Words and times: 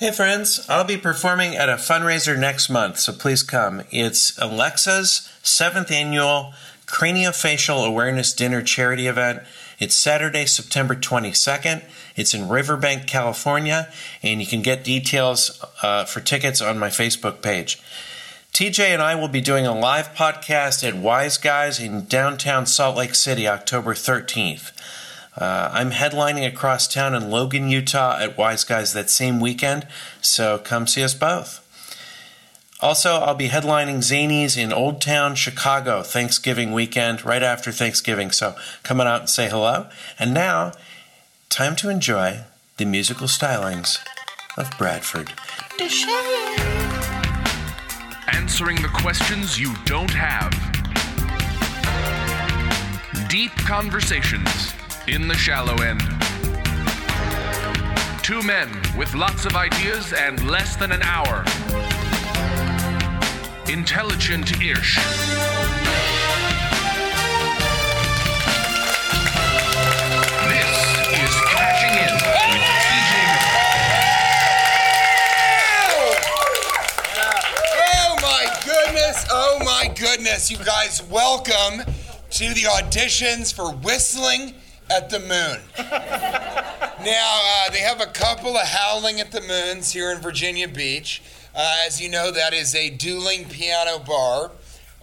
Hey 0.00 0.12
friends, 0.12 0.66
I'll 0.66 0.84
be 0.84 0.96
performing 0.96 1.54
at 1.56 1.68
a 1.68 1.74
fundraiser 1.74 2.34
next 2.34 2.70
month, 2.70 2.98
so 2.98 3.12
please 3.12 3.42
come. 3.42 3.82
It's 3.90 4.32
Alexa's 4.38 5.30
seventh 5.42 5.90
annual 5.90 6.54
Craniofacial 6.86 7.86
Awareness 7.86 8.32
Dinner 8.32 8.62
charity 8.62 9.08
event. 9.08 9.42
It's 9.78 9.94
Saturday, 9.94 10.46
September 10.46 10.94
22nd. 10.94 11.84
It's 12.16 12.32
in 12.32 12.48
Riverbank, 12.48 13.06
California, 13.06 13.92
and 14.22 14.40
you 14.40 14.46
can 14.46 14.62
get 14.62 14.84
details 14.84 15.62
uh, 15.82 16.06
for 16.06 16.20
tickets 16.20 16.62
on 16.62 16.78
my 16.78 16.88
Facebook 16.88 17.42
page. 17.42 17.78
TJ 18.54 18.80
and 18.84 19.02
I 19.02 19.14
will 19.16 19.28
be 19.28 19.42
doing 19.42 19.66
a 19.66 19.78
live 19.78 20.14
podcast 20.14 20.82
at 20.82 20.96
Wise 20.96 21.36
Guys 21.36 21.78
in 21.78 22.06
downtown 22.06 22.64
Salt 22.64 22.96
Lake 22.96 23.14
City, 23.14 23.46
October 23.46 23.92
13th. 23.92 24.72
Uh, 25.36 25.70
I'm 25.72 25.92
headlining 25.92 26.46
across 26.46 26.92
town 26.92 27.14
in 27.14 27.30
Logan, 27.30 27.68
Utah 27.68 28.18
at 28.18 28.36
Wise 28.36 28.64
Guys 28.64 28.92
that 28.94 29.08
same 29.08 29.40
weekend, 29.40 29.86
so 30.20 30.58
come 30.58 30.86
see 30.86 31.04
us 31.04 31.14
both. 31.14 31.66
Also, 32.80 33.16
I'll 33.16 33.34
be 33.34 33.48
headlining 33.48 33.98
Zanies 33.98 34.56
in 34.56 34.72
Old 34.72 35.00
Town, 35.00 35.34
Chicago, 35.34 36.02
Thanksgiving 36.02 36.72
weekend, 36.72 37.24
right 37.24 37.42
after 37.42 37.70
Thanksgiving, 37.70 38.30
so 38.30 38.56
come 38.82 39.00
on 39.00 39.06
out 39.06 39.20
and 39.20 39.30
say 39.30 39.48
hello. 39.48 39.86
And 40.18 40.34
now, 40.34 40.72
time 41.48 41.76
to 41.76 41.90
enjoy 41.90 42.40
the 42.78 42.86
musical 42.86 43.26
stylings 43.26 43.98
of 44.56 44.70
Bradford. 44.78 45.32
Answering 48.28 48.82
the 48.82 48.90
questions 48.92 49.60
you 49.60 49.74
don't 49.84 50.10
have. 50.10 50.50
Deep 53.28 53.52
conversations 53.58 54.74
in 55.10 55.26
the 55.26 55.34
shallow 55.34 55.74
end. 55.82 56.00
Two 58.22 58.40
men 58.42 58.68
with 58.96 59.12
lots 59.12 59.44
of 59.44 59.56
ideas 59.56 60.12
and 60.12 60.48
less 60.48 60.76
than 60.76 60.92
an 60.92 61.02
hour. 61.02 61.44
Intelligent-ish. 63.68 64.96
This 70.46 70.70
is 71.10 71.34
Cashing 71.50 71.94
In 71.98 72.14
TJ 72.94 73.12
oh! 75.88 76.14
oh 77.74 78.16
my 78.22 78.44
goodness! 78.64 79.26
Oh 79.28 79.58
my 79.64 79.92
goodness! 79.98 80.50
You 80.52 80.58
guys, 80.58 81.02
welcome 81.10 81.80
to 82.30 82.54
the 82.54 82.62
auditions 82.62 83.52
for 83.52 83.72
Whistling 83.72 84.54
at 84.90 85.08
the 85.08 85.20
Moon. 85.20 85.60
now, 85.78 87.40
uh, 87.44 87.70
they 87.70 87.78
have 87.78 88.00
a 88.00 88.06
couple 88.06 88.56
of 88.56 88.66
Howling 88.66 89.20
at 89.20 89.32
the 89.32 89.40
Moons 89.40 89.92
here 89.92 90.10
in 90.10 90.18
Virginia 90.18 90.68
Beach. 90.68 91.22
Uh, 91.54 91.78
as 91.86 92.00
you 92.00 92.08
know, 92.08 92.30
that 92.30 92.52
is 92.52 92.74
a 92.74 92.90
dueling 92.90 93.48
piano 93.48 93.98
bar. 93.98 94.50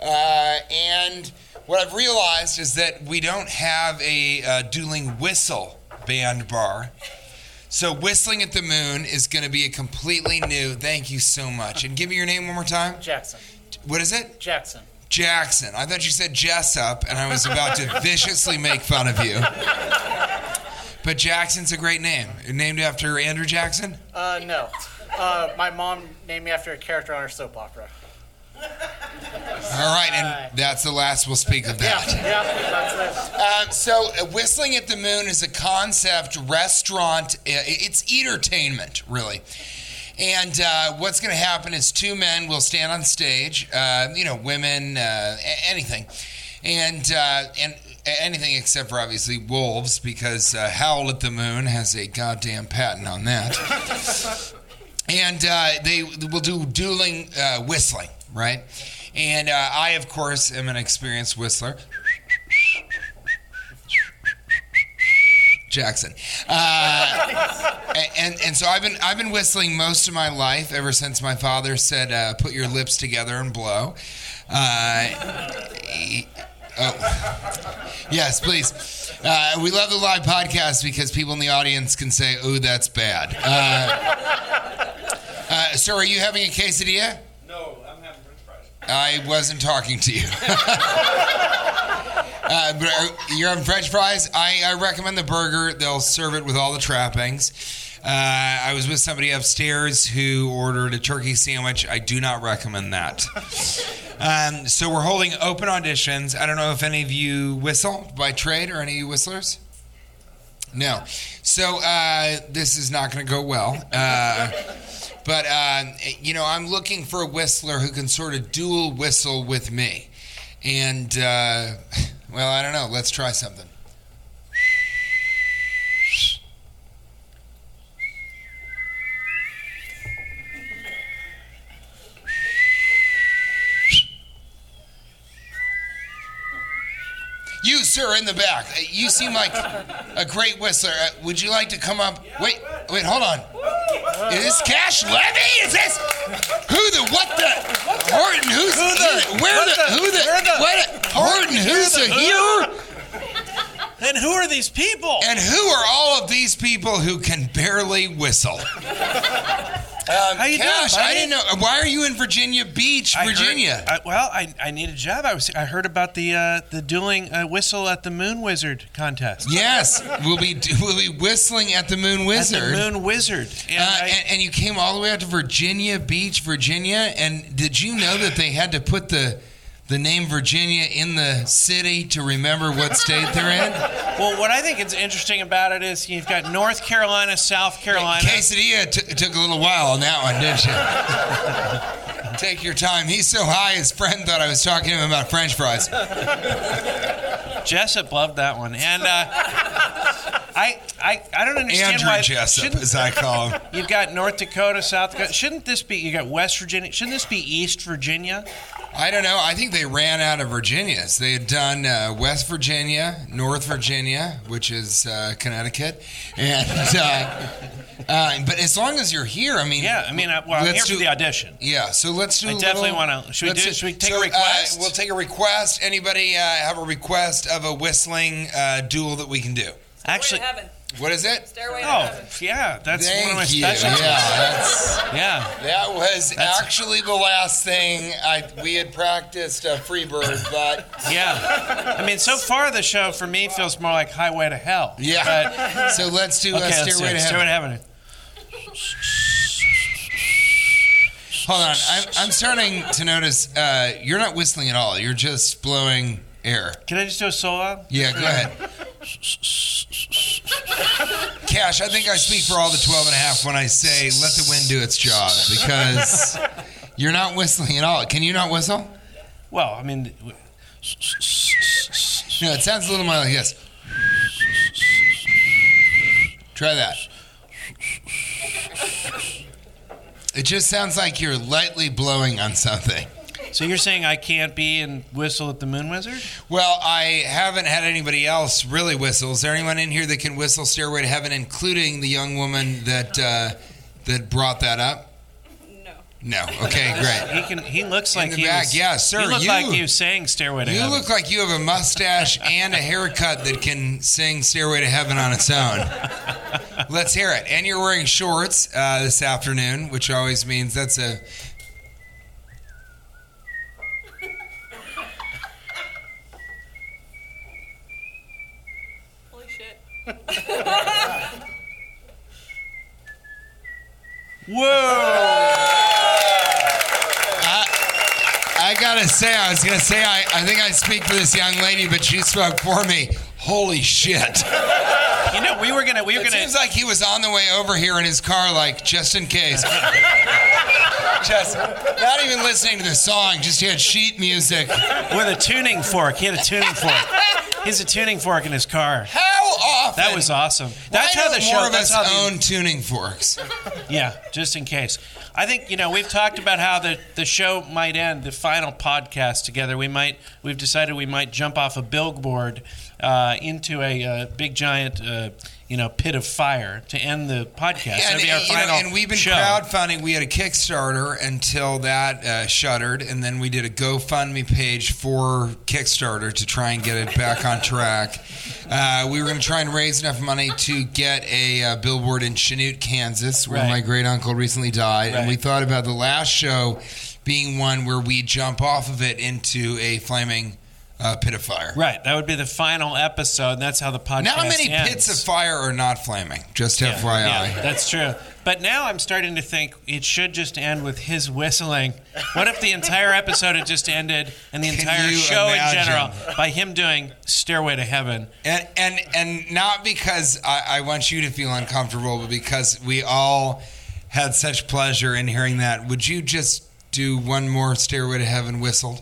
Uh, 0.02 0.60
and 0.72 1.32
what 1.66 1.86
I've 1.86 1.94
realized 1.94 2.60
is 2.60 2.76
that 2.76 3.04
we 3.04 3.20
don't 3.20 3.50
have 3.50 4.02
a 4.02 4.44
uh, 4.44 4.62
dueling 4.64 5.20
whistle 5.20 5.80
band 6.06 6.48
bar. 6.48 6.92
So, 7.70 7.94
Whistling 7.94 8.42
at 8.42 8.54
the 8.54 8.62
Moon 8.62 9.04
is 9.04 9.28
going 9.28 9.44
to 9.44 9.52
be 9.52 9.66
a 9.66 9.70
completely 9.70 10.40
new. 10.40 10.74
Thank 10.74 11.12
you 11.12 11.20
so 11.20 11.52
much. 11.52 11.84
And 11.84 11.98
give 11.98 12.10
me 12.10 12.16
your 12.16 12.26
name 12.26 12.46
one 12.46 12.56
more 12.56 12.64
time. 12.64 13.02
Jackson. 13.02 13.40
What 13.86 14.00
is 14.00 14.14
it? 14.14 14.40
Jackson. 14.40 14.82
Jackson. 15.10 15.70
I 15.76 15.86
thought 15.86 16.04
you 16.06 16.12
said 16.12 16.34
Jessup, 16.34 17.04
and 17.08 17.18
I 17.18 17.28
was 17.28 17.46
about 17.46 17.76
to 17.78 18.00
viciously 18.04 18.58
make 18.58 18.82
fun 18.82 19.08
of 19.08 19.20
you. 19.26 19.40
But 21.04 21.18
Jackson's 21.18 21.72
a 21.72 21.78
great 21.78 22.02
name. 22.02 22.28
Named 22.52 22.80
after 22.80 23.18
Andrew 23.18 23.46
Jackson? 23.46 23.98
Uh, 24.14 24.42
no. 24.46 24.68
Uh, 25.18 25.54
my 25.58 25.70
mom 25.70 26.04
named 26.28 26.46
me 26.46 26.52
after 26.52 26.74
a 26.74 26.78
character 26.78 27.16
on 27.16 27.22
her 27.22 27.30
soap 27.30 27.56
opera. 27.56 27.88
All 28.60 29.96
right, 29.96 30.10
and 30.14 30.58
that's 30.58 30.84
the 30.84 30.92
last 30.92 31.28
we'll 31.28 31.36
speak 31.36 31.68
of 31.68 31.78
that. 31.78 32.08
yeah, 32.08 32.24
yeah 32.24 32.44
that's 32.72 33.30
it. 33.30 33.36
Um, 33.68 33.72
so, 33.72 34.10
uh, 34.20 34.26
Whistling 34.28 34.76
at 34.76 34.88
the 34.88 34.96
Moon 34.96 35.28
is 35.28 35.44
a 35.44 35.48
concept 35.50 36.38
restaurant. 36.48 37.36
uh, 37.36 37.40
It's 37.46 38.04
entertainment, 38.12 39.04
really. 39.08 39.42
And 40.20 40.60
uh, 40.60 40.94
what's 40.94 41.20
going 41.20 41.32
to 41.32 41.38
happen 41.38 41.74
is 41.74 41.92
two 41.92 42.16
men 42.16 42.48
will 42.48 42.62
stand 42.62 42.92
on 42.92 43.04
stage, 43.04 43.68
uh, 43.74 44.08
you 44.16 44.26
know, 44.26 44.36
women, 44.36 44.98
uh, 44.98 45.38
anything, 45.70 46.08
and 46.64 47.12
uh, 47.12 47.44
and 47.60 47.76
anything 48.20 48.56
except 48.56 48.90
for 48.90 49.00
obviously 49.00 49.38
wolves, 49.38 50.00
because 50.00 50.56
uh, 50.56 50.70
Howl 50.70 51.10
at 51.10 51.20
the 51.20 51.30
Moon 51.30 51.66
has 51.66 51.96
a 51.96 52.08
goddamn 52.08 52.66
patent 52.66 53.08
on 53.08 53.26
that. 53.26 53.58
and 55.10 55.46
uh, 55.48 55.70
they 55.84 56.04
will 56.04 56.40
do 56.40 56.66
dueling 56.66 57.30
uh, 57.40 57.62
whistling, 57.64 58.10
right? 58.34 58.62
And 59.16 59.50
uh, 59.50 59.70
I, 59.74 59.92
of 59.92 60.10
course, 60.10 60.52
am 60.52 60.70
an 60.70 60.76
experienced 60.76 61.38
whistler. 61.38 61.78
Jackson. 65.78 66.14
Uh, 66.50 67.78
and 68.18 68.36
and 68.44 68.58
so 68.58 68.66
I've 68.66 68.82
been 68.82 68.98
I've 69.04 69.18
been 69.18 69.30
whistling 69.30 69.78
most 69.78 70.08
of 70.08 70.14
my 70.16 70.30
life 70.30 70.74
ever 70.74 70.92
since 70.92 71.22
my 71.22 71.36
father 71.36 71.78
said, 71.78 72.12
uh, 72.12 72.34
"Put 72.34 72.52
your 72.54 72.68
lips 72.68 72.98
together 72.98 73.36
and 73.38 73.54
blow." 73.54 73.94
Uh, 74.50 75.04
he- 75.88 76.28
oh, 76.80 76.94
yes, 78.12 78.40
please. 78.40 78.74
Uh, 79.24 79.60
we 79.62 79.70
love 79.70 79.90
the 79.92 79.98
live 79.98 80.24
podcast 80.24 80.84
because 80.84 81.12
people 81.12 81.34
in 81.34 81.40
the 81.40 81.50
audience 81.50 81.96
can 81.96 82.10
say, 82.10 82.38
"Oh, 82.42 82.58
that's 82.58 82.88
bad." 82.90 83.36
Uh, 83.44 84.94
uh, 85.50 85.72
sir, 85.76 85.94
are 85.94 86.06
you 86.06 86.20
having 86.20 86.42
a 86.44 86.50
quesadilla? 86.50 87.18
No, 87.48 87.78
I'm 87.88 88.02
having 88.02 88.22
french 88.24 88.40
fries. 88.46 88.66
I 88.90 89.28
wasn't 89.28 89.62
talking 89.62 90.00
to 90.00 90.12
you. 90.12 90.28
uh, 92.50 93.08
you're 93.36 93.50
having 93.50 93.64
French 93.64 93.90
fries. 93.90 94.30
I, 94.34 94.62
I 94.66 94.74
recommend 94.76 95.18
the 95.18 95.24
burger. 95.24 95.78
They'll 95.78 96.00
serve 96.00 96.34
it 96.36 96.46
with 96.46 96.56
all 96.56 96.74
the 96.74 96.80
trappings. 96.80 97.52
Uh, 98.04 98.08
I 98.10 98.74
was 98.74 98.88
with 98.88 99.00
somebody 99.00 99.32
upstairs 99.32 100.06
who 100.06 100.50
ordered 100.52 100.94
a 100.94 101.00
turkey 101.00 101.36
sandwich. 101.36 101.88
I 101.88 102.00
do 102.00 102.22
not 102.22 102.42
recommend 102.42 102.94
that. 102.94 103.26
Um, 104.20 104.68
so 104.68 104.92
we're 104.92 105.04
holding 105.04 105.34
open 105.40 105.70
auditions. 105.70 106.36
I 106.36 106.48
don't 106.48 106.56
know 106.56 106.72
if 106.72 106.82
any 106.82 107.04
of 107.04 107.12
you 107.12 107.54
whistle 107.54 108.12
by 108.18 108.32
trade 108.32 108.72
or 108.72 108.82
any 108.82 108.94
of 108.94 108.98
you 108.98 109.08
whistlers. 109.08 109.60
No. 110.74 111.04
So 111.44 111.80
uh, 111.84 112.38
this 112.50 112.78
is 112.78 112.90
not 112.90 113.12
going 113.12 113.26
to 113.26 113.32
go 113.32 113.44
well. 113.44 113.78
Uh, 113.94 114.52
but, 115.24 115.46
uh, 115.46 115.84
you 116.20 116.34
know, 116.34 116.44
I'm 116.44 116.68
looking 116.68 117.04
for 117.06 117.22
a 117.22 117.28
whistler 117.28 117.78
who 117.78 117.90
can 117.90 118.08
sort 118.08 118.34
of 118.34 118.52
dual 118.52 118.92
whistle 118.92 119.44
with 119.44 119.72
me. 119.72 120.10
And, 120.64 121.16
uh, 121.18 121.74
well, 122.32 122.48
I 122.48 122.62
don't 122.62 122.74
know. 122.74 122.88
Let's 122.90 123.10
try 123.10 123.32
something. 123.32 123.67
You, 137.68 137.84
sir, 137.84 138.16
in 138.16 138.24
the 138.26 138.34
back. 138.34 138.66
uh, 138.72 138.80
You 138.90 139.10
seem 139.10 139.34
like 139.34 139.54
a 140.16 140.26
great 140.26 140.58
whistler. 140.60 140.92
Uh, 140.92 141.10
would 141.24 141.42
you 141.42 141.50
like 141.52 141.68
to 141.70 141.78
come 141.78 142.00
up? 142.00 142.24
Wait, 142.40 142.62
wait, 142.90 143.04
hold 143.04 143.24
on. 143.24 143.40
Is 144.34 144.44
this 144.44 144.62
Cash 144.62 145.04
Levy? 145.04 145.50
Is 145.64 145.74
this 145.74 145.98
who 146.70 146.92
the 146.92 147.04
what 147.12 147.28
the 147.36 147.52
Horton? 148.14 148.50
Who's 148.50 148.74
Who 148.74 148.88
the- 148.96 149.44
where 149.44 149.66
the, 149.66 149.76
the- 149.76 150.00
who 150.00 150.12
the 150.12 150.18
the- 150.18 150.58
what 150.60 151.06
Horton? 151.08 151.56
Who's 151.58 151.92
the 151.94 152.08
here? 152.08 152.70
And 154.00 154.16
who 154.18 154.30
are 154.32 154.48
these 154.48 154.70
people? 154.70 155.20
And 155.26 155.38
who 155.40 155.58
are 155.68 155.84
all 155.90 156.24
of 156.24 156.30
these 156.30 156.56
people 156.56 157.00
who 157.00 157.20
can 157.20 157.50
barely 157.54 158.08
whistle? 158.08 158.60
Um, 160.10 160.38
How 160.38 160.46
you 160.46 160.58
doing, 160.58 160.70
Cash, 160.70 160.96
I 160.98 161.14
didn't 161.14 161.32
know. 161.32 161.42
Why 161.60 161.80
are 161.80 161.88
you 161.88 162.06
in 162.06 162.14
Virginia 162.16 162.64
Beach, 162.66 163.16
I 163.16 163.26
heard- 163.26 163.38
Virginia? 163.38 163.84
I- 163.88 164.00
well, 164.06 164.30
I, 164.32 164.54
I 164.64 164.72
need 164.72 164.90
a 164.90 164.94
job. 164.94 165.26
I 165.26 165.34
was 165.34 165.50
I 165.56 165.66
heard 165.66 165.86
about 165.86 166.14
the 166.16 166.34
uh, 166.36 166.62
the 166.72 166.82
dueling 166.82 167.32
uh, 167.34 167.46
whistle 167.46 167.90
at 167.90 168.04
the 168.04 168.12
Moon 168.12 168.42
Wizard 168.42 168.86
contest. 168.94 169.48
yes, 169.52 170.02
we'll 170.24 170.38
be 170.38 170.58
we'll 170.80 170.96
be 170.98 171.10
whistling 171.10 171.74
at 171.74 171.90
the 171.90 171.98
Moon 171.98 172.22
At 172.22 172.28
Wizard. 172.28 172.74
the 172.74 172.78
Moon 172.92 173.04
Wizard. 173.04 173.50
And 173.70 173.80
Uh, 173.80 173.84
I- 174.04 174.08
and, 174.08 174.32
and 174.34 174.42
you 174.42 174.50
came 174.50 174.78
all 174.78 174.96
the 174.96 175.02
way 175.02 175.12
out 175.12 175.20
to 175.20 175.26
Virginia 175.26 176.00
Beach, 176.00 176.42
Virginia. 176.42 177.14
And 177.18 177.56
did 177.56 177.80
you 177.82 177.96
know 177.96 178.18
that 178.18 178.36
they 178.36 178.52
had 178.52 178.72
to 178.74 178.80
put 178.80 179.10
the 179.10 179.40
the 179.88 179.98
name 179.98 180.26
Virginia 180.28 180.84
in 180.84 181.16
the 181.16 181.46
city 181.46 182.04
to 182.06 182.22
remember 182.22 182.72
what 182.72 182.98
state 182.98 183.34
they're 183.34 183.50
in? 183.50 183.72
well, 184.20 184.38
what 184.40 184.52
I 184.52 184.62
think 184.62 184.80
is 184.86 184.94
interesting 184.94 185.42
about 185.42 185.72
it 185.72 185.82
is 185.82 186.10
you've 186.10 186.28
got 186.28 186.52
North 186.52 186.84
Carolina, 186.84 187.38
South 187.38 187.80
Carolina. 187.80 188.22
Quesadilla 188.28 188.92
t- 188.92 189.14
took 189.16 189.34
a 189.36 189.40
little 189.40 189.60
while 189.60 189.88
on 189.88 190.02
that 190.02 190.24
one, 190.24 190.42
didn't 190.42 190.66
you? 190.66 192.38
Take 192.38 192.64
your 192.64 192.74
time. 192.74 193.08
He's 193.08 193.28
so 193.28 193.44
high, 193.44 193.74
his 193.74 193.92
friend 193.92 194.24
thought 194.26 194.42
I 194.42 194.48
was 194.48 194.64
talking 194.64 194.90
to 194.90 194.98
him 194.98 195.10
about 195.10 195.30
French 195.30 195.56
fries. 195.56 195.88
Jessup 197.66 198.12
loved 198.12 198.36
that 198.36 198.58
one. 198.58 198.76
And 198.76 199.04
uh, 199.04 199.26
I, 200.56 200.80
I, 201.02 201.22
I 201.36 201.46
don't 201.46 201.58
understand 201.58 201.94
Andrew 201.94 202.08
why. 202.08 202.22
Jessup, 202.22 202.76
as 202.76 202.96
I 202.96 203.12
call 203.12 203.50
him. 203.50 203.62
You've 203.74 203.88
got 203.88 204.14
North 204.14 204.38
Dakota, 204.38 204.82
South 204.82 205.12
Dakota. 205.12 205.34
Shouldn't 205.34 205.66
this 205.66 205.84
be? 205.84 205.98
You 205.98 206.12
got 206.12 206.28
West 206.28 206.60
Virginia. 206.60 206.92
Shouldn't 206.92 207.16
this 207.16 207.26
be 207.26 207.38
East 207.38 207.82
Virginia? 207.82 208.46
I 208.98 209.12
don't 209.12 209.22
know. 209.24 209.40
I 209.40 209.54
think 209.54 209.72
they 209.72 209.86
ran 209.86 210.22
out 210.22 210.42
of 210.42 210.50
Virginias. 210.50 211.18
They 211.20 211.34
had 211.34 211.46
done 211.46 211.86
uh, 211.86 212.16
West 212.18 212.48
Virginia, 212.48 213.28
North 213.32 213.66
Virginia, 213.68 214.40
which 214.48 214.72
is 214.72 215.06
uh, 215.06 215.36
Connecticut, 215.40 216.02
and 216.36 216.68
uh, 216.98 217.48
uh, 218.10 218.40
but 218.46 218.58
as 218.60 218.76
long 218.76 218.98
as 218.98 219.14
you're 219.14 219.24
here, 219.26 219.58
I 219.58 219.68
mean, 219.68 219.84
Yeah, 219.84 220.06
I 220.10 220.14
mean, 220.14 220.30
I, 220.30 220.40
well, 220.40 220.56
I'm 220.60 220.64
here 220.66 220.74
Let's 220.74 220.88
for 220.88 220.94
do- 220.94 221.00
the 221.00 221.08
audition. 221.10 221.56
Yeah, 221.62 221.92
so 221.92 222.12
let's 222.12 222.40
do. 222.42 222.50
I 222.50 222.54
a 222.54 222.60
definitely 222.60 222.94
wanna- 222.94 223.32
should 223.34 223.50
we 223.50 223.54
do- 223.54 223.60
should 223.74 223.86
we 223.86 223.94
take 223.94 224.10
a 224.12 224.14
so, 224.16 224.20
uh, 224.20 224.24
request? 224.24 224.80
we'll 224.80 224.90
take 224.90 225.12
a 225.12 225.16
request. 225.16 225.80
Anybody 225.84 226.36
uh, 226.36 226.40
have 226.40 226.78
a 226.80 226.84
request 226.84 227.46
of 227.48 227.66
a 227.66 227.74
whistling 227.74 228.48
uh, 228.56 228.82
duel 228.82 229.16
that 229.18 229.28
we 229.30 229.42
can 229.42 229.54
do? 229.54 229.70
Actually, 230.06 230.40
Stairway 230.40 230.54
to 230.54 230.56
heaven. 230.62 230.70
What 231.00 231.12
is 231.12 231.26
it? 231.26 231.48
Stairway 231.48 231.82
to 231.82 231.88
oh 231.88 231.92
heaven. 232.06 232.26
yeah, 232.42 232.80
that's 232.84 233.08
Thank 233.08 233.24
one 233.26 233.32
of 233.32 233.38
my 233.38 233.42
you. 233.44 233.62
specialties. 233.64 234.00
Yeah, 234.00 234.38
that's, 234.38 234.98
Yeah. 235.14 235.58
that 235.64 235.94
was 235.94 236.30
That's- 236.32 236.62
actually 236.62 237.02
the 237.02 237.14
last 237.14 237.64
thing 237.64 238.14
I 238.24 238.50
we 238.64 238.76
had 238.76 238.94
practiced 238.94 239.66
uh, 239.66 239.78
Freebird, 239.80 240.50
but 240.52 240.90
Yeah. 241.12 241.96
I 242.00 242.06
mean, 242.06 242.18
so 242.20 242.38
far 242.38 242.72
the 242.72 242.82
show 242.82 243.12
for 243.12 243.28
me 243.28 243.48
feels 243.50 243.80
more 243.80 243.92
like 243.92 244.10
Highway 244.12 244.50
to 244.50 244.58
Hell. 244.58 244.96
yeah. 244.98 245.90
so 245.90 246.08
let's 246.08 246.40
do 246.42 246.54
But, 246.54 246.64
uh, 246.64 246.66
okay, 246.68 246.76
let's 246.78 246.86
do 246.86 246.92
Stairway 246.94 247.12
it. 247.12 247.14
to 247.16 247.20
Stairway 247.20 247.46
Heaven. 247.46 247.70
to 247.72 247.76
Heaven. 247.78 247.88
Hold 251.48 251.62
on, 251.62 251.76
I'm, 251.90 252.04
I'm 252.18 252.32
starting 252.32 252.84
to 252.94 253.06
notice 253.06 253.56
uh, 253.56 253.94
you're 254.02 254.20
not 254.20 254.36
whistling 254.36 254.70
at 254.70 254.76
all. 254.76 254.98
You're 255.00 255.14
just 255.14 255.62
blowing 255.62 256.20
air. 256.44 256.74
Can 256.88 256.98
I 256.98 257.06
just 257.06 257.20
do 257.20 257.28
a 257.28 257.32
solo? 257.32 257.86
Yeah, 257.90 258.12
go 258.14 258.20
ahead. 258.20 258.70
Cash, 261.48 261.82
I 261.82 261.88
think 261.88 262.08
I 262.08 262.16
speak 262.18 262.44
for 262.44 262.56
all 262.56 262.72
the 262.72 262.78
12 262.78 263.08
and 263.08 263.14
a 263.14 263.18
half 263.18 263.46
when 263.46 263.56
I 263.56 263.68
say 263.68 264.10
let 264.22 264.34
the 264.34 264.46
wind 264.50 264.68
do 264.68 264.80
its 264.82 264.98
job 264.98 265.32
because 265.50 266.38
you're 266.96 267.12
not 267.12 267.36
whistling 267.36 267.78
at 267.78 267.84
all. 267.84 268.06
Can 268.06 268.24
you 268.24 268.34
not 268.34 268.52
whistle? 268.52 268.88
Well, 269.52 269.74
I 269.74 269.84
mean, 269.84 270.12
No, 272.42 272.52
it 272.54 272.62
sounds 272.62 272.88
a 272.88 272.92
little 272.92 273.06
more 273.06 273.16
like 273.16 273.32
this. 273.32 273.56
Try 276.54 276.76
that. 276.76 276.96
It 280.36 280.44
just 280.44 280.68
sounds 280.68 280.98
like 280.98 281.20
you're 281.22 281.38
lightly 281.38 281.90
blowing 281.90 282.40
on 282.40 282.56
something. 282.56 283.08
So 283.52 283.64
you're 283.66 283.78
saying 283.78 284.06
I 284.06 284.16
can't 284.16 284.56
be 284.56 284.80
and 284.82 285.04
whistle 285.14 285.50
at 285.50 285.60
the 285.60 285.66
Moon 285.66 285.90
Wizard? 285.90 286.22
Well, 286.50 286.80
I 286.84 287.24
haven't 287.28 287.66
had 287.68 287.84
anybody 287.84 288.26
else 288.28 288.66
really 288.66 288.96
whistle. 288.96 289.32
Is 289.32 289.42
there 289.42 289.54
anyone 289.56 289.78
in 289.80 289.92
here 289.92 290.06
that 290.06 290.18
can 290.20 290.36
whistle 290.36 290.66
"Stairway 290.66 291.02
to 291.02 291.08
Heaven," 291.08 291.32
including 291.32 292.02
the 292.02 292.08
young 292.10 292.38
woman 292.38 292.84
that 292.86 293.18
uh, 293.20 293.50
that 294.06 294.30
brought 294.30 294.60
that 294.62 294.80
up? 294.80 295.14
No. 295.84 295.92
No. 296.22 296.46
Okay, 296.66 296.94
great. 297.00 297.36
He 297.36 297.42
can. 297.44 297.58
He 297.60 297.84
looks 297.84 298.16
like 298.16 298.32
the 298.32 298.38
he 298.38 298.44
back, 298.46 298.64
was, 298.66 298.76
yeah, 298.76 298.98
sir, 298.98 299.22
He 299.22 299.28
looked 299.28 299.42
you- 299.44 299.50
like 299.50 299.66
he 299.68 299.82
was 299.82 299.94
saying 299.94 300.28
"Stairway 300.28 300.66
to 300.66 300.72
You 300.74 300.80
Heaven." 300.82 300.98
look 300.98 301.10
like 301.10 301.32
you 301.32 301.40
have 301.46 301.60
a 301.60 301.64
mustache 301.64 302.40
and 302.44 302.74
a 302.74 302.78
haircut 302.78 303.46
that 303.46 303.62
can 303.62 304.02
sing 304.02 304.44
"Stairway 304.44 304.82
to 304.82 304.88
Heaven" 304.88 305.18
on 305.18 305.32
its 305.34 305.50
own. 305.50 305.80
Let's 306.90 307.14
hear 307.14 307.32
it. 307.32 307.46
And 307.50 307.66
you're 307.66 307.80
wearing 307.80 308.06
shorts 308.06 308.70
uh, 308.76 309.04
this 309.04 309.22
afternoon, 309.22 309.90
which 309.90 310.10
always 310.12 310.46
means 310.46 310.74
that's 310.74 310.98
a. 310.98 311.20
Whoa! 324.48 324.64
I 328.60 328.76
gotta 328.80 329.08
say, 329.08 329.34
I 329.34 329.50
was 329.50 329.64
gonna 329.64 329.80
say, 329.80 330.04
I, 330.04 330.24
I 330.34 330.46
think 330.46 330.62
I 330.62 330.72
speak 330.72 331.04
for 331.04 331.14
this 331.14 331.36
young 331.36 331.56
lady, 331.56 331.88
but 331.88 332.04
she 332.04 332.22
spoke 332.22 332.60
for 332.60 332.84
me. 332.86 333.10
Holy 333.48 333.82
shit. 333.82 334.44
You 335.34 335.42
know, 335.42 335.58
we 335.62 335.72
were 335.72 335.84
gonna. 335.86 336.04
We 336.04 336.16
were 336.16 336.22
It 336.22 336.26
gonna. 336.26 336.38
seems 336.40 336.54
like 336.56 336.70
he 336.72 336.84
was 336.84 337.02
on 337.02 337.22
the 337.22 337.32
way 337.32 337.48
over 337.58 337.76
here 337.78 337.98
in 337.98 338.06
his 338.06 338.20
car, 338.22 338.54
like 338.54 338.84
just 338.84 339.16
in 339.16 339.26
case. 339.28 339.64
just 341.28 341.58
not 341.58 342.24
even 342.24 342.40
listening 342.44 342.78
to 342.80 342.84
the 342.84 342.96
song, 342.96 343.38
just 343.42 343.60
he 343.60 343.68
had 343.68 343.80
sheet 343.80 344.20
music. 344.20 344.68
with 344.68 345.28
a 345.28 345.36
tuning 345.40 345.82
fork. 345.82 346.18
He 346.18 346.26
had 346.26 346.36
a 346.36 346.44
tuning 346.44 346.74
fork. 346.74 346.94
He 347.64 347.70
has 347.70 347.80
a 347.82 347.86
tuning 347.86 348.20
fork 348.20 348.46
in 348.46 348.52
his 348.52 348.66
car. 348.66 349.04
How 349.06 349.20
often? 349.60 350.04
That 350.04 350.16
was 350.16 350.30
awesome. 350.30 350.72
That's 350.92 351.14
how 351.16 351.28
the 351.30 351.40
more 351.40 351.54
show. 351.62 351.66
of 351.68 351.72
That's 351.72 351.92
us 351.94 351.96
how 351.96 352.04
the, 352.04 352.34
own 352.34 352.40
tuning 352.40 352.82
forks. 352.82 353.38
Yeah, 353.90 354.14
just 354.32 354.56
in 354.56 354.66
case. 354.66 354.98
I 355.36 355.46
think 355.46 355.70
you 355.70 355.78
know 355.78 355.92
we've 355.92 356.08
talked 356.10 356.40
about 356.40 356.60
how 356.60 356.80
the 356.80 356.98
the 357.16 357.26
show 357.26 357.64
might 357.72 357.96
end. 357.96 358.24
The 358.24 358.32
final 358.32 358.72
podcast 358.72 359.46
together, 359.46 359.78
we 359.78 359.88
might 359.88 360.18
we've 360.44 360.58
decided 360.58 360.96
we 360.96 361.06
might 361.06 361.32
jump 361.32 361.58
off 361.58 361.78
a 361.78 361.82
billboard 361.84 362.64
uh, 363.00 363.37
into 363.42 363.82
a 363.82 364.04
uh, 364.04 364.26
big 364.38 364.56
giant 364.56 365.02
uh, 365.02 365.30
you 365.68 365.76
know 365.78 365.90
pit 365.90 366.16
of 366.16 366.26
fire 366.26 366.82
to 366.90 366.98
end 366.98 367.30
the 367.30 367.48
podcast. 367.58 368.14
Our 368.14 368.20
you 368.20 368.28
know, 368.28 368.74
and 368.74 368.94
we've 368.94 369.10
been 369.10 369.18
show. 369.18 369.32
crowdfunding. 369.32 370.02
We 370.02 370.14
had 370.14 370.24
a 370.24 370.28
Kickstarter 370.28 371.16
until 371.22 371.80
that 371.80 372.24
uh, 372.24 372.48
shuttered, 372.48 373.02
and 373.02 373.24
then 373.24 373.40
we 373.40 373.50
did 373.50 373.66
a 373.66 373.70
GoFundMe 373.70 374.48
page 374.48 374.94
for 374.94 375.50
Kickstarter 375.66 376.32
to 376.34 376.46
try 376.46 376.72
and 376.72 376.84
get 376.84 376.98
it 377.10 377.16
back 377.18 377.46
on 377.46 377.62
track. 377.62 378.24
Uh, 378.70 379.08
we 379.10 379.22
were 379.22 379.28
going 379.30 379.40
to 379.40 379.46
try 379.46 379.62
and 379.62 379.74
raise 379.74 380.02
enough 380.02 380.20
money 380.20 380.50
to 380.58 380.84
get 380.84 381.24
a 381.32 381.64
uh, 381.64 381.76
billboard 381.78 382.22
in 382.22 382.34
Chanute, 382.34 382.82
Kansas, 382.82 383.48
where 383.48 383.62
Right. 383.62 383.70
my 383.70 383.80
great 383.80 384.06
uncle 384.06 384.36
recently 384.36 384.72
died, 384.72 385.14
and 385.14 385.26
we 385.26 385.38
thought 385.38 385.64
about 385.64 385.86
the 385.86 385.94
last 385.94 386.28
show 386.30 386.82
being 387.24 387.60
one 387.60 387.86
where 387.86 388.00
we 388.02 388.22
jump 388.24 388.62
off 388.62 388.90
of 388.90 389.02
it 389.02 389.20
into 389.20 389.78
a 389.80 390.00
flaming 390.00 390.58
uh, 391.00 391.16
pit 391.18 391.34
of 391.34 391.42
fire. 391.44 391.74
Right, 391.76 392.04
that 392.04 392.16
would 392.16 392.26
be 392.26 392.36
the 392.36 392.46
final 392.46 392.96
episode. 392.96 393.54
And 393.54 393.62
that's 393.62 393.80
how 393.80 393.92
the 393.92 394.00
podcast. 394.00 394.24
Now, 394.24 394.44
many 394.44 394.70
ends. 394.70 394.90
pits 394.90 395.08
of 395.14 395.26
fire 395.26 395.56
are 395.56 395.74
not 395.74 396.04
flaming? 396.04 396.44
Just 396.54 396.82
Yeah, 396.82 396.94
FYI. 397.00 397.26
yeah, 397.28 397.62
that's 397.62 397.90
true. 397.90 398.14
But 398.44 398.62
now 398.62 398.86
I'm 398.86 398.98
starting 398.98 399.36
to 399.36 399.42
think 399.42 399.76
it 399.88 400.04
should 400.06 400.34
just 400.34 400.58
end 400.58 400.84
with 400.84 400.98
his 401.00 401.30
whistling. 401.30 401.94
What 402.34 402.48
if 402.48 402.62
the 402.62 402.72
entire 402.72 403.12
episode 403.12 403.56
had 403.58 403.66
just 403.68 403.90
ended 403.90 404.34
and 404.54 404.64
the 404.64 404.70
Can 404.70 404.80
entire 404.80 405.12
show 405.12 405.48
imagine? 405.50 405.80
in 405.80 405.86
general 405.86 406.36
by 406.38 406.50
him 406.50 406.74
doing 406.74 407.12
Stairway 407.26 407.76
to 407.76 407.84
Heaven? 407.84 408.28
And 408.46 408.68
and 408.78 409.00
and 409.14 409.52
not 409.52 409.84
because 409.84 410.40
I, 410.46 410.62
I 410.68 410.82
want 410.82 411.12
you 411.12 411.22
to 411.24 411.30
feel 411.30 411.54
uncomfortable, 411.54 412.20
but 412.20 412.30
because 412.30 412.80
we 412.84 413.04
all 413.04 413.62
had 414.08 414.34
such 414.34 414.68
pleasure 414.68 415.14
in 415.14 415.28
hearing 415.28 415.58
that. 415.58 415.88
Would 415.90 416.08
you 416.08 416.22
just 416.22 416.64
do 416.92 417.18
one 417.18 417.50
more 417.50 417.76
Stairway 417.76 418.18
to 418.20 418.26
Heaven 418.26 418.62
whistled? 418.62 419.02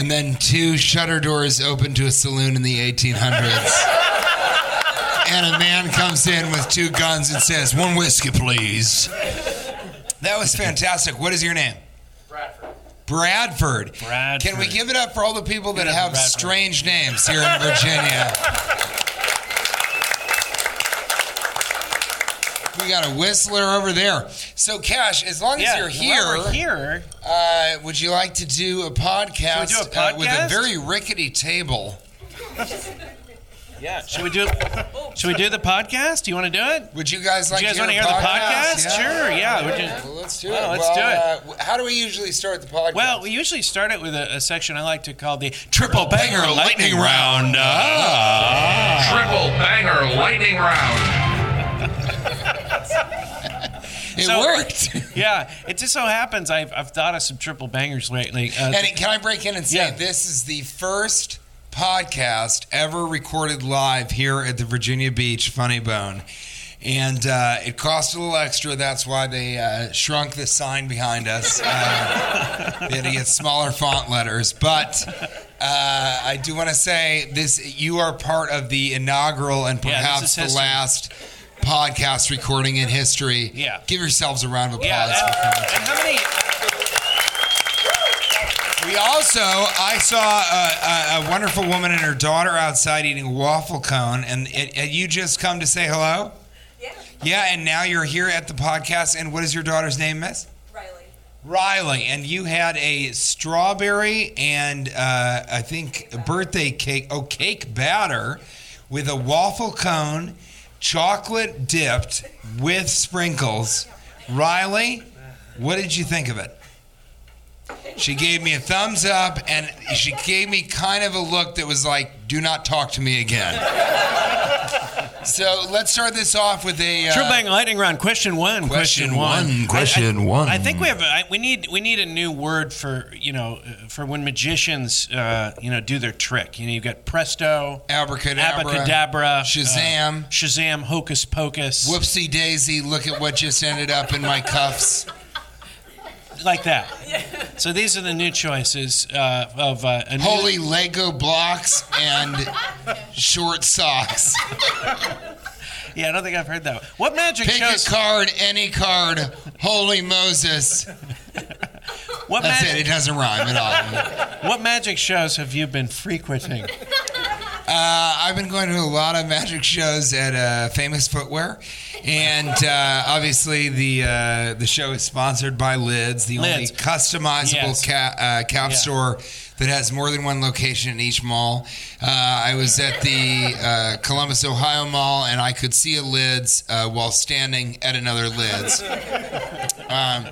And 0.00 0.10
then 0.10 0.34
two 0.36 0.78
shutter 0.78 1.20
doors 1.20 1.60
open 1.60 1.92
to 1.92 2.06
a 2.06 2.10
saloon 2.10 2.56
in 2.56 2.62
the 2.62 2.78
1800s. 2.90 3.86
and 5.28 5.54
a 5.54 5.58
man 5.58 5.90
comes 5.90 6.26
in 6.26 6.50
with 6.50 6.66
two 6.70 6.88
guns 6.88 7.30
and 7.30 7.42
says, 7.42 7.74
One 7.74 7.96
whiskey, 7.96 8.30
please. 8.30 9.08
That 10.22 10.38
was 10.38 10.54
fantastic. 10.54 11.20
What 11.20 11.34
is 11.34 11.44
your 11.44 11.52
name? 11.52 11.74
Bradford. 12.30 12.70
Bradford. 13.04 13.92
Bradford. 13.98 14.40
Can 14.50 14.58
we 14.58 14.68
give 14.68 14.88
it 14.88 14.96
up 14.96 15.12
for 15.12 15.22
all 15.22 15.34
the 15.34 15.42
people 15.42 15.74
that 15.74 15.82
Give 15.84 15.88
it 15.92 15.94
up 15.94 16.02
have 16.02 16.12
Bradford. 16.12 16.30
strange 16.40 16.82
names 16.86 17.26
here 17.26 17.42
in 17.42 17.60
Virginia? 17.60 18.32
We 22.78 22.88
got 22.88 23.06
a 23.06 23.10
whistler 23.10 23.62
over 23.62 23.92
there. 23.92 24.28
So, 24.54 24.78
Cash, 24.78 25.24
as 25.24 25.40
long 25.42 25.60
as 25.60 25.76
you're 25.76 25.88
here, 25.88 26.50
here. 26.50 27.02
uh, 27.26 27.76
would 27.82 28.00
you 28.00 28.10
like 28.10 28.34
to 28.34 28.46
do 28.46 28.82
a 28.86 28.90
podcast, 28.90 29.68
do 29.70 29.76
a 29.78 30.00
Uh, 30.02 30.16
with 30.16 30.28
a 30.28 30.48
very 30.48 30.78
rickety 30.78 31.30
table? 31.30 31.98
Yeah. 33.80 34.04
Should 34.04 34.24
we 34.24 34.28
do? 34.30 34.46
Should 35.14 35.28
we 35.28 35.34
do 35.34 35.48
the 35.48 35.58
podcast? 35.58 36.24
Do 36.24 36.30
you 36.30 36.34
want 36.34 36.52
to 36.52 36.58
do 36.58 36.62
it? 36.62 36.90
Would 36.94 37.10
you 37.10 37.20
guys 37.20 37.50
like 37.50 37.60
Do 37.60 37.64
you 37.64 37.70
guys 37.70 37.76
to 37.76 37.80
want 37.80 37.88
to 37.90 37.94
hear 37.94 38.02
hear 38.02 38.12
the 38.12 38.18
a 38.18 38.20
podcast? 38.20 38.84
Yeah. 38.84 38.90
Sure. 38.90 39.30
Yeah. 39.30 39.64
Would 39.64 39.78
you- 39.80 39.86
Well, 40.10 40.14
let's 40.20 40.38
do 40.40 40.50
Well, 40.50 40.72
it. 40.74 40.78
let's 40.80 40.94
do 40.94 41.00
Uh, 41.00 41.56
how 41.58 41.78
do 41.78 41.84
we 41.84 41.94
usually 41.94 42.30
start 42.30 42.60
the 42.60 42.66
podcast? 42.68 42.92
Well, 42.94 43.22
we 43.22 43.30
usually 43.30 43.62
start 43.62 43.90
it 43.90 44.02
with 44.02 44.14
a, 44.14 44.36
a 44.36 44.40
section 44.42 44.76
I 44.76 44.82
like 44.82 45.04
to 45.04 45.14
call 45.14 45.38
the 45.38 45.48
Triple 45.70 46.04
Banger 46.06 46.50
Lightning 46.52 46.94
Round. 46.94 47.56
Ah. 47.58 49.08
Triple 49.10 49.48
banger 49.58 50.14
lightning 50.14 50.56
round. 50.56 51.39
It 54.16 54.24
so- 54.24 54.40
worked. 54.40 54.96
Yeah, 55.16 55.50
it 55.68 55.76
just 55.76 55.92
so 55.92 56.00
happens 56.00 56.50
I've, 56.50 56.72
I've 56.74 56.92
thought 56.92 57.14
of 57.14 57.22
some 57.22 57.36
triple 57.36 57.66
bangers 57.66 58.10
lately. 58.10 58.52
Uh, 58.58 58.72
and 58.72 58.96
can 58.96 59.10
I 59.10 59.18
break 59.18 59.44
in 59.44 59.54
and 59.56 59.66
say 59.66 59.78
Yeah. 59.78 59.90
this 59.90 60.24
is 60.26 60.44
the 60.44 60.60
first 60.62 61.40
podcast 61.72 62.66
ever 62.72 63.04
recorded 63.06 63.62
live 63.62 64.10
here 64.12 64.40
at 64.40 64.56
the 64.56 64.64
Virginia 64.64 65.10
Beach 65.10 65.50
Funny 65.50 65.78
Bone. 65.80 66.22
And 66.82 67.26
uh, 67.26 67.56
it 67.66 67.76
cost 67.76 68.14
a 68.14 68.18
little 68.18 68.36
extra. 68.36 68.76
That's 68.76 69.06
why 69.06 69.26
they 69.26 69.58
uh, 69.58 69.92
shrunk 69.92 70.34
the 70.36 70.46
sign 70.46 70.88
behind 70.88 71.28
us. 71.28 71.60
Uh, 71.62 72.86
they 72.88 72.96
had 72.96 73.04
to 73.04 73.10
get 73.10 73.26
smaller 73.26 73.70
font 73.72 74.08
letters. 74.08 74.54
But 74.54 75.06
uh, 75.60 76.20
I 76.24 76.38
do 76.42 76.54
want 76.54 76.70
to 76.70 76.74
say 76.74 77.30
this: 77.34 77.78
you 77.78 77.98
are 77.98 78.14
part 78.14 78.48
of 78.50 78.70
the 78.70 78.94
inaugural 78.94 79.66
and 79.66 79.82
perhaps 79.82 80.22
is 80.22 80.34
the 80.36 80.42
history. 80.42 80.58
last 80.58 81.12
podcast 81.62 82.30
recording 82.30 82.76
in 82.76 82.88
history. 82.88 83.50
Yeah. 83.54 83.80
Give 83.86 84.00
yourselves 84.00 84.44
a 84.44 84.48
round 84.48 84.72
of 84.74 84.80
applause. 84.80 85.10
Yeah. 85.10 85.30
for 85.30 85.46
And, 85.46 85.66
and 85.74 85.84
how 85.84 86.02
many? 86.02 86.18
We 88.86 88.96
also, 88.96 89.40
I 89.40 89.98
saw 89.98 90.18
a, 90.18 91.22
a, 91.22 91.26
a 91.26 91.30
wonderful 91.30 91.66
woman 91.68 91.92
and 91.92 92.00
her 92.00 92.14
daughter 92.14 92.50
outside 92.50 93.04
eating 93.04 93.26
a 93.26 93.30
waffle 93.30 93.80
cone, 93.80 94.24
and 94.24 94.48
it, 94.48 94.74
had 94.74 94.88
you 94.88 95.06
just 95.06 95.38
come 95.38 95.60
to 95.60 95.66
say 95.66 95.86
hello? 95.86 96.32
Yeah, 96.80 96.94
Yeah, 97.22 97.44
and 97.50 97.64
now 97.64 97.82
you're 97.82 98.04
here 98.04 98.28
at 98.28 98.48
the 98.48 98.54
podcast. 98.54 99.16
And 99.20 99.34
what 99.34 99.44
is 99.44 99.54
your 99.54 99.62
daughter's 99.62 99.98
name, 99.98 100.20
Miss? 100.20 100.46
Riley. 100.74 101.04
Riley. 101.44 102.04
And 102.04 102.24
you 102.24 102.44
had 102.44 102.78
a 102.78 103.12
strawberry 103.12 104.32
and 104.38 104.88
uh, 104.88 105.42
I 105.52 105.60
think 105.60 106.08
a 106.14 106.18
birthday 106.18 106.70
cake, 106.70 107.08
oh, 107.10 107.22
cake 107.22 107.74
batter 107.74 108.40
with 108.88 109.08
a 109.08 109.16
waffle 109.16 109.72
cone, 109.72 110.34
chocolate 110.80 111.68
dipped 111.68 112.24
with 112.58 112.88
sprinkles. 112.88 113.86
Riley, 114.30 115.02
what 115.58 115.76
did 115.76 115.96
you 115.96 116.04
think 116.04 116.28
of 116.28 116.38
it? 116.38 116.56
She 117.96 118.14
gave 118.14 118.42
me 118.42 118.54
a 118.54 118.58
thumbs 118.58 119.04
up 119.04 119.38
and 119.48 119.70
she 119.94 120.12
gave 120.24 120.48
me 120.48 120.62
kind 120.62 121.04
of 121.04 121.14
a 121.14 121.20
look 121.20 121.56
that 121.56 121.66
was 121.66 121.84
like, 121.86 122.26
do 122.26 122.40
not 122.40 122.64
talk 122.64 122.92
to 122.92 123.00
me 123.00 123.20
again. 123.20 123.54
So 125.24 125.64
let's 125.70 125.90
start 125.90 126.14
this 126.14 126.34
off 126.34 126.64
with 126.64 126.80
a. 126.80 127.08
Uh, 127.08 127.12
True 127.12 127.22
Bang 127.24 127.46
Lightning 127.46 127.78
Round. 127.78 127.98
Question 127.98 128.36
one. 128.36 128.68
Question 128.68 129.14
one, 129.14 129.66
question 129.66 130.18
I, 130.18 130.22
I, 130.22 130.24
one. 130.24 130.48
I 130.48 130.58
think 130.58 130.80
we 130.80 130.88
have. 130.88 131.00
I, 131.00 131.24
we 131.30 131.38
need. 131.38 131.68
We 131.70 131.80
need 131.80 131.98
a 131.98 132.06
new 132.06 132.30
word 132.32 132.72
for 132.72 133.10
you 133.14 133.32
know 133.32 133.60
uh, 133.64 133.88
for 133.88 134.06
when 134.06 134.24
magicians 134.24 135.10
uh, 135.10 135.54
you 135.60 135.70
know 135.70 135.80
do 135.80 135.98
their 135.98 136.12
trick. 136.12 136.58
You 136.58 136.66
know, 136.66 136.72
you've 136.72 136.84
got 136.84 137.04
presto, 137.04 137.82
Abracadabra. 137.88 138.60
abracadabra, 138.60 139.42
Shazam. 139.44 140.24
uh, 140.24 140.28
Shazam, 140.28 140.82
hocus 140.82 141.24
pocus, 141.24 141.90
Whoopsie 141.90 142.30
daisy, 142.30 142.80
look 142.80 143.06
at 143.06 143.20
what 143.20 143.36
just 143.36 143.62
ended 143.62 143.90
up 143.90 144.12
in 144.12 144.22
my 144.22 144.40
cuffs. 144.40 145.06
Like 146.44 146.64
that. 146.64 146.88
So 147.60 147.72
these 147.72 147.96
are 147.96 148.00
the 148.00 148.14
new 148.14 148.30
choices 148.30 149.06
uh, 149.12 149.50
of 149.56 149.84
uh, 149.84 150.02
a 150.06 150.16
new- 150.18 150.22
Holy 150.22 150.58
Lego 150.58 151.12
blocks 151.12 151.82
and 152.00 152.36
short 153.12 153.64
socks. 153.64 154.34
Yeah, 155.96 156.08
I 156.08 156.12
don't 156.12 156.22
think 156.22 156.36
I've 156.36 156.46
heard 156.46 156.64
that. 156.64 156.82
One. 156.82 156.84
What 156.98 157.16
magic 157.16 157.46
Pick 157.48 157.56
shows? 157.56 157.86
a 157.86 157.90
card, 157.90 158.32
any 158.38 158.70
card. 158.70 159.18
Holy 159.60 160.00
Moses. 160.02 160.86
What 162.28 162.42
That's 162.44 162.62
magic? 162.62 162.80
it. 162.80 162.86
It 162.86 162.90
doesn't 162.90 163.16
rhyme 163.16 163.48
at 163.48 163.56
all. 164.42 164.48
What 164.48 164.62
magic 164.62 164.98
shows 164.98 165.36
have 165.36 165.52
you 165.52 165.66
been 165.66 165.88
frequenting? 165.88 166.64
Uh, 167.72 168.16
I've 168.22 168.34
been 168.34 168.48
going 168.48 168.68
to 168.68 168.76
a 168.78 168.80
lot 168.80 169.14
of 169.14 169.28
magic 169.28 169.62
shows 169.62 170.12
at 170.12 170.34
uh, 170.34 170.70
Famous 170.70 171.06
Footwear, 171.06 171.60
and 172.04 172.48
uh, 172.64 173.04
obviously 173.06 173.68
the 173.68 174.02
uh, 174.02 174.54
the 174.54 174.66
show 174.66 174.90
is 174.90 175.02
sponsored 175.04 175.56
by 175.56 175.76
Lids, 175.76 176.26
the 176.26 176.38
only 176.38 176.66
customizable 176.66 177.52
Yes. 177.52 177.86
ca- 177.86 178.14
uh, 178.18 178.44
cap 178.44 178.70
Yeah. 178.72 178.76
store 178.76 179.18
that 179.58 179.68
has 179.68 179.92
more 179.92 180.10
than 180.10 180.24
one 180.24 180.40
location 180.40 180.90
in 180.90 181.00
each 181.00 181.22
mall. 181.22 181.64
Uh, 182.02 182.06
I 182.46 182.54
was 182.56 182.80
at 182.80 183.02
the 183.02 183.54
uh, 183.62 183.96
Columbus, 184.02 184.44
Ohio 184.44 184.86
mall, 184.86 185.26
and 185.26 185.40
I 185.40 185.52
could 185.52 185.72
see 185.72 185.96
a 185.96 186.02
Lids 186.02 186.64
uh, 186.68 186.88
while 186.88 187.12
standing 187.12 187.78
at 187.82 187.94
another 187.94 188.28
Lids. 188.30 188.82
Um, 189.88 190.26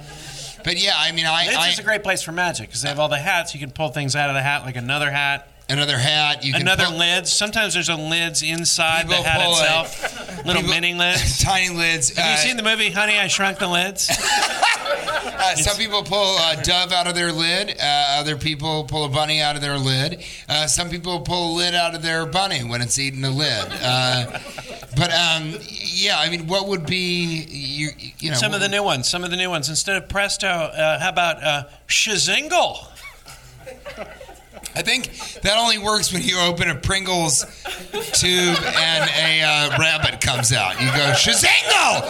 but 0.64 0.76
yeah, 0.76 0.95
I 0.97 1.12
mean, 1.12 1.26
I, 1.26 1.45
It's 1.47 1.57
I 1.57 1.66
just 1.68 1.78
a 1.78 1.85
great 1.85 2.02
place 2.02 2.21
for 2.23 2.33
magic 2.33 2.68
because 2.68 2.83
they 2.83 2.88
have 2.88 2.99
all 2.99 3.09
the 3.09 3.16
hats. 3.18 3.54
You 3.54 3.61
can 3.61 3.71
pull 3.71 3.90
things 3.90 4.16
out 4.16 4.28
of 4.28 4.35
the 4.35 4.42
hat, 4.42 4.64
like 4.64 4.75
another 4.76 5.11
hat, 5.11 5.49
another 5.69 5.99
hat. 5.99 6.45
You 6.45 6.53
can 6.53 6.63
another 6.63 6.85
pull- 6.87 6.99
lids. 6.99 7.33
Sometimes 7.33 7.75
there's 7.75 7.89
a 7.89 7.97
lids 7.97 8.43
inside 8.43 9.09
the 9.09 9.17
hat 9.17 9.41
a- 9.47 9.51
itself. 9.51 10.45
Little 10.47 10.63
people- 10.63 10.75
mini 10.75 10.95
lids. 10.95 11.39
tiny 11.43 11.69
lids. 11.75 12.17
Have 12.17 12.27
you 12.27 12.33
Uh, 12.33 12.37
seen 12.37 12.57
the 12.57 12.63
movie 12.63 12.91
Honey, 12.91 13.19
I 13.19 13.29
Shrunk 13.29 13.59
the 13.59 13.69
Lids? 13.69 14.11
Uh, 15.41 15.55
some 15.55 15.77
people 15.77 16.03
pull 16.03 16.37
a 16.37 16.61
dove 16.65 16.91
out 16.91 17.07
of 17.07 17.15
their 17.15 17.31
lid. 17.31 17.71
Uh, 17.81 18.17
other 18.19 18.37
people 18.37 18.83
pull 18.85 19.05
a 19.05 19.09
bunny 19.09 19.41
out 19.41 19.55
of 19.55 19.63
their 19.63 19.79
lid. 19.79 20.25
Uh, 20.49 20.67
some 20.67 20.91
people 20.91 21.21
pull 21.21 21.53
a 21.53 21.57
lid 21.57 21.77
out 21.77 21.95
of 21.95 22.03
their 22.03 22.27
bunny 22.27 22.65
when 22.65 22.83
it's 22.83 22.99
eating 22.99 23.23
a 23.25 23.31
lid. 23.31 23.65
Uh, 23.81 24.39
but 24.97 25.13
um, 25.15 25.55
yeah, 25.71 26.19
I 26.19 26.29
mean, 26.29 26.49
what 26.49 26.67
would 26.67 26.87
be 26.87 27.45
you? 27.49 27.91
You 28.19 28.31
know, 28.33 28.37
Some 28.37 28.53
of 28.53 28.61
the 28.61 28.69
new 28.69 28.83
ones. 28.83 29.09
Some 29.09 29.23
of 29.23 29.31
the 29.31 29.37
new 29.37 29.49
ones. 29.49 29.69
Instead 29.69 30.03
of 30.03 30.09
Presto, 30.09 30.49
uh, 30.49 30.99
how 30.99 31.09
about 31.11 31.43
uh, 31.43 31.65
Shazingle? 31.87 32.89
I 34.75 34.83
think 34.83 35.11
that 35.43 35.57
only 35.59 35.79
works 35.79 36.13
when 36.13 36.23
you 36.23 36.39
open 36.41 36.69
a 36.69 36.75
Pringles 36.75 37.45
tube 38.13 38.57
and 38.65 39.11
a 39.19 39.43
uh, 39.43 39.79
rabbit 39.79 40.21
comes 40.21 40.53
out. 40.53 40.81
You 40.81 40.87
go 40.89 41.13
Shazangle. 41.13 42.03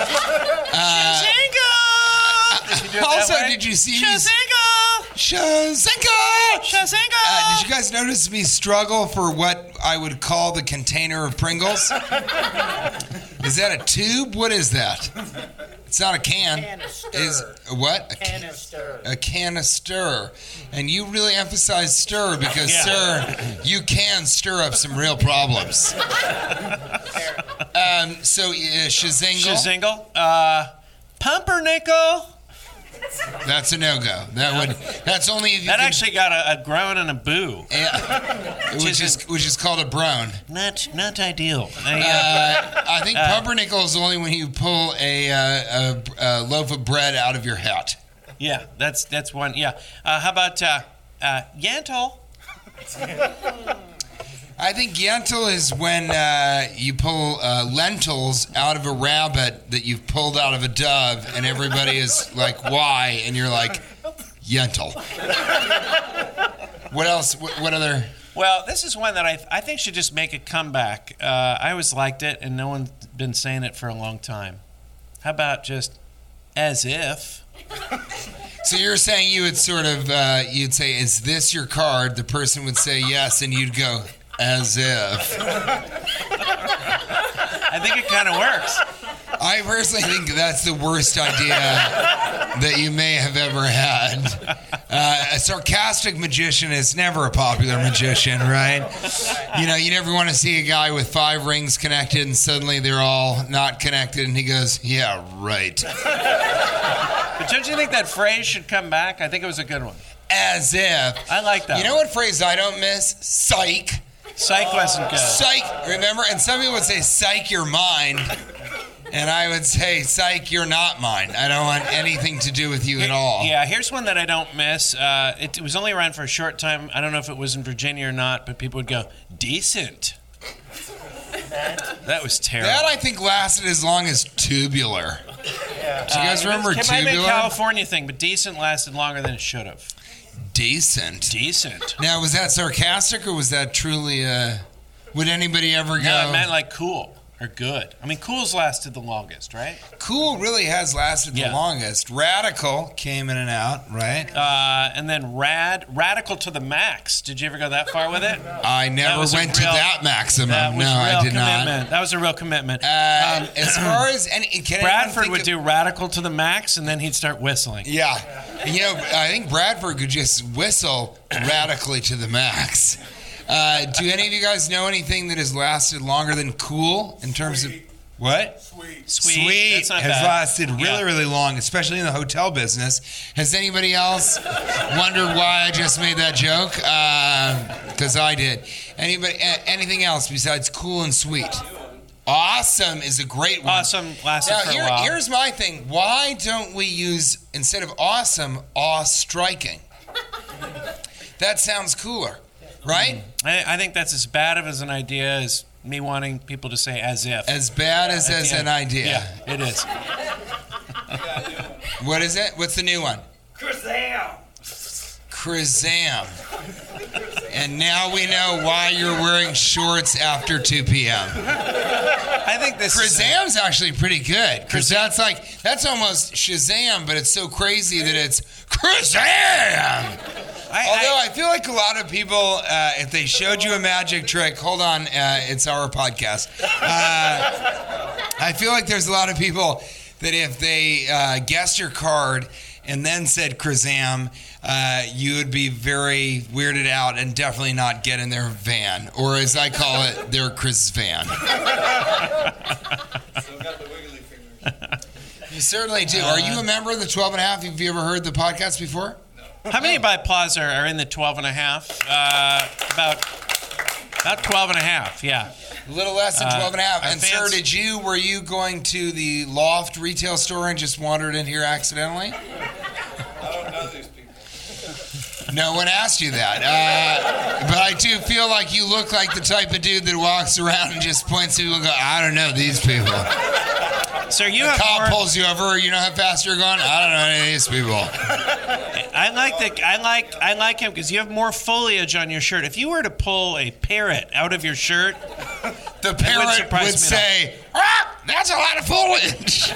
Uh, 0.73 1.23
Shazingle! 1.23 2.69
Did 2.69 2.83
you 2.83 2.88
do 2.93 2.99
it 2.99 3.00
that 3.00 3.05
also, 3.07 3.35
way? 3.35 3.49
did 3.49 3.65
you 3.65 3.75
see 3.75 3.93
me? 3.93 4.07
Shazingle! 4.07 4.69
Shazangle. 5.15 6.62
Shazingle! 6.62 7.25
Uh, 7.27 7.59
did 7.59 7.69
you 7.69 7.75
guys 7.75 7.93
notice 7.93 8.31
me 8.31 8.43
struggle 8.45 9.07
for 9.07 9.33
what 9.33 9.77
I 9.83 9.97
would 9.97 10.21
call 10.21 10.53
the 10.53 10.62
container 10.62 11.25
of 11.25 11.37
Pringles? 11.37 11.91
is 13.45 13.57
that 13.57 13.81
a 13.81 13.85
tube? 13.85 14.35
What 14.35 14.53
is 14.53 14.71
that? 14.71 15.11
It's 15.88 16.00
not 16.00 16.14
a 16.14 16.18
can. 16.18 16.59
Canister. 16.61 17.09
Is 17.14 17.42
what? 17.75 18.12
A, 18.12 18.16
ca- 18.16 18.25
Canister. 18.26 19.00
a 19.07 19.16
canister. 19.16 20.33
And 20.71 20.90
you 20.90 21.07
really 21.07 21.35
emphasize 21.35 21.97
stir 21.97 22.37
because, 22.37 22.71
Yeah. 22.71 22.83
sir, 22.85 23.61
you 23.64 23.80
can 23.80 24.26
stir 24.26 24.61
up 24.62 24.75
some 24.75 24.95
real 24.95 25.16
problems. 25.16 25.95
um, 27.75 28.16
so, 28.23 28.50
uh, 28.50 28.88
Shazingle. 28.90 29.54
Shazingle. 29.54 30.07
Uh, 30.14 30.66
Pumpernickel. 31.21 32.35
That's 33.47 33.73
a 33.73 33.78
no 33.78 33.99
go. 33.99 34.25
That 34.35 34.59
would. 34.69 34.76
That's 35.05 35.28
only 35.28 35.50
if 35.55 35.61
you 35.62 35.67
That 35.69 35.78
can- 35.78 35.87
actually 35.87 36.11
got 36.12 36.33
a, 36.33 36.61
a 36.61 36.64
groan 36.64 36.97
and 36.99 37.11
a 37.11 37.14
boo. 37.14 37.64
Yeah, 37.71 38.73
which 38.75 39.00
is 39.00 39.23
which 39.28 39.47
is 39.47 39.57
called 39.57 39.81
a 39.81 39.85
brown. 39.87 40.31
Not 40.49 40.88
not 40.95 41.19
ideal. 41.21 41.71
I, 41.85 42.00
uh, 42.00 42.05
Uh, 42.05 42.85
I 42.88 43.00
think 43.02 43.17
pumpernickel 43.19 43.81
is 43.85 43.97
only 43.97 44.17
when 44.19 44.33
you 44.33 44.49
pull 44.49 44.95
a, 44.99 45.31
uh, 45.31 45.38
a, 45.38 46.02
a 46.19 46.43
loaf 46.43 46.71
of 46.73 46.85
bread 46.85 47.14
out 47.14 47.37
of 47.37 47.45
your 47.47 47.57
hat. 47.57 47.97
yeah, 48.38 48.67
that's 48.78 49.05
that's 49.05 49.33
one. 49.35 49.55
Yeah. 49.57 49.78
Uh, 50.05 50.21
how 50.21 50.31
about 50.31 50.62
uh, 50.62 50.81
uh, 51.23 51.43
Yentl? 51.59 52.19
I 54.61 54.73
think 54.73 54.95
yentl 54.95 55.53
is 55.53 55.73
when 55.73 56.11
uh, 56.11 56.67
you 56.75 56.93
pull 56.93 57.38
uh, 57.41 57.65
lentils 57.73 58.53
out 58.57 58.77
of 58.77 58.87
a 58.87 58.93
rabbit 58.93 59.71
that 59.71 59.85
you've 59.85 60.07
pulled 60.09 60.37
out 60.37 60.53
of 60.53 60.65
a 60.65 60.69
dove, 60.69 61.33
and 61.37 61.47
everybody 61.47 61.97
is 61.99 62.35
like, 62.35 62.65
"Why?" 62.65 63.23
And 63.25 63.37
you're 63.37 63.49
like, 63.49 63.81
"Yentl." 64.43 64.95
What 66.93 67.07
else? 67.07 67.38
What, 67.38 67.53
what 67.61 67.75
other? 67.75 68.05
Well, 68.35 68.65
this 68.67 68.83
is 68.83 68.97
one 68.97 69.15
that 69.15 69.27
I 69.27 69.38
I 69.50 69.61
think 69.61 69.79
should 69.79 69.95
just 69.95 70.15
make 70.15 70.33
a 70.33 70.38
comeback. 70.38 71.17
Uh, 71.21 71.59
I 71.61 71.71
always 71.71 71.93
liked 71.93 72.23
it, 72.23 72.38
and 72.41 72.57
no 72.57 72.69
one's 72.69 72.91
been 73.17 73.35
saying 73.35 73.62
it 73.62 73.77
for 73.77 73.88
a 73.88 73.95
long 73.95 74.19
time. 74.19 74.61
How 75.21 75.31
about 75.31 75.65
just 75.65 75.99
as 76.57 76.85
if? 76.85 77.45
So 78.65 78.77
you're 78.77 78.97
saying 78.97 79.33
you 79.33 79.43
would 79.43 79.57
sort 79.57 79.87
of 79.87 80.11
uh, 80.11 80.43
you'd 80.50 80.75
say, 80.75 80.99
"Is 80.99 81.21
this 81.21 81.55
your 81.55 81.67
card?" 81.67 82.17
The 82.17 82.25
person 82.25 82.65
would 82.65 82.77
say 82.77 83.00
yes, 83.00 83.41
and 83.43 83.53
you'd 83.53 83.75
go, 83.75 84.05
"As 84.38 84.76
if." 84.76 85.37
I 87.71 87.80
think 87.80 87.97
it 87.99 88.09
kind 88.09 88.28
of 88.28 88.37
works. 88.37 88.78
I 89.40 89.61
personally 89.62 90.02
think 90.02 90.35
that's 90.35 90.64
the 90.64 90.75
worst 90.75 91.16
idea 91.18 91.49
that 91.50 92.75
you 92.78 92.90
may 92.90 93.14
have 93.14 93.37
ever 93.37 93.62
had. 93.66 94.59
Uh, 94.90 95.25
a 95.33 95.38
sarcastic 95.38 96.16
magician 96.18 96.73
is 96.73 96.97
never 96.97 97.26
a 97.26 97.30
popular 97.30 97.76
magician, 97.76 98.40
right? 98.40 98.88
You 99.61 99.66
know, 99.66 99.76
you 99.76 99.90
never 99.90 100.12
want 100.12 100.28
to 100.30 100.35
see 100.35 100.59
a 100.61 100.62
guy 100.62 100.90
with 100.90 101.12
five 101.12 101.45
rings 101.47 101.76
connected 101.76 102.26
and 102.26 102.37
suddenly 102.37 102.80
they're 102.80 103.00
all 103.00 103.45
not 103.49 103.80
connected, 103.80 104.26
and 104.26 104.37
he 104.37 104.42
goes, 104.45 104.83
"Yeah, 104.83 105.25
right." 105.37 105.83
But 106.04 107.49
don't 107.50 107.68
you 107.68 107.76
think 107.76 107.92
that 107.92 108.09
phrase 108.09 108.47
should 108.47 108.66
come 108.66 108.90
back? 108.90 109.21
I 109.21 109.28
think 109.28 109.45
it 109.45 109.47
was 109.47 109.59
a 109.61 109.64
good 109.64 109.85
one. 109.85 109.95
As 110.30 110.75
if. 110.75 111.30
I 111.30 111.40
like 111.42 111.66
that. 111.68 111.78
You 111.78 111.85
know 111.85 111.95
what 111.95 112.12
phrase 112.12 112.42
I 112.42 112.57
don't 112.57 112.80
miss? 112.80 113.14
Psych. 113.21 113.90
Psych 114.38 114.73
wasn't 114.73 115.11
good. 115.11 115.18
Psych. 115.18 115.88
Remember? 115.88 116.23
And 116.30 116.40
some 116.40 116.61
people 116.61 116.75
would 116.75 116.85
say, 116.85 117.00
"Psych 117.00 117.50
your 117.50 117.66
mind." 117.66 118.21
and 119.12 119.30
I 119.30 119.49
would 119.49 119.64
say, 119.64 120.02
"Psych, 120.02 120.52
you're 120.52 120.66
not 120.66 121.00
mine. 121.00 121.33
I 121.37 121.49
don't 121.49 121.66
want 121.66 121.85
anything 121.92 122.38
to 122.40 122.52
do 122.52 122.68
with 122.71 122.87
you 122.87 123.00
at 123.00 123.11
all." 123.11 123.45
Yeah, 123.45 123.64
here's 123.66 123.90
one 123.90 124.04
that 124.04 124.16
I 124.18 124.26
don't 124.26 124.54
miss. 124.54 124.95
Uh, 124.95 125.35
it, 125.40 125.59
it 125.59 125.62
was 125.62 125.75
only 125.76 125.92
around 125.92 126.14
for 126.14 126.23
a 126.23 126.28
short 126.28 126.59
time. 126.59 126.90
I 126.95 127.00
don't 127.00 127.12
know 127.12 127.18
if 127.18 127.28
it 127.28 127.37
was 127.37 127.57
in 127.57 127.62
Virginia 127.62 128.09
or 128.09 128.12
not, 128.12 128.47
but 128.47 128.59
people 128.59 128.78
would 128.78 128.87
go, 128.87 129.09
decent. 129.37 130.14
That 132.07 132.23
was 132.23 132.38
terrible. 132.38 132.71
That 132.71 132.85
I 132.85 132.97
think 132.97 133.21
lasted 133.21 133.66
as 133.66 133.85
long 133.85 134.07
as 134.07 134.25
tubular. 134.25 135.18
Do 135.26 135.49
you 135.50 136.25
guys 136.25 136.45
remember 136.45 136.71
it 136.73 136.76
might 136.76 136.85
have 136.85 137.04
been 137.04 137.07
a 137.07 137.11
tubular? 137.11 137.28
California 137.28 137.85
thing, 137.85 138.07
but 138.07 138.18
decent 138.18 138.59
lasted 138.59 138.95
longer 138.95 139.21
than 139.23 139.35
it 139.35 139.40
should 139.40 139.66
have. 139.66 139.87
Decent. 140.52 141.30
Decent. 141.30 141.97
Now, 142.00 142.21
was 142.21 142.33
that 142.33 142.50
sarcastic 142.50 143.26
or 143.26 143.33
was 143.33 143.50
that 143.50 143.73
truly? 143.73 144.25
Uh, 144.25 144.59
would 145.14 145.28
anybody 145.28 145.75
ever 145.75 145.99
go? 145.99 146.04
No, 146.04 146.16
I 146.16 146.33
meant 146.33 146.50
like 146.50 146.71
cool 146.71 147.17
or 147.40 147.47
good. 147.47 147.95
I 148.02 148.07
mean, 148.07 148.18
cool's 148.18 148.52
lasted 148.54 148.95
the 148.95 149.00
longest, 149.00 149.54
right? 149.54 149.78
cool 149.99 150.38
really 150.38 150.64
has 150.64 150.95
lasted 150.95 151.35
the 151.35 151.50
longest. 151.50 152.11
Radical 152.11 152.92
came 152.97 153.30
in 153.30 153.37
and 153.37 153.50
out, 153.50 153.90
right? 153.92 154.26
Uh, 154.35 154.90
and 154.95 155.09
then 155.09 155.37
rad, 155.37 155.87
radical 155.95 156.37
to 156.37 156.50
the 156.50 156.61
max. 156.61 157.21
Did 157.21 157.40
you 157.40 157.47
ever 157.47 157.59
go 157.59 157.68
that 157.68 157.90
far 157.90 158.11
with 158.11 158.23
it? 158.25 158.40
I 158.64 158.88
never 158.88 159.21
went 159.33 159.54
to 159.54 159.61
that 159.62 160.00
maximum. 160.02 160.49
That 160.50 160.75
no, 160.75 160.87
I 160.87 161.23
did 161.23 161.35
not. 161.35 161.90
That 161.90 162.00
was 162.00 162.12
a 162.12 162.18
real 162.18 162.33
commitment. 162.33 162.83
Uh, 162.83 163.47
as 163.57 163.76
far 163.76 164.09
as 164.09 164.28
any, 164.28 164.47
can 164.47 164.80
Bradford 164.80 165.28
would 165.28 165.40
of- 165.40 165.47
do 165.47 165.59
radical 165.59 166.09
to 166.09 166.21
the 166.21 166.30
max, 166.30 166.76
and 166.76 166.88
then 166.88 166.99
he'd 167.00 167.14
start 167.14 167.40
whistling. 167.40 167.85
Yeah, 167.87 168.16
you 168.66 168.80
know, 168.80 168.95
I 168.97 169.28
think 169.28 169.49
Bradford 169.49 169.99
could 169.99 170.11
just 170.11 170.42
whistle 170.57 171.18
radically 171.30 172.00
to 172.02 172.16
the 172.16 172.28
max. 172.28 172.99
Uh, 173.49 173.87
do 173.87 174.09
any 174.11 174.26
of 174.26 174.33
you 174.33 174.43
guys 174.43 174.69
know 174.69 174.87
anything 174.87 175.28
that 175.28 175.38
has 175.38 175.55
lasted 175.55 176.02
longer 176.02 176.35
than 176.35 176.52
cool 176.52 177.19
in 177.23 177.33
terms 177.33 177.64
of 177.64 177.73
what? 178.19 178.61
Sweet. 178.61 179.09
Sweet 179.09 179.75
That's 179.76 179.90
not 179.90 180.02
has 180.02 180.12
bad. 180.12 180.25
lasted 180.25 180.71
really, 180.71 180.83
Yeah. 180.85 181.00
really 181.02 181.25
long, 181.25 181.57
especially 181.57 181.99
in 181.99 182.05
the 182.05 182.12
hotel 182.12 182.50
business. 182.50 183.00
Has 183.37 183.55
anybody 183.55 183.95
else 183.95 184.38
wondered 184.45 185.35
why 185.37 185.64
I 185.67 185.71
just 185.71 185.99
made 186.00 186.17
that 186.19 186.35
joke? 186.35 186.73
Because 187.90 188.17
I 188.17 188.35
did. 188.35 188.64
Anybody? 188.99 189.35
a- 189.35 189.67
anything 189.69 190.05
else 190.05 190.28
besides 190.28 190.69
cool 190.69 191.02
and 191.05 191.14
sweet? 191.14 191.47
Awesome 192.26 192.99
is 193.00 193.19
a 193.21 193.25
great 193.25 193.64
one. 193.64 193.73
Awesome 193.73 194.14
lasted 194.23 194.52
Now, 194.52 194.61
for 194.64 194.71
here- 194.73 194.83
a 194.83 194.90
while. 194.90 195.02
here's 195.05 195.31
my 195.31 195.50
thing. 195.50 195.88
Why 195.88 196.35
don't 196.35 196.75
we 196.75 196.85
use 196.85 197.38
instead 197.55 197.83
of 197.83 197.93
awesome, 197.99 198.61
awe 198.75 199.05
striking? 199.05 199.81
That 201.38 201.59
sounds 201.61 201.95
cooler, 201.95 202.38
right? 202.88 203.23
I, 203.45 203.75
I 203.75 203.76
think 203.76 203.95
that's 203.95 204.14
as 204.14 204.26
bad 204.26 204.59
of 204.59 204.66
as 204.66 204.80
an 204.80 204.90
idea 204.90 205.38
as 205.38 205.64
me 205.85 206.00
wanting 206.00 206.38
people 206.40 206.71
to 206.71 206.76
say 206.76 207.00
as 207.00 207.26
if. 207.26 207.49
As 207.49 207.71
bad 207.71 208.11
as 208.11 208.28
as 208.30 208.52
an 208.52 208.68
idea. 208.68 209.07
Yeah, 209.47 209.54
it 209.54 209.61
is. 209.61 209.85
What 212.04 212.23
is 212.23 212.37
it? 212.37 212.52
What's 212.57 212.76
the 212.76 212.83
new 212.83 213.02
one? 213.02 213.18
Krazam. 215.30 216.26
And 217.52 217.78
now 217.78 218.12
we 218.14 218.26
know 218.26 218.61
why 218.64 218.90
you're 218.90 219.12
wearing 219.21 219.55
shorts 219.55 220.21
after 220.21 220.59
2 220.59 220.85
p.m. 220.85 221.28
I 221.35 222.57
think 222.61 222.78
this 222.78 222.97
is. 222.99 223.19
Krazam's 223.19 223.57
actually 223.57 223.93
pretty 223.93 224.21
good 224.21 224.62
because 224.62 224.88
that's 224.88 225.19
like 225.19 225.61
that's 225.62 225.85
almost 225.87 226.35
Shazam, 226.35 227.07
but 227.07 227.17
it's 227.17 227.31
so 227.31 227.49
crazy 227.49 228.00
that 228.02 228.14
it's 228.14 228.40
Krazam. 228.67 230.19
I, 230.71 230.87
Although 230.88 231.17
I, 231.17 231.26
I 231.26 231.28
feel 231.31 231.47
like 231.47 231.67
a 231.69 231.73
lot 231.73 231.99
of 231.99 232.11
people, 232.11 232.37
uh, 232.37 232.93
if 232.99 233.11
they 233.11 233.25
showed 233.25 233.64
you 233.64 233.73
a 233.73 233.78
magic 233.78 234.26
trick, 234.26 234.59
hold 234.59 234.83
on, 234.83 235.02
uh, 235.02 235.40
it's 235.45 235.67
our 235.67 235.88
podcast. 235.88 236.49
Uh, 236.62 238.17
I 238.40 238.52
feel 238.52 238.71
like 238.71 238.87
there's 238.87 239.09
a 239.09 239.12
lot 239.12 239.31
of 239.31 239.38
people 239.38 239.83
that 240.21 240.35
if 240.35 240.59
they 240.59 241.07
uh, 241.11 241.38
guessed 241.47 241.78
your 241.78 241.90
card 241.90 242.49
and 242.85 243.05
then 243.05 243.26
said 243.26 243.59
Krazam, 243.59 244.31
uh, 244.62 245.03
you 245.15 245.37
would 245.37 245.50
be 245.50 245.69
very 245.69 246.43
weirded 246.53 246.88
out 246.88 247.19
and 247.19 247.35
definitely 247.35 247.73
not 247.73 248.03
get 248.03 248.21
in 248.21 248.29
their 248.31 248.49
van, 248.49 249.11
or 249.19 249.37
as 249.37 249.57
I 249.57 249.71
call 249.71 250.03
it, 250.05 250.31
their 250.31 250.50
Chris 250.50 250.91
van. 250.91 251.27
You 255.50 255.62
certainly 255.62 256.05
do. 256.05 256.21
Are 256.21 256.38
you 256.38 256.59
a 256.61 256.62
member 256.62 256.91
of 256.93 257.00
the 257.00 257.07
12 257.07 257.33
and 257.33 257.41
a 257.41 257.45
half? 257.45 257.62
Have 257.65 257.81
you 257.81 257.88
ever 257.91 258.00
heard 258.00 258.23
the 258.23 258.31
podcast 258.31 258.79
before? 258.79 259.17
No. 259.65 259.71
how 259.73 259.81
many 259.81 259.99
by 259.99 260.17
Plaza 260.17 260.61
are 260.62 260.87
in 260.87 260.97
the 260.97 261.05
12 261.05 261.38
and 261.38 261.47
a 261.47 261.53
half? 261.53 261.88
Uh, 262.09 262.68
about, 262.92 263.25
about 264.21 264.44
12 264.44 264.71
and 264.71 264.79
a 264.79 264.83
half, 264.83 265.25
yeah. 265.25 265.53
A 265.88 265.92
little 265.92 266.14
less 266.14 266.38
than 266.38 266.47
Uh, 266.49 266.59
12 266.59 266.75
and 266.75 266.81
a 266.81 266.85
half. 266.85 267.03
our 267.05 267.11
And 267.11 267.21
fans- 267.21 267.51
sir, 267.51 267.57
did 267.57 267.73
you, 267.73 267.99
were 267.99 268.14
you 268.16 268.40
going 268.40 268.83
to 268.85 269.11
the 269.11 269.47
Loft 269.47 269.97
retail 269.97 270.37
store 270.37 270.68
and 270.68 270.79
just 270.79 270.99
wandered 271.01 271.35
in 271.35 271.47
here 271.47 271.62
accidentally? 271.64 272.33
I 272.33 273.51
don't 273.53 273.73
know 273.73 273.87
these 273.88 274.07
people. 274.07 274.08
No 275.59 275.73
one 275.73 275.88
asked 275.88 276.21
you 276.21 276.31
that. 276.31 276.62
Uh, 276.62 277.66
but 277.66 277.79
I 277.79 277.92
do 277.94 278.18
feel 278.18 278.49
like 278.49 278.73
you 278.73 278.88
look 278.88 279.12
like 279.12 279.35
the 279.35 279.40
type 279.40 279.73
of 279.73 279.81
dude 279.81 280.05
that 280.05 280.16
walks 280.16 280.57
around 280.61 280.92
and 280.92 281.03
just 281.03 281.27
points 281.27 281.57
to 281.57 281.62
people 281.62 281.75
and 281.79 281.85
go, 281.85 281.90
I 281.90 282.23
don't 282.23 282.37
know 282.37 282.53
these 282.53 282.79
people. 282.79 283.12
Sir, 284.31 284.47
you 284.47 284.62
have 284.64 284.79
Cop 284.79 285.01
more, 285.01 285.09
pulls 285.11 285.37
you 285.37 285.44
over, 285.44 285.77
you 285.77 285.90
know 285.90 285.97
how 285.99 286.12
fast 286.12 286.47
you're 286.47 286.55
going? 286.55 286.79
I 286.81 287.01
don't 287.03 287.11
know 287.11 287.27
any 287.27 287.40
of 287.40 287.47
these 287.47 287.66
people. 287.66 287.94
I 289.18 289.31
like 289.35 289.59
the 289.59 289.85
I 289.85 290.01
like 290.01 290.33
I 290.37 290.55
like 290.55 290.79
him 290.79 290.92
because 290.92 291.11
you 291.11 291.18
have 291.18 291.29
more 291.31 291.51
foliage 291.51 292.14
on 292.14 292.31
your 292.31 292.40
shirt. 292.40 292.64
If 292.64 292.77
you 292.77 292.90
were 292.90 293.03
to 293.03 293.11
pull 293.11 293.59
a 293.59 293.73
parrot 293.73 294.29
out 294.33 294.53
of 294.53 294.64
your 294.64 294.77
shirt, 294.77 295.16
The 296.03 296.14
parrot 296.16 296.44
would, 296.47 296.55
surprise 296.55 297.11
me 297.11 297.16
at 297.16 297.23
all. 297.23 297.29
say, 297.49 297.55
ah, 297.75 298.16
that's 298.29 298.51
a 298.51 298.55
lot 298.55 298.79
of 298.79 298.87
foliage. 298.87 299.73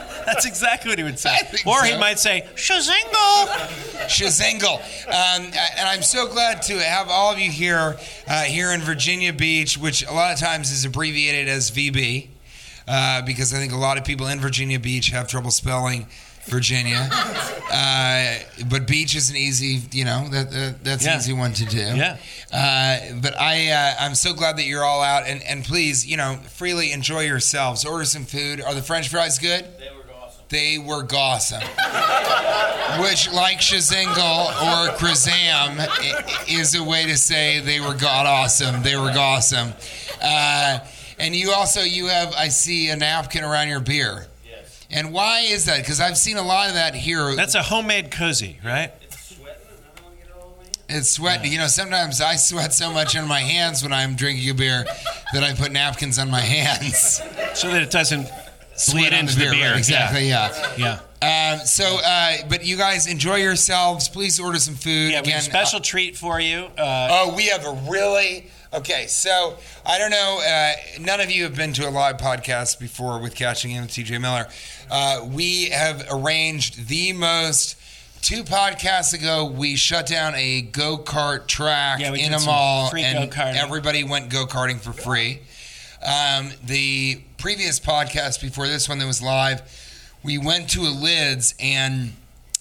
that's 0.26 0.44
exactly 0.44 0.90
what 0.90 0.98
he 0.98 1.04
would 1.04 1.18
say. 1.18 1.36
Or 1.66 1.80
so. 1.80 1.86
he 1.86 1.96
might 1.98 2.18
say, 2.18 2.46
"Shazingle." 2.54 3.46
Shazingle. 4.08 4.76
Um, 5.06 5.44
and 5.46 5.88
I'm 5.88 6.02
so 6.02 6.26
glad 6.28 6.62
to 6.62 6.78
have 6.78 7.08
all 7.08 7.32
of 7.32 7.38
you 7.38 7.50
here, 7.50 7.96
uh, 8.28 8.42
here 8.42 8.72
in 8.72 8.80
Virginia 8.80 9.32
Beach, 9.32 9.78
which 9.78 10.04
a 10.06 10.12
lot 10.12 10.32
of 10.32 10.38
times 10.38 10.70
is 10.70 10.84
abbreviated 10.84 11.48
as 11.48 11.70
VB, 11.70 12.28
uh, 12.86 13.22
because 13.22 13.54
I 13.54 13.58
think 13.58 13.72
a 13.72 13.76
lot 13.76 13.96
of 13.98 14.04
people 14.04 14.26
in 14.28 14.38
Virginia 14.40 14.78
Beach 14.78 15.08
have 15.10 15.28
trouble 15.28 15.50
spelling 15.50 16.06
Virginia. 16.44 17.08
Uh, 17.68 18.36
but 18.70 18.86
beach 18.86 19.16
is 19.16 19.28
an 19.28 19.36
easy, 19.36 19.82
you 19.90 20.04
know, 20.04 20.28
that, 20.28 20.52
that 20.52 20.84
that's 20.84 21.04
Yeah. 21.04 21.14
an 21.14 21.18
easy 21.18 21.32
one 21.32 21.52
to 21.54 21.64
do. 21.64 21.78
Yeah. 21.78 22.16
Uh, 22.52 23.14
but 23.20 23.38
I, 23.38 23.70
uh, 23.70 23.94
I'm 23.98 24.14
so 24.14 24.34
glad 24.34 24.56
that 24.58 24.62
you're 24.66 24.84
all 24.84 25.02
out, 25.02 25.26
and, 25.26 25.42
and 25.42 25.64
please, 25.64 26.06
you 26.06 26.16
know, 26.16 26.38
freely 26.48 26.92
enjoy 26.92 27.22
yourselves. 27.22 27.84
Order 27.84 28.04
some 28.04 28.24
food. 28.24 28.60
Are 28.60 28.72
the 28.72 28.82
French 28.82 29.08
fries 29.08 29.40
good? 29.40 29.66
They 30.48 30.78
were 30.78 31.06
awesome. 31.14 31.60
They 31.60 31.66
were 31.66 31.72
awesome. 31.72 33.02
Which, 33.02 33.32
like 33.32 33.58
Shazingle 33.58 34.46
or 34.46 34.96
Krazam, 34.96 35.86
is 36.48 36.74
a 36.74 36.82
way 36.82 37.06
to 37.06 37.16
say 37.16 37.60
they 37.60 37.80
were 37.80 37.94
god 37.94 38.26
awesome. 38.26 38.82
They 38.82 38.96
were 38.96 39.10
awesome. 39.10 39.72
Uh, 40.22 40.78
and 41.18 41.34
you 41.34 41.50
also 41.52 41.80
you 41.82 42.06
have 42.06 42.32
I 42.34 42.48
see 42.48 42.90
a 42.90 42.96
napkin 42.96 43.42
around 43.42 43.68
your 43.68 43.80
beer. 43.80 44.26
Yes. 44.48 44.86
And 44.90 45.12
why 45.12 45.40
is 45.40 45.64
that? 45.66 45.78
Because 45.78 46.00
I've 46.00 46.16
seen 46.16 46.36
a 46.36 46.42
lot 46.42 46.68
of 46.68 46.74
that 46.74 46.94
here. 46.94 47.34
That's 47.34 47.54
a 47.54 47.62
homemade 47.62 48.10
cozy, 48.10 48.58
right? 48.64 48.92
It's 49.00 49.34
sweating 49.34 49.66
and 49.68 49.80
I 49.84 49.96
don't 49.96 50.04
want 50.04 50.18
to 50.18 50.24
get 50.24 50.28
it 50.28 50.32
all 50.36 50.42
over 50.44 50.56
my 50.58 50.64
hands. 50.64 50.84
It's 50.88 51.10
sweat. 51.10 51.44
You 51.44 51.58
know, 51.58 51.66
sometimes 51.66 52.20
I 52.20 52.36
sweat 52.36 52.72
so 52.72 52.92
much 52.92 53.16
in 53.16 53.26
my 53.26 53.40
hands 53.40 53.82
when 53.82 53.92
I'm 53.92 54.14
drinking 54.14 54.48
a 54.48 54.54
beer 54.54 54.84
that 55.32 55.42
I 55.42 55.54
put 55.54 55.72
napkins 55.72 56.18
on 56.18 56.30
my 56.30 56.40
hands. 56.56 57.20
So 57.54 57.68
that 57.68 57.82
it 57.82 57.90
doesn't 57.90 58.28
Sweat 58.76 59.12
into 59.12 59.34
the 59.38 59.50
beer. 59.50 59.70
right, 59.70 59.78
exactly. 59.78 60.28
Yeah. 60.28 60.74
Yeah. 60.76 61.00
Um, 61.22 61.60
so, 61.66 61.98
uh, 62.04 62.36
but 62.48 62.64
you 62.64 62.76
guys 62.76 63.06
enjoy 63.06 63.36
yourselves. 63.36 64.08
Please 64.08 64.38
order 64.38 64.58
some 64.58 64.74
food. 64.74 65.12
Yeah, 65.12 65.22
we 65.22 65.30
have 65.30 65.42
a 65.42 65.46
Again, 65.46 65.50
special 65.50 65.80
treat 65.80 66.16
for 66.16 66.38
you. 66.38 66.66
Uh, 66.78 67.08
Oh, 67.10 67.34
we 67.34 67.46
have 67.46 67.64
a 67.64 67.72
really 67.90 68.46
okay. 68.74 69.06
So 69.06 69.56
I 69.86 69.98
don't 69.98 70.10
know. 70.10 70.40
Uh, 70.46 70.72
none 71.00 71.20
of 71.20 71.30
you 71.30 71.44
have 71.44 71.56
been 71.56 71.72
to 71.74 71.88
a 71.88 71.90
live 71.90 72.18
podcast 72.18 72.78
before 72.78 73.18
with 73.20 73.34
Cashing 73.34 73.70
In 73.70 73.82
with 73.82 73.90
TJ 73.92 74.20
Miller. 74.20 74.46
Uh, 74.90 75.26
we 75.26 75.70
have 75.70 76.06
arranged 76.10 76.86
the 76.88 77.12
most. 77.14 77.76
Two 78.22 78.42
podcasts 78.42 79.14
ago, 79.14 79.44
we 79.44 79.76
shut 79.76 80.06
down 80.06 80.34
a 80.34 80.60
go 80.60 80.98
kart 80.98 81.46
track 81.46 82.00
Yeah, 82.00 82.12
in 82.14 82.34
a 82.34 82.40
mall, 82.40 82.90
free 82.90 83.02
and 83.04 83.30
go-karting. 83.30 83.54
everybody 83.54 84.02
went 84.04 84.30
go 84.30 84.46
karting 84.46 84.80
for 84.80 84.92
free. 84.92 85.42
Um, 86.04 86.50
the 86.64 87.20
previous 87.38 87.78
podcast 87.78 88.40
before 88.40 88.66
this 88.66 88.88
one 88.88 88.98
that 88.98 89.06
was 89.06 89.22
live, 89.22 89.62
we 90.22 90.38
went 90.38 90.70
to 90.70 90.80
a 90.80 90.90
lids 90.90 91.54
and 91.60 92.12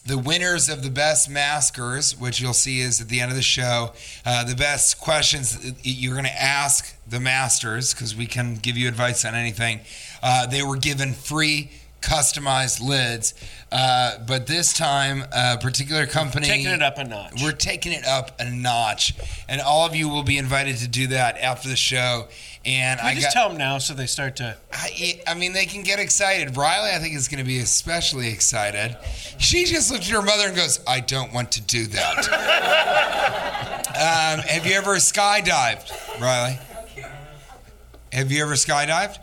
the 0.06 0.18
winners 0.18 0.70
of 0.70 0.84
the 0.84 0.90
best 0.90 1.30
maskers, 1.30 2.20
which 2.20 2.40
you'll 2.40 2.54
see 2.54 2.80
is 2.80 3.02
at 3.02 3.08
the 3.08 3.22
end 3.22 3.32
of 3.32 3.38
the 3.38 3.42
show, 3.44 3.92
uh, 4.26 4.44
the 4.44 4.56
best 4.56 5.00
questions 5.00 5.74
you're 5.82 6.14
going 6.14 6.26
to 6.26 6.42
ask 6.42 6.96
the 7.08 7.20
masters 7.20 7.94
because 7.94 8.16
we 8.16 8.28
can 8.28 8.56
give 8.56 8.78
you 8.78 8.88
advice 8.88 9.26
on 9.26 9.34
anything. 9.34 9.80
Uh, 10.22 10.46
they 10.46 10.62
were 10.62 10.78
given 10.78 11.14
free 11.14 11.72
customized 12.06 12.82
lids. 12.82 13.34
Uh, 13.72 14.20
but 14.26 14.48
this 14.48 14.74
time, 14.74 15.24
a 15.34 15.58
particular 15.58 16.06
company 16.06 16.48
Taking 16.48 16.68
it 16.68 16.82
up 16.82 16.98
a 16.98 17.04
notch. 17.04 17.42
We're 17.44 17.52
taking 17.52 17.92
it 17.92 18.06
up 18.06 18.40
a 18.40 18.50
notch, 18.50 19.14
and 19.50 19.60
all 19.60 19.86
of 19.86 19.96
you 19.96 20.08
will 20.08 20.24
be 20.24 20.38
invited 20.38 20.78
to 20.78 20.88
do 20.88 21.08
that 21.08 21.38
after 21.40 21.68
the 21.68 21.76
show. 21.76 22.28
And 22.64 23.00
Can 23.00 23.10
I 23.10 23.14
just 23.16 23.28
got. 23.28 23.34
tell 23.34 23.50
them 23.50 23.58
now 23.58 23.78
so 23.80 23.94
they 23.94 24.06
start 24.06 24.38
to. 24.38 24.56
I, 24.72 25.22
I 25.28 25.34
mean, 25.34 25.54
they 25.54 25.66
can 25.66 25.84
get 25.84 26.00
excited. 26.00 26.56
Riley, 26.56 26.92
I 26.92 27.00
think, 27.00 27.16
is 27.16 27.28
going 27.28 27.44
to 27.44 27.48
be 27.48 27.60
especially 27.60 28.30
excited. 28.30 28.98
She 29.38 29.66
just 29.66 29.92
looked 29.92 30.06
at 30.06 30.12
her 30.12 30.22
mother 30.22 30.48
and 30.48 30.56
goes, 30.56 30.80
I 30.88 31.00
don't 31.00 31.34
want 31.34 31.52
to 31.54 31.62
do 31.62 31.86
that. 31.88 32.28
um, 33.90 34.40
have 34.48 34.66
you 34.66 34.74
ever 34.74 34.96
skydived, 34.96 36.20
Riley? 36.22 36.58
Have 38.14 38.32
you 38.32 38.42
ever 38.42 38.54
skydived? 38.54 39.20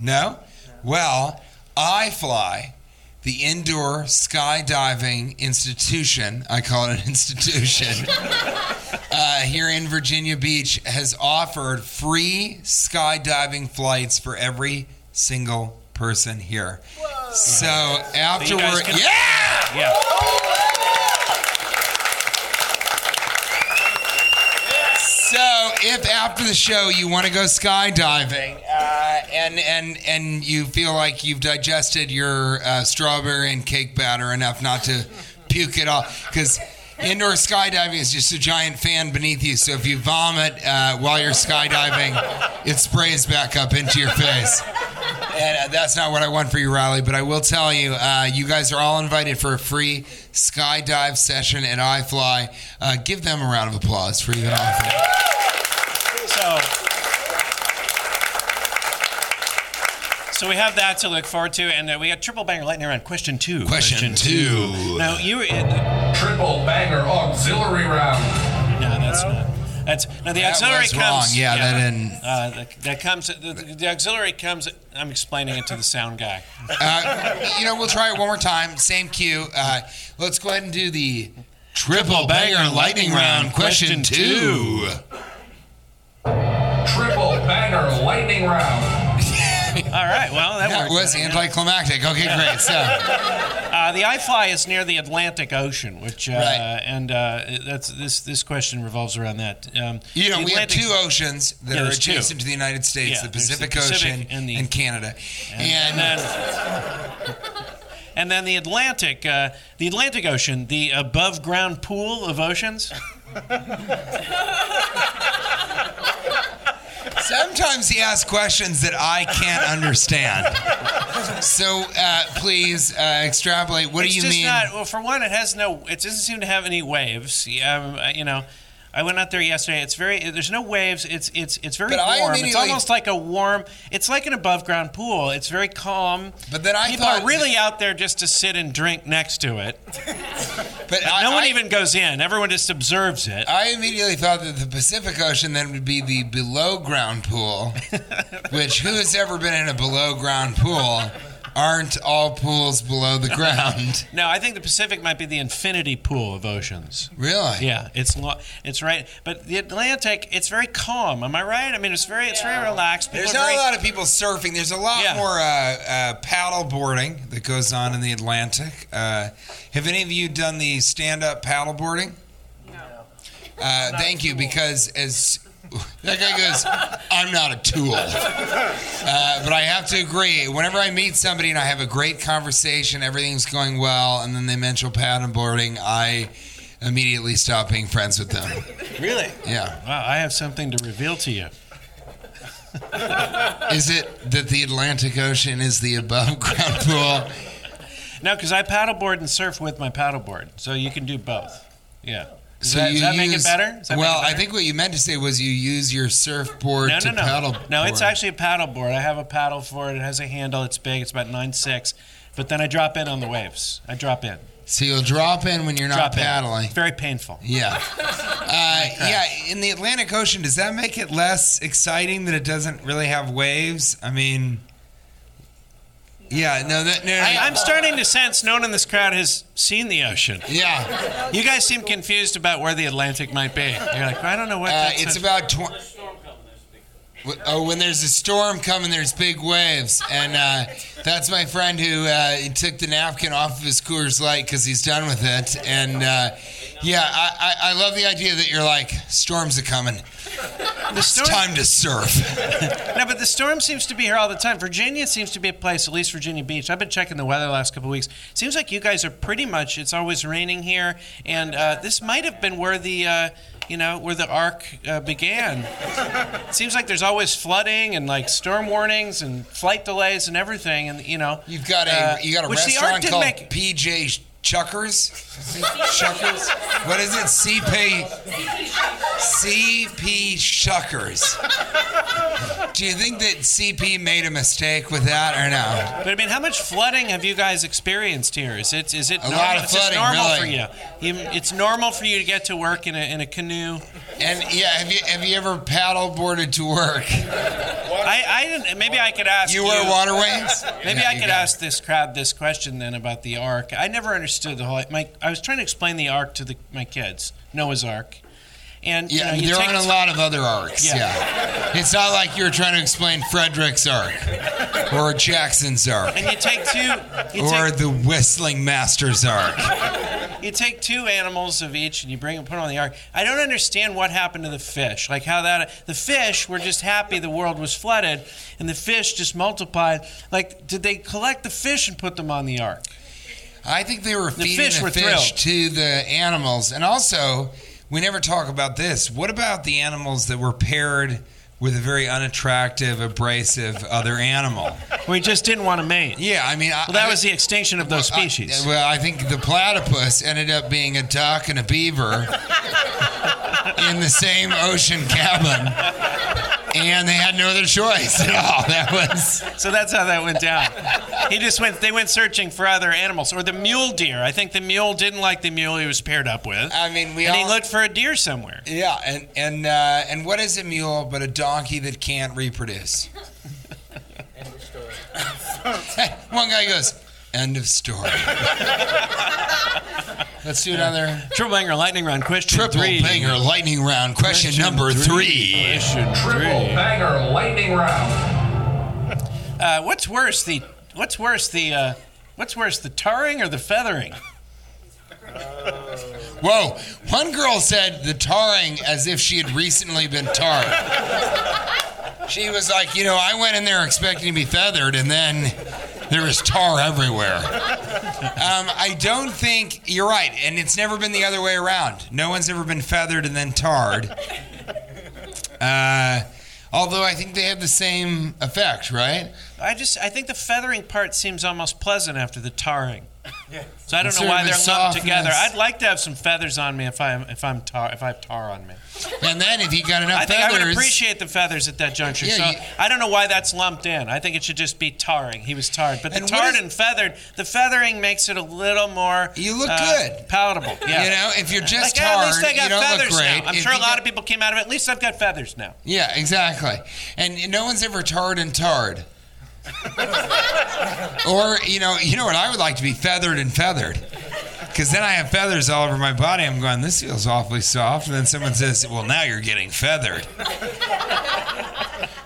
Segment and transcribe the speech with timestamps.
[0.00, 0.38] No?
[0.84, 1.40] Well,
[1.76, 2.72] iFly.
[3.22, 8.06] The indoor skydiving institution, I call it an institution,
[9.10, 16.80] uh, here in Virginia Beach has offered free skydiving flights for every single person here.
[17.32, 19.76] So afterward, can- yeah.
[19.76, 19.92] Yeah.
[24.98, 30.64] So if after the show you want to go skydiving uh, and and and you
[30.64, 35.06] feel like you've digested your uh, strawberry and cake batter enough not to
[35.48, 36.58] puke it all, because
[36.98, 39.56] indoor skydiving is just a giant fan beneath you.
[39.56, 44.62] So if you vomit uh, while you're skydiving, it sprays back up into your face.
[45.38, 47.02] And uh, that's not what I want for you, Riley.
[47.02, 51.16] But I will tell you, uh, you guys are all invited for a free skydive
[51.16, 52.54] session at iFly.
[52.80, 54.92] Uh, give them a round of applause for even offering.
[56.26, 56.75] So.
[60.38, 62.86] So we have that to look forward to, and uh, we got triple banger lightning
[62.88, 63.04] round.
[63.04, 63.64] Question two.
[63.64, 64.98] Question two.
[64.98, 65.40] Now you.
[65.40, 68.22] Uh, Triple banger auxiliary round.
[68.80, 69.46] no, that's not.
[69.86, 71.02] That's now the That auxiliary was comes.
[71.02, 71.24] wrong.
[71.32, 73.28] Yeah, that didn't- Uh, that, that comes.
[73.28, 74.68] The, the, the auxiliary comes.
[74.94, 76.42] I'm explaining it to the sound guy.
[76.68, 78.76] Uh, you know, we'll try it one more time.
[78.76, 79.46] Same cue.
[79.56, 79.82] Uh,
[80.18, 81.30] let's go ahead and do the
[81.72, 83.52] triple banger lightning round.
[83.54, 84.88] Question two.
[86.24, 89.05] Triple banger lightning round.
[89.96, 90.30] All right.
[90.32, 92.04] Well, that, That was anticlimactic.
[92.04, 92.60] Okay, great.
[92.60, 92.74] So,
[93.76, 96.80] Uh, the iFly is near the Atlantic Ocean, which uh, Right.
[96.84, 99.68] and uh, that's this this question revolves around that.
[99.78, 102.12] Um, you know, the we have two oceans that Yeah, are there's two.
[102.12, 104.66] adjacent to the United States Yeah, the there's the Pacific, Pacific Ocean and and, the-
[104.68, 105.14] Canada.
[105.52, 107.46] and, And, then,
[108.16, 112.92] and then the Atlantic, uh, the Atlantic Ocean, the above ground pool of oceans.
[117.20, 120.46] Sometimes he asks questions that I can't understand.
[121.42, 123.92] So, uh, please uh, extrapolate.
[123.92, 124.46] What it's do you just mean?
[124.46, 124.66] not.
[124.72, 125.82] Well, for one, it has no.
[125.88, 127.48] It doesn't seem to have any waves.
[127.64, 128.44] Um, uh, you know.
[128.96, 129.82] I went out there yesterday.
[129.82, 130.30] It's very.
[130.30, 131.04] There's no waves.
[131.04, 132.34] It's it's it's very But warm.
[132.36, 133.64] It's almost like a warm.
[133.92, 135.28] It's like an above ground pool.
[135.32, 136.32] It's very calm.
[136.50, 139.42] But then I people thought are really out there just to sit and drink next
[139.42, 139.78] to it.
[140.88, 142.22] but I, no one I- even goes in.
[142.22, 143.46] Everyone just observes it.
[143.46, 147.74] I immediately thought that the Pacific Ocean then would be the below ground pool,
[148.50, 151.02] which who has ever been in a below ground pool?
[151.56, 154.06] Aren't all pools below the ground?
[154.12, 157.08] No, I think the Pacific might be the infinity pool of oceans.
[157.16, 157.56] Really?
[157.66, 159.08] Yeah, it's lo- it's right.
[159.24, 161.22] But the Atlantic, it's very calm.
[161.24, 161.74] Am I right?
[161.74, 163.10] I mean, it's very it's very relaxed.
[163.10, 164.52] People There's not very, a lot of people surfing.
[164.54, 165.16] There's a lot Yeah.
[165.16, 168.86] more uh, uh, paddle boarding that goes on in the Atlantic.
[168.92, 169.30] Uh,
[169.72, 172.14] have any of you done the stand-up paddle boarding?
[172.66, 172.72] No.
[173.60, 175.38] Uh, thank you, because as
[176.02, 176.64] that guy goes,
[177.10, 177.94] I'm not a tool.
[177.94, 180.48] Uh, but I have to agree.
[180.48, 184.46] Whenever I meet somebody and I have a great conversation, everything's going well, and then
[184.46, 186.30] they mention paddle boarding, I
[186.80, 188.50] immediately stop being friends with them.
[189.00, 189.30] Really?
[189.46, 189.82] Yeah.
[189.86, 191.46] Wow, I have something to reveal to you.
[193.72, 197.30] Is it that the Atlantic Ocean is the above ground pool?
[198.22, 201.64] No, because I paddleboard and surf with my paddleboard, so you can do both.
[202.02, 202.26] Yeah.
[202.60, 203.80] Does So that, does that make it better?
[203.96, 207.00] Well, it I think what you meant to say was you use your surfboard no,
[207.00, 207.22] to no, no.
[207.22, 207.56] paddle.
[207.68, 208.92] No, it's actually a paddleboard.
[208.94, 209.96] I have a paddle for it.
[209.96, 210.62] It has a handle.
[210.62, 211.02] It's big.
[211.02, 211.94] It's about nine six.
[212.34, 213.80] But then I drop in on the waves.
[213.88, 214.38] I drop in.
[214.66, 216.58] So you'll drop in when you're not drop paddling.
[216.60, 216.64] in.
[216.64, 217.38] It's very painful.
[217.42, 217.80] Yeah.
[218.48, 222.80] Uh, yeah, in the Atlantic Ocean, does that make it less exciting that it doesn't
[222.84, 223.96] really have waves?
[224.04, 224.60] I mean,
[226.30, 229.12] yeah, no, that, no, no, I, I'm starting to sense no one in this crowd
[229.12, 230.40] has seen the ocean.
[230.48, 231.30] yeah.
[231.32, 233.62] You guys seem confused about where the Atlantic might be.
[233.94, 235.02] You're like, I don't know what Uh, that's.
[235.02, 235.74] it's about twenty.
[237.46, 242.06] Oh, when there's a storm coming, there's big waves, and uh, that's my friend who
[242.06, 245.56] uh, took the napkin off of his Coors Light because he's done with it.
[245.66, 246.36] And uh,
[246.82, 249.96] yeah, I, I, I love the idea that you're like storms are coming.
[249.96, 252.16] the It's time to surf.
[252.96, 254.58] No, but the storm seems to be here all the time.
[254.58, 256.70] Virginia seems to be a place, at least Virginia Beach.
[256.70, 258.08] I've been checking the weather the last couple of weeks.
[258.34, 259.78] Seems like you guys are pretty much.
[259.78, 263.32] It's always raining here, and uh, this might have been where the.
[263.68, 265.64] You know where the arc uh, began.
[266.48, 270.88] It seems like there's always flooding and like storm warnings and flight delays and everything.
[270.88, 273.24] And you know You've got a uh, you got a which the arc restaurant called
[273.24, 273.50] make.
[273.50, 275.10] PJ Chuckers.
[275.98, 276.48] Chuckers.
[276.86, 277.26] What is it?
[277.26, 278.06] CP
[279.18, 281.34] CP Shuckers.
[282.74, 286.02] Do you think that CP made a mistake with that or no?
[286.04, 288.52] But I mean, how much flooding have you guys experienced here?
[288.56, 289.38] Is it is it A normal?
[289.38, 290.38] lot of flooding, normal really.
[290.40, 290.66] for you.
[291.14, 291.28] you?
[291.32, 293.78] It's normal for you to get to work in a in a canoe.
[294.20, 297.04] And yeah, have you have you ever paddle boarded to work?
[297.10, 298.78] I, I didn't.
[298.78, 300.62] Maybe I could ask You wear water wings?
[300.84, 301.30] Maybe Yeah, I could it.
[301.30, 303.70] ask this crowd this question then about the ark.
[303.76, 304.82] I never understood the whole.
[304.90, 308.20] My, I was trying to explain the ark to the, my kids, Noah's Ark,
[308.82, 310.86] and you Yeah, know, you there aren't a lot of other arcs.
[310.86, 310.96] Yeah.
[310.96, 311.78] Yeah.
[311.78, 314.14] It's not like you're trying to explain Frederick's arc
[314.92, 316.78] or Jackson's arc and you take two.
[317.36, 319.58] You or take, the Whistling Master's arc.
[320.42, 322.94] you take two animals of each and you bring them put on the ark.
[323.12, 325.10] I don't understand what happened to the fish.
[325.10, 328.22] Like how that the fish were just happy the world was flooded,
[328.60, 330.02] and the fish just multiplied.
[330.30, 332.84] Like did they collect the fish and put them on the ark?
[333.66, 335.02] I think they were The feeding fish the were fish
[335.32, 335.70] thrilled.
[335.70, 336.72] to the animals.
[336.72, 337.50] And also,
[337.90, 339.10] we never talk about this.
[339.10, 341.20] What about the animals that were paired
[341.58, 344.76] with a very unattractive, abrasive other animal?
[345.08, 346.18] We just didn't want to mate.
[346.18, 348.64] Yeah, I mean, I, Well, that I- was the extinction of those I- species.
[348.66, 352.12] Uh, well, I think the platypus ended up being a duck and a beaver
[353.90, 355.72] in the same ocean cabin,
[356.78, 358.62] and they had no other choice at all.
[358.68, 360.70] That was So that's how that went down.
[361.30, 361.80] He just went.
[361.80, 364.22] They went searching for other animals, or the mule deer.
[364.22, 367.14] I think the mule didn't like the mule he was paired up with, I mean,
[367.14, 368.62] we and all he looked for a deer somewhere.
[368.66, 369.70] yeah, and and uh,
[370.08, 373.08] and what is a mule but a donkey that can't reproduce?
[374.36, 374.94] End of story.
[376.30, 376.94] one guy goes,
[377.34, 378.10] "End of story."
[380.46, 383.02] Let's do another Triple banger lightning round question triple three.
[383.02, 384.14] banger lightning round.
[384.14, 385.50] Question, number three.
[385.72, 386.74] Question Triple three.
[386.76, 389.20] banger lightning round.
[389.60, 390.62] Uh, what's worse, the
[390.94, 391.94] what's worse, the uh,
[392.36, 394.12] what's worse, the tarring or the feathering?
[396.42, 396.78] Whoa!
[397.08, 400.72] One girl said the tarring as if she had recently been tarred.
[402.28, 405.52] She was like, you know, I went in there expecting to be feathered, and then
[406.10, 407.36] there was tar everywhere.
[407.36, 412.10] Um, I don't think you're right, and it's never been the other way around.
[412.12, 414.10] No one's ever been feathered and then tarred.
[415.60, 416.20] Uh,
[416.72, 419.32] although I think they have the same effect, right?
[419.60, 423.06] I just I think the feathering part seems almost pleasant after the tarring.
[423.86, 425.30] So I don't know why they're lumped together.
[425.32, 428.08] I'd like to have some feathers on me if I'm if I'm tar if I
[428.08, 428.74] have tar on me.
[429.22, 431.94] And then if you got enough I think I would appreciate the feathers at that
[431.94, 432.26] juncture.
[432.26, 434.08] Yeah, so you- I don't know why that's lumped in.
[434.08, 435.42] I think it should just be tarring.
[435.42, 438.36] He was tarred, but the And what tarred is- and feathered, the feathering makes it
[438.36, 439.30] a little more.
[439.36, 440.28] You look uh, good.
[440.28, 440.76] palatable.
[440.88, 441.04] Yeah.
[441.04, 442.88] you know, if you're just like, yeah, at least tarred, I got you don't look
[442.98, 443.44] feathers great.
[443.44, 443.48] now.
[443.50, 444.62] I'm If sure a you lot got- of people came out of it.
[444.62, 445.74] At least I've got feathers now.
[445.84, 446.78] Yeah, exactly.
[447.16, 449.04] And no one's ever tarred and tarred.
[451.28, 453.98] or you know, you know what I would like to be feathered and feathered.
[454.60, 456.44] Because then I have feathers all over my body.
[456.44, 458.08] I'm going, this feels awfully soft.
[458.08, 460.26] And then someone says, well, now you're getting feathered.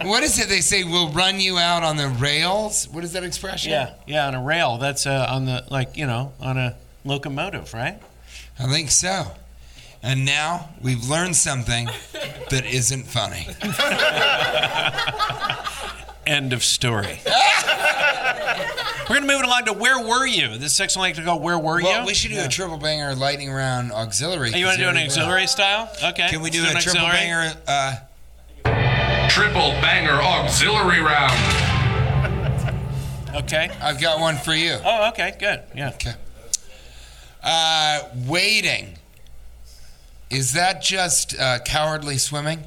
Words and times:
what 0.03 0.25
is 0.25 0.39
it 0.39 0.49
they 0.49 0.61
say? 0.61 0.83
We'll 0.83 1.11
run 1.11 1.39
you 1.39 1.59
out 1.59 1.85
on 1.85 1.97
the 1.97 2.09
rails? 2.09 2.89
What 2.89 3.05
is 3.05 3.13
that 3.13 3.23
expression? 3.23 3.71
Yeah, 3.71 3.95
yeah, 4.07 4.27
on 4.27 4.35
a 4.35 4.43
rail. 4.43 4.79
That's 4.79 5.07
uh, 5.07 5.27
on 5.29 5.47
the 5.47 5.65
like 5.71 5.97
you 5.97 6.07
know 6.07 6.33
on 6.41 6.59
a 6.59 6.77
locomotive, 7.05 7.73
right? 7.73 8.01
I 8.59 8.67
think 8.67 8.91
so. 8.91 9.27
And 10.03 10.25
now 10.25 10.71
we've 10.81 11.09
learned 11.09 11.37
something 11.37 11.87
that 12.51 12.65
isn't 12.65 13.05
funny. 13.05 13.47
End 16.27 16.53
of 16.53 16.63
story. 16.63 17.21
We're 19.09 19.17
gonna 19.17 19.27
move 19.27 19.41
it 19.41 19.47
along 19.47 19.65
to 19.65 19.73
where 19.73 19.99
were 20.07 20.27
you? 20.27 20.57
This 20.59 20.75
section 20.75 21.01
like 21.01 21.17
to 21.17 21.23
go. 21.25 21.35
Where 21.37 21.59
were 21.59 21.83
Well, 21.83 22.01
you? 22.03 22.07
we 22.07 22.15
should 22.15 22.31
do 22.31 22.41
a 22.41 22.47
triple 22.49 22.77
banger 22.79 23.15
lightning 23.17 23.51
round 23.51 23.91
auxiliary. 23.91 24.53
Oh, 24.55 24.57
you 24.57 24.67
want 24.67 24.79
to 24.79 24.85
do 24.85 24.89
an 24.89 24.97
Yeah. 24.97 25.05
auxiliary 25.07 25.47
style? 25.49 25.91
Okay. 26.05 26.29
Can 26.29 26.41
we 26.43 26.51
do 26.51 26.63
Let's 26.63 26.87
a 26.87 26.91
triple 26.91 27.07
auxiliary. 27.07 27.49
banger? 27.49 27.57
Uh, 27.67 27.97
Triple 29.29 29.71
banger 29.81 30.21
auxiliary 30.21 31.01
round. 31.01 31.37
Okay. 33.33 33.71
I've 33.81 34.01
got 34.01 34.19
one 34.19 34.37
for 34.39 34.53
you. 34.53 34.77
Oh, 34.85 35.09
okay. 35.11 35.35
Good. 35.39 35.63
Yeah. 35.75 35.91
Okay. 35.91 36.15
Uh, 37.43 38.01
waiting. 38.27 38.99
Is 40.31 40.53
that 40.55 40.83
just 40.83 41.39
uh, 41.39 41.61
cowardly 41.61 42.19
swimming? 42.19 42.65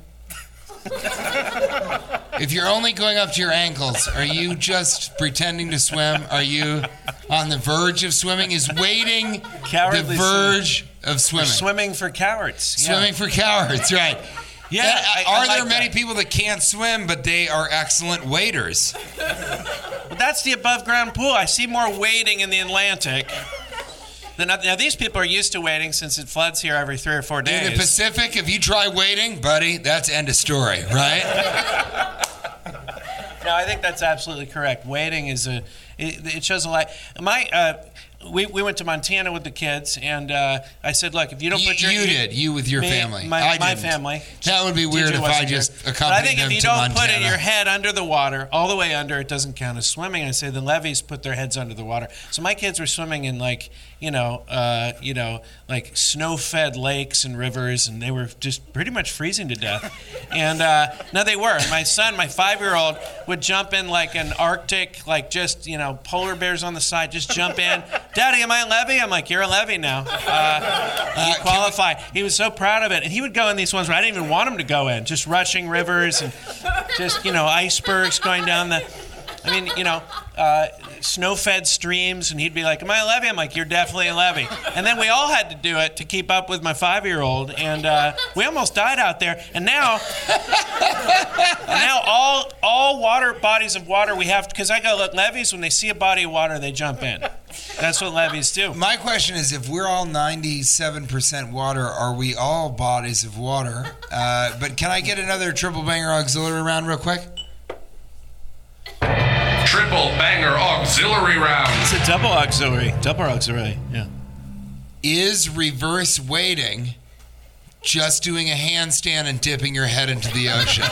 If 2.39 2.52
you're 2.52 2.67
only 2.67 2.93
going 2.93 3.17
up 3.17 3.32
to 3.34 3.41
your 3.41 3.52
ankles, 3.52 4.08
are 4.08 4.24
you 4.24 4.56
just 4.56 5.17
pretending 5.17 5.72
to 5.72 5.80
swim? 5.80 6.24
Are 6.32 6.43
you 6.43 6.84
on 7.30 7.50
the 7.50 7.58
verge 7.58 8.04
of 8.04 8.13
swimming? 8.13 8.52
Is 8.52 8.69
waiting 8.78 9.41
Cowardly 9.65 10.02
the 10.02 10.13
verge 10.15 10.86
of 11.04 11.22
swimming? 11.22 11.48
Swimming 11.48 11.93
for 11.93 12.10
cowards. 12.10 12.78
Yeah. 12.80 12.93
Swimming 12.96 13.13
for 13.13 13.28
cowards, 13.28 13.91
right? 13.93 14.17
Yeah, 14.69 14.84
And, 14.86 14.91
uh, 15.00 15.02
I- 15.04 15.24
I 15.28 15.39
are 15.41 15.48
there 15.48 15.60
like 15.60 15.67
many 15.69 15.88
that. 15.89 15.96
people 15.96 16.15
that 16.15 16.30
can't 16.32 16.63
swim, 16.63 17.06
but 17.06 17.24
they 17.24 17.48
are 17.48 17.67
excellent 17.69 18.26
waiters? 18.26 18.93
But 19.17 20.17
that's 20.17 20.41
the 20.43 20.54
above 20.54 20.84
ground 20.86 21.13
pool. 21.13 21.32
I 21.32 21.46
see 21.46 21.67
more 21.67 21.91
wading 21.91 22.39
in 22.39 22.50
the 22.50 22.60
Atlantic. 22.60 23.30
Now 24.38 24.76
these 24.76 24.96
people 24.96 25.22
are 25.22 25.26
used 25.26 25.52
to 25.52 25.62
waiting 25.62 25.93
since 25.93 26.17
it 26.17 26.28
floods 26.28 26.62
here 26.62 26.76
every 26.76 26.98
three 26.98 27.15
or 27.15 27.22
four 27.22 27.41
days. 27.41 27.65
In 27.67 27.74
the 27.74 27.80
Pacific, 27.80 28.36
if 28.36 28.50
you 28.50 28.60
try 28.60 28.88
waiting, 28.88 29.39
buddy, 29.41 29.78
that's 29.78 30.10
end 30.10 30.30
of 30.30 30.36
story, 30.36 30.84
right? 30.91 32.19
No, 33.46 33.54
I 33.54 33.65
think 33.65 33.82
that's 33.82 34.02
absolutely 34.02 34.46
correct. 34.46 34.86
Waiting 34.86 35.28
is 35.28 35.48
a 35.48 35.58
it, 35.98 36.36
it 36.38 36.43
shows 36.46 36.63
a 36.63 36.69
lot. 36.69 36.88
My 37.19 37.46
uh, 37.52 37.74
we, 38.32 38.46
we 38.46 38.63
went 38.63 38.78
to 38.78 38.86
Montana 38.86 39.34
with 39.34 39.43
the 39.43 39.52
kids, 39.52 40.00
and 40.02 40.32
uh, 40.32 40.60
I 40.82 40.93
said, 40.93 41.13
look, 41.13 41.34
if 41.34 41.41
you 41.41 41.50
don't 41.50 41.62
You, 41.62 41.67
put 41.67 41.82
your 41.82 41.91
you 41.91 42.06
did. 42.06 42.32
You 42.32 42.54
with 42.54 42.69
your 42.69 42.82
me- 42.82 42.89
family. 42.89 43.28
my, 43.28 43.58
my 43.60 43.76
family. 43.76 44.22
That 44.46 44.63
would 44.63 44.76
be 44.76 44.86
weird 44.86 45.13
if 45.13 45.22
I 45.22 45.43
just 45.43 45.74
here. 45.84 45.93
But 45.93 46.02
I 46.04 46.22
think 46.22 46.39
if 46.39 46.54
you 46.54 46.62
don't 46.62 46.78
Montana. 46.93 47.13
put 47.15 47.22
your 47.22 47.38
head 47.38 47.67
under 47.67 47.91
the 47.91 48.04
water, 48.04 48.48
all 48.52 48.69
the 48.69 48.78
way 48.78 48.96
under, 48.96 49.19
it 49.19 49.28
doesn't 49.28 49.58
count 49.58 49.78
as 49.78 49.88
swimming. 49.88 50.24
I 50.24 50.32
say 50.32 50.50
the 50.50 50.62
Levys 50.62 51.06
put 51.06 51.22
their 51.24 51.36
heads 51.36 51.58
under 51.58 51.74
the 51.74 51.84
water. 51.84 52.08
So 52.32 52.41
my 52.41 52.54
kids 52.54 52.80
were 52.80 52.88
swimming 52.88 53.26
in 53.26 53.39
like 53.39 53.69
you 54.04 54.12
know, 54.12 54.44
uh, 54.50 54.92
you 55.02 55.13
know, 55.13 55.42
like 55.70 55.96
snow-fed 55.96 56.76
lakes 56.76 57.24
and 57.24 57.38
rivers, 57.38 57.88
and 57.88 58.02
they 58.02 58.12
were 58.12 58.28
just 58.42 58.74
pretty 58.74 58.92
much 58.92 59.12
freezing 59.12 59.48
to 59.48 59.56
death. 59.56 59.96
and 60.32 60.62
uh, 60.62 60.88
no, 61.13 61.24
they 61.24 61.38
were. 61.38 61.58
My 61.70 61.84
son, 61.84 62.18
my 62.18 62.28
five-year-old, 62.28 62.98
would 63.28 63.42
jump 63.42 63.74
in 63.74 63.88
like 63.88 64.13
an 64.16 64.34
Arctic, 64.34 65.08
like 65.08 65.30
just 65.30 65.68
you 65.68 65.78
know, 65.78 65.98
polar 66.04 66.36
bears 66.36 66.66
on 66.66 66.74
the 66.74 66.82
side, 66.82 67.13
just 67.13 67.32
jump 67.32 67.60
in. 67.60 67.82
Daddy, 68.13 68.44
am 68.44 68.52
I 68.52 68.60
a 68.60 68.68
Levy? 68.68 69.00
I'm 69.00 69.10
like, 69.10 69.30
you're 69.30 69.42
a 69.42 69.48
Levy 69.48 69.78
now. 69.78 70.06
Uh, 70.34 71.28
you 71.28 71.36
qualify. 71.42 71.94
He 72.13 72.24
was 72.24 72.36
so 72.36 72.50
proud 72.50 72.82
of 72.82 72.92
it, 72.92 73.04
and 73.04 73.12
he 73.12 73.22
would 73.22 73.34
go 73.34 73.50
in 73.50 73.56
these 73.56 73.72
ones 73.74 73.88
where 73.88 73.98
I 73.98 74.02
didn't 74.02 74.18
even 74.18 74.30
want 74.30 74.50
him 74.50 74.58
to 74.58 74.63
go 74.63 74.88
in, 74.88 75.06
just 75.06 75.28
rushing 75.28 75.70
rivers 75.70 76.22
and 76.22 76.34
just 76.98 77.24
you 77.24 77.32
know 77.32 77.46
icebergs 77.46 78.20
going 78.20 78.46
down 78.46 78.70
the. 78.70 78.84
I 79.46 79.52
mean, 79.52 79.72
you 79.76 79.84
know, 79.84 80.02
uh, 80.38 80.68
snow-fed 81.02 81.68
streams, 81.68 82.32
and 82.32 82.40
he'd 82.40 82.54
be 82.54 82.64
like, 82.64 82.82
"Am 82.82 82.90
I 82.90 83.00
a 83.00 83.06
Levy?" 83.06 83.28
I'm 83.28 83.36
like, 83.36 83.56
"You're 83.56 83.66
definitely 83.66 84.08
a 84.08 84.16
Levy." 84.16 84.48
And 84.76 84.86
then 84.86 84.98
we 84.98 85.10
all 85.10 85.28
had 85.28 85.50
to 85.50 85.56
do 85.56 85.78
it 85.78 85.98
to 85.98 86.06
keep 86.06 86.32
up 86.32 86.50
with 86.50 86.64
my 86.64 86.74
five-year-old, 86.74 87.52
and 87.52 87.86
uh, 87.86 88.14
we 88.36 88.46
almost 88.46 88.74
died 88.74 89.00
out 89.00 89.20
there. 89.20 89.44
And 89.54 89.66
now, 89.66 90.00
and 90.30 91.68
now 91.68 92.02
all 92.06 92.52
all 92.62 93.02
water 93.02 93.34
bodies 93.34 93.76
of 93.76 93.88
water 93.88 94.16
we 94.16 94.26
have 94.26 94.48
because 94.50 94.72
I 94.72 94.80
go 94.80 94.96
look 94.98 95.14
Levys 95.14 95.52
when 95.52 95.62
they 95.62 95.70
see 95.70 95.90
a 95.90 95.96
body 95.96 96.24
of 96.24 96.32
water 96.32 96.58
they 96.60 96.72
jump 96.72 97.04
in. 97.04 97.22
That's 97.80 98.02
what 98.02 98.14
Levys 98.14 98.54
do. 98.54 98.74
My 98.74 98.98
question 98.98 99.36
is, 99.36 99.52
if 99.52 99.70
we're 99.70 99.88
all 99.88 100.06
97% 100.08 101.52
water, 101.52 101.86
are 101.86 102.14
we 102.14 102.36
all 102.36 102.70
bodies 102.70 103.24
of 103.24 103.38
water? 103.38 103.86
Uh, 104.12 104.58
but 104.60 104.78
can 104.78 104.90
I 104.90 105.02
get 105.02 105.20
another 105.20 105.52
triple 105.52 105.84
banger 105.84 106.12
auxiliary 106.12 106.62
round 106.62 106.88
real 106.88 106.98
quick? 106.98 107.22
Triple 109.65 110.10
banger 110.17 110.50
auxiliary 110.58 111.38
round. 111.38 111.69
It's 111.82 111.93
a 111.93 112.06
double 112.06 112.30
auxiliary. 112.30 112.93
Double 113.02 113.24
auxiliary. 113.24 113.78
Yeah. 113.91 114.08
Is 115.02 115.50
reverse 115.50 116.19
waiting 116.19 116.96
just 117.82 118.24
doing 118.24 118.50
a 118.50 118.54
handstand 118.54 119.24
and 119.26 119.41
dipping 119.41 119.76
your 119.76 119.88
head 119.88 120.10
into 120.10 120.32
the 120.34 120.50
ocean? 120.50 120.86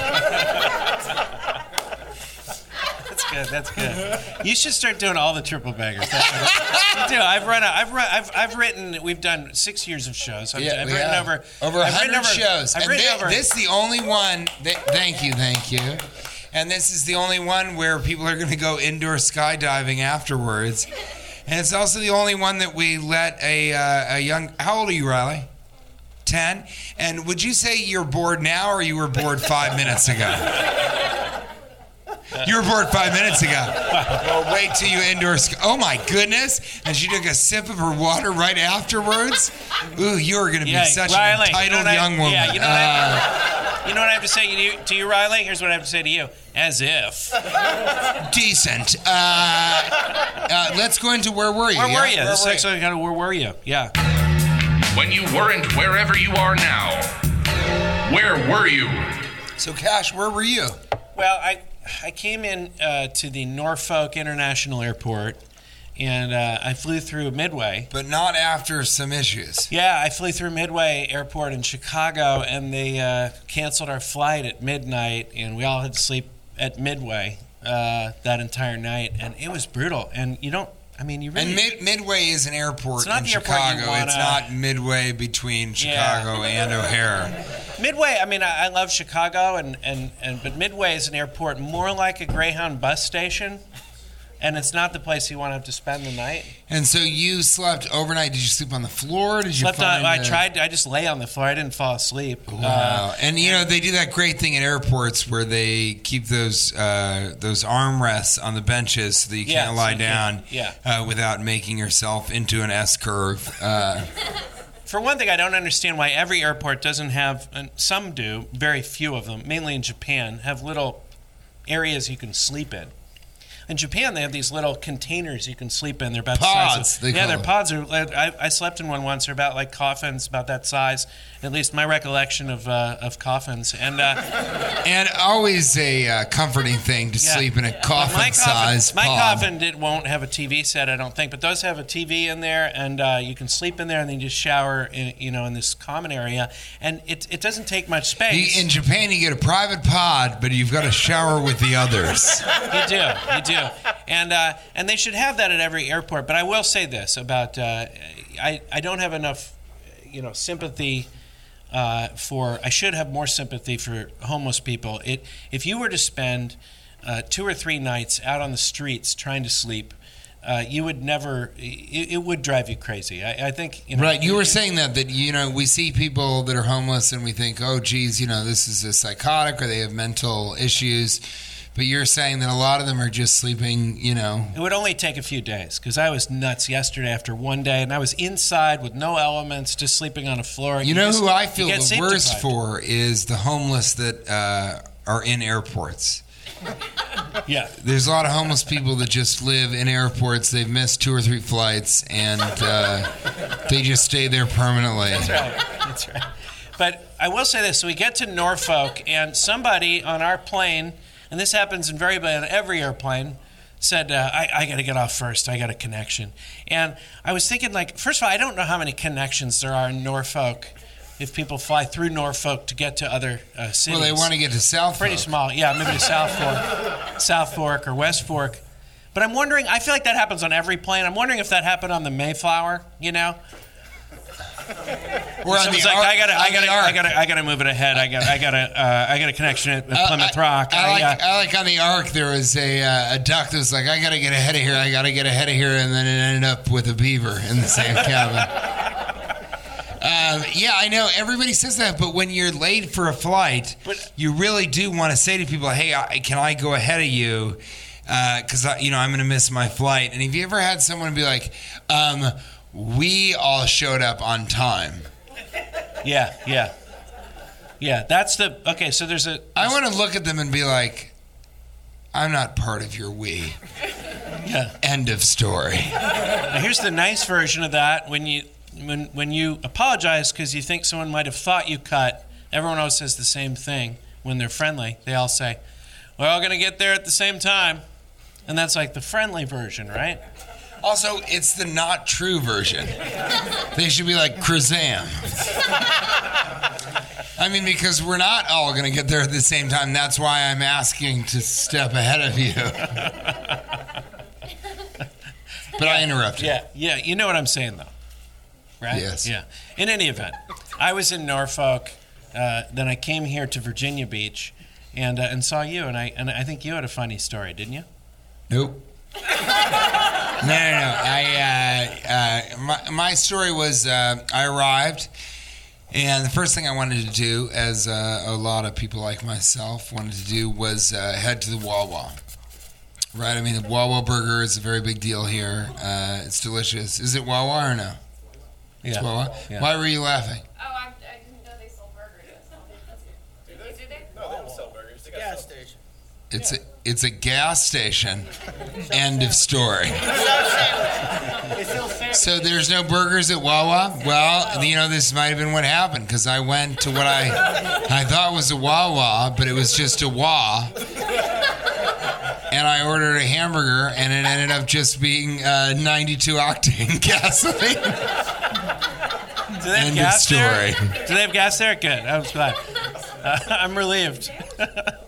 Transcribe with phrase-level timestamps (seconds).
[3.07, 3.47] That's good.
[3.49, 4.45] That's good.
[4.45, 6.11] You should start doing all the triple bangers.
[6.11, 7.15] You do.
[7.21, 7.63] I've run.
[7.63, 8.05] A, I've run.
[8.11, 8.97] I've, I've written.
[9.03, 10.53] We've done six years of shows.
[10.53, 11.23] I've, I've written have.
[11.27, 12.75] over over 100 shows.
[12.75, 13.29] I've and written thi- over.
[13.29, 14.47] this is the only one.
[14.63, 15.79] That, thank you, thank you.
[16.53, 20.85] And this is the only one where people are going to go indoor skydiving afterwards.
[21.47, 24.51] And it's also the only one that we let a, uh, a young.
[24.59, 25.45] How old are you, Riley?
[26.25, 26.65] 10?
[26.97, 30.29] And would you say you're bored now or you were bored five minutes ago?
[32.47, 33.51] You were bored five minutes ago.
[33.51, 35.35] Well, wait till you indoor.
[35.61, 36.81] Oh my goodness!
[36.85, 39.51] And she took a sip of her water right afterwards.
[39.99, 41.93] Ooh, you are going to be yeah, such Riley, an entitled you know what I-
[41.93, 42.31] young woman.
[42.31, 44.95] Yeah, you know, what Uh, you know what I have to say to you, to
[44.95, 45.43] you, Riley.
[45.43, 46.27] Here's what I have to say to you.
[46.55, 47.31] As if.
[48.31, 48.95] decent.
[49.05, 49.89] Uh,
[50.49, 51.77] uh, let's go into where were you?
[51.77, 52.01] Where yeah?
[52.01, 52.17] were you?
[52.17, 53.53] Where This is were actually kind of where were you?
[53.63, 53.91] Yeah.
[54.97, 56.99] When you weren't wherever you are now.
[58.13, 58.89] Where were you?
[59.57, 60.67] So, Cash, where were you?
[61.15, 61.61] Well, I
[62.03, 65.37] I came in uh, to the Norfolk International Airport,
[66.01, 67.87] and uh, I flew through Midway.
[67.91, 69.71] But not after some issues.
[69.71, 74.61] Yeah, I flew through Midway Airport in Chicago, and they uh, canceled our flight at
[74.63, 76.25] midnight, and we all had to sleep
[76.57, 80.09] at Midway uh, that entire night, and it was brutal.
[80.13, 81.47] And you don't, I mean, you really.
[81.47, 83.87] And mid- Midway is an airport in the airport Chicago.
[83.87, 87.45] wanna- It's not Midway between Chicago and O'Hare.
[87.79, 91.59] Midway, I mean, I, I love Chicago, and, and, and but Midway is an airport
[91.59, 93.59] more like a Greyhound bus station,
[94.41, 96.43] and it's not the place you want to have to spend the night.
[96.69, 98.31] And so you slept overnight.
[98.31, 99.41] Did you sleep on the floor?
[99.41, 100.57] Did you Slept on, find I a- tried.
[100.57, 101.45] I just lay on the floor.
[101.45, 102.41] I didn't fall asleep.
[102.51, 103.15] Uh, Wow.
[103.21, 107.35] and you know they do that great thing at airports where they keep those uh,
[107.39, 110.51] those armrests on the benches so that you Yeah, can't so lie you down can't-
[110.51, 110.73] yeah.
[111.01, 113.55] uh, without making yourself into an S curve.
[113.61, 114.05] Uh,
[114.85, 118.81] For one thing, I don't understand why every airport doesn't have, and some do, very
[118.81, 121.05] few of them, mainly in Japan, have little
[121.65, 122.87] areas you can sleep in.
[123.69, 126.13] In Japan, they have these little containers you can sleep in.
[126.13, 127.45] They're about the size of, they yeah, they're them.
[127.45, 127.71] pods.
[127.71, 129.25] Are, I, I slept in one once.
[129.25, 131.07] They're about like coffins, about that size.
[131.43, 133.73] At least my recollection of uh, of coffins.
[133.73, 134.13] And uh,
[134.85, 137.35] and always a uh, comforting thing to Yeah.
[137.35, 140.97] sleep in a But my coffin-sized My coffin did, won't have a TV set, I
[140.97, 143.87] don't think, but those have a TV in there, and uh, you can sleep in
[143.87, 147.25] there, and then you just shower, in, you know, in this common area, and it,
[147.31, 148.55] it doesn't take much space.
[148.55, 151.75] You- in Japan, you get a private pod, but you've got to shower with the
[151.75, 152.41] others.
[152.73, 153.03] you do,
[153.35, 153.67] you do,
[154.07, 156.27] and uh, and they should have that at every airport.
[156.27, 157.85] But I will say this about uh,
[158.39, 159.53] I I don't have enough,
[160.05, 161.07] you know, sympathy.
[161.71, 165.01] Uh, for I should have more sympathy for homeless people.
[165.05, 166.57] It if you were to spend
[167.05, 169.93] uh, two or three nights out on the streets trying to sleep,
[170.43, 171.51] uh, you would never.
[171.57, 173.23] It, it would drive you crazy.
[173.23, 173.87] I, I think.
[173.89, 176.63] You know, Right, you were saying that that you know we see people that are
[176.63, 179.93] homeless and we think, oh, geez, you know, this is a psychotic or they have
[179.93, 181.21] mental issues,
[181.75, 184.45] but you're saying that a lot of them are just sleeping, you know.
[184.55, 187.81] It would only take a few days because I was nuts yesterday after one day,
[187.81, 190.81] and I was inside with no elements, just sleeping on a floor.
[190.81, 192.41] You know just- who I feel the worst deprived.
[192.41, 196.23] for is the homeless that uh, are in airports.
[197.47, 200.51] Yeah, There's a lot of homeless people that just live in airports.
[200.51, 203.09] They've missed two or three flights and uh,
[203.69, 205.09] they just stay there permanently.
[205.11, 205.65] that's right.
[205.79, 206.23] That's right.
[206.77, 210.93] But I will say this: so we get to Norfolk, and somebody on our plane,
[211.31, 213.37] and this happens invariably on every airplane.
[213.79, 215.49] said, uh, I, I got to get off first.
[215.49, 216.33] I got a connection.
[216.67, 219.73] And I was thinking, like, first of all, I don't know how many connections there
[219.73, 220.67] are in Norfolk
[221.19, 223.99] if people fly through Norfolk to get to other uh, cities.
[223.99, 224.99] Well, they want to get to South.
[224.99, 225.23] Pretty Fork.
[225.23, 225.53] small.
[225.53, 228.59] Yeah, maybe to South Fork, South Fork or West Fork.
[229.13, 231.05] But I'm wondering, I feel like that happens on every plane.
[231.05, 233.35] I'm wondering if that happened on the Mayflower, you know?
[235.45, 236.71] We're on Someone's the like, arc- I gotta, I gotta.
[236.71, 237.97] I gotta, I gotta move it ahead.
[237.97, 240.69] I got, I got a, uh, I got a connection at Uh, Plymouth I- Rock.
[240.73, 242.09] I, like, uh, I like on the arc.
[242.09, 244.75] There was a, uh, a duck that was like, "I gotta get ahead of here.
[244.75, 247.57] I gotta get ahead of here," and then it ended up with a beaver in
[247.57, 248.37] the same cabin.
[250.03, 254.11] Um, yeah, I know everybody says that, but when you're late for a flight, But-
[254.15, 257.07] you really do want to say to people, "Hey, I, can I go ahead of
[257.07, 257.57] you?"
[258.03, 260.11] Because you know I'm going to miss my flight.
[260.11, 261.51] And have you ever had someone be like,
[261.89, 262.23] um,
[262.73, 265.01] "We all showed up on time"?
[266.05, 266.73] yeah, yeah,
[267.79, 268.05] yeah.
[268.07, 268.91] That's the okay.
[268.91, 271.13] So there's a, I want to look at them and be like,
[272.13, 273.55] "I'm not part of your we."
[274.45, 274.75] yeah.
[274.83, 275.79] End of story.
[275.91, 278.09] Now, here's the nice version of that.
[278.09, 278.43] When you
[278.77, 282.99] when when you apologize because you think someone might have thought you cut, everyone else
[282.99, 283.97] says the same thing.
[284.23, 285.57] When they're friendly, they all say,
[286.17, 287.81] "We're all gonna get there at the same time,"
[288.47, 290.19] and that's like the friendly version, right?
[290.83, 292.85] Also, it's the not true version.
[293.75, 295.07] They should be like Krazam.
[297.39, 299.93] I mean, because we're not all going to get there at the same time.
[299.93, 302.53] That's why I'm asking to step ahead of you.
[305.79, 306.45] But I interrupted.
[306.45, 306.97] Yeah, yeah.
[306.97, 307.85] You know what I'm saying, though,
[308.79, 309.01] right?
[309.01, 309.27] Yes.
[309.27, 309.45] Yeah.
[309.77, 310.35] In any event,
[310.79, 311.89] I was in Norfolk.
[312.35, 314.53] Uh, then I came here to Virginia Beach,
[314.93, 317.53] and uh, and saw you, and I and I think you had a funny story,
[317.53, 317.83] didn't you?
[318.51, 318.79] Nope.
[320.41, 320.95] no, no, no.
[321.03, 322.09] I uh,
[322.55, 325.07] uh, my, my story was uh, I arrived,
[325.93, 329.23] and the first thing I wanted to do, as uh, a lot of people like
[329.25, 332.11] myself wanted to do, was uh, head to the Wawa.
[333.15, 333.35] Right.
[333.37, 335.69] I mean, the Wawa burger is a very big deal here.
[335.77, 336.99] Uh, it's delicious.
[336.99, 337.91] Is it Wawa or no?
[338.83, 339.03] It's Yeah.
[339.03, 339.35] Wawa.
[339.49, 339.61] Yeah.
[339.61, 340.41] Why were you laughing?
[340.59, 342.39] Oh, I, I didn't know they sold burgers.
[343.47, 343.71] Do they?
[343.71, 344.01] Do they?
[344.15, 345.03] No, they don't sell burgers.
[345.03, 345.77] They got Gas some- station.
[346.31, 348.25] It's a it's a gas station.
[348.91, 349.89] End of story.
[349.89, 352.19] They sell sandwiches.
[352.19, 354.01] So there's no burgers at Wawa.
[354.05, 357.27] Well, you know this might have been what happened because I went to what I
[357.89, 360.67] I thought was a Wawa, but it was just a Wah.
[362.53, 367.75] And I ordered a hamburger, and it ended up just being uh, 92 octane gasoline.
[369.63, 370.73] Do they have End of gas there?
[370.73, 370.89] story.
[371.07, 371.75] Do they have gas there?
[371.75, 371.99] Good.
[371.99, 372.55] I was glad.
[373.23, 374.29] Uh, I'm relieved.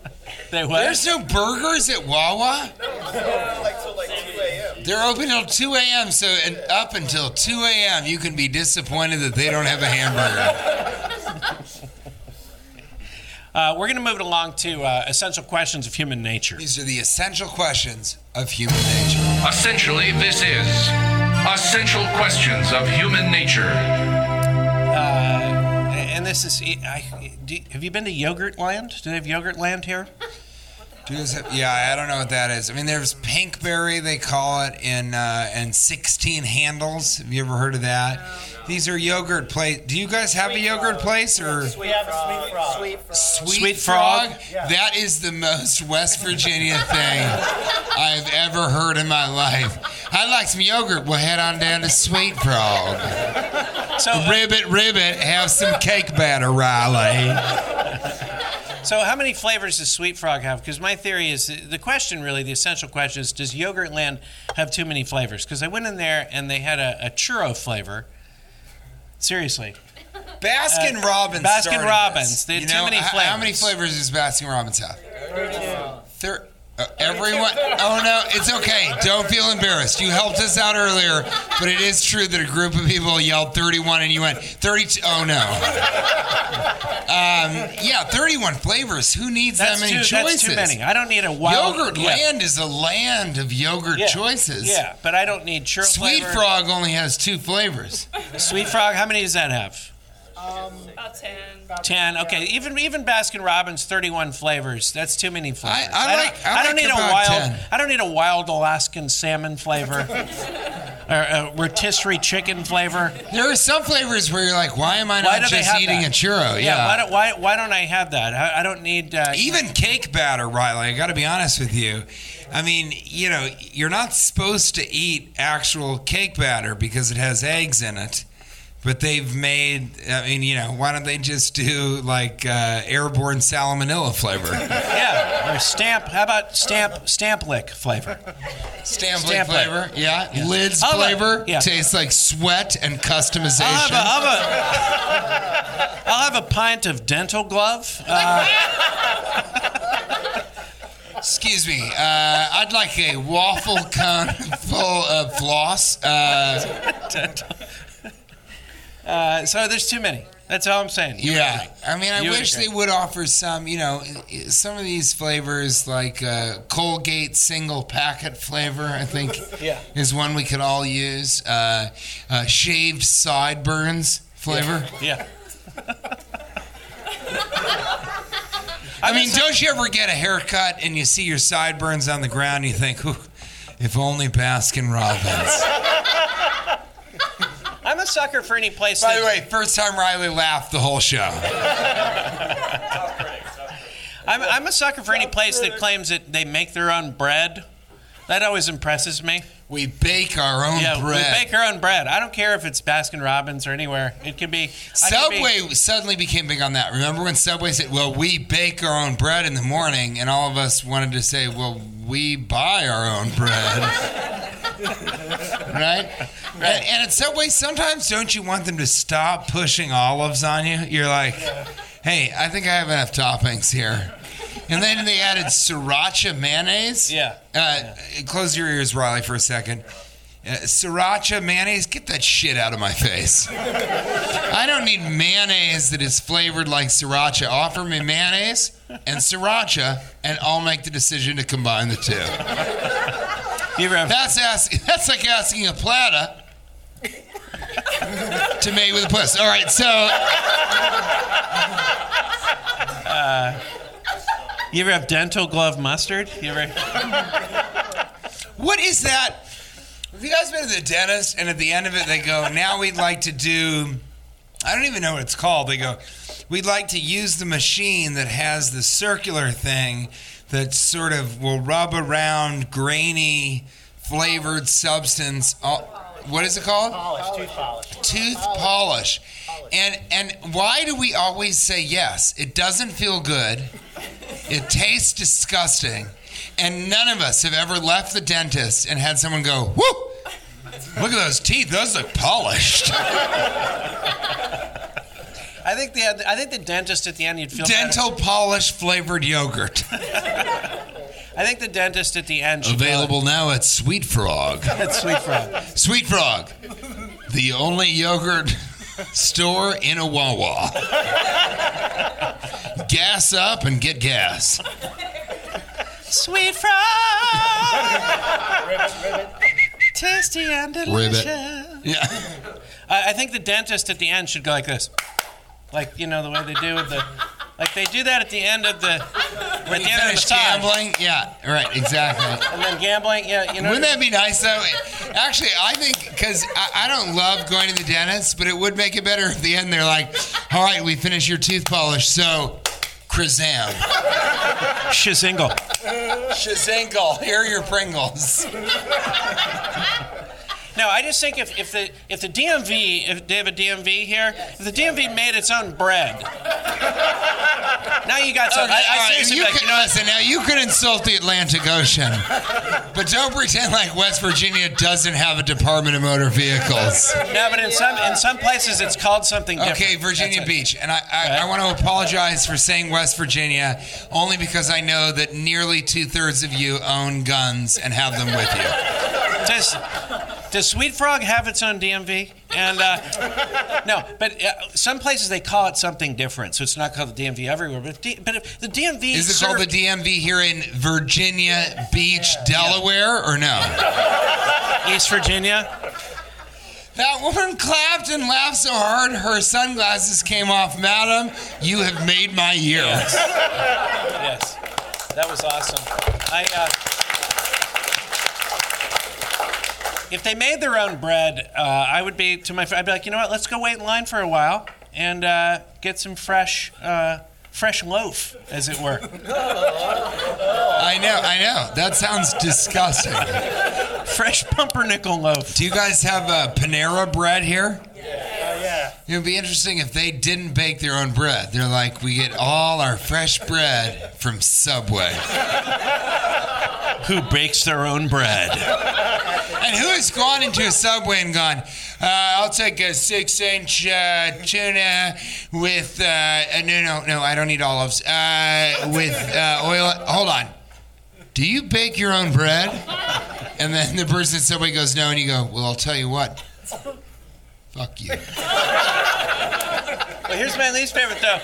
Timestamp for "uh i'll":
441.56-442.50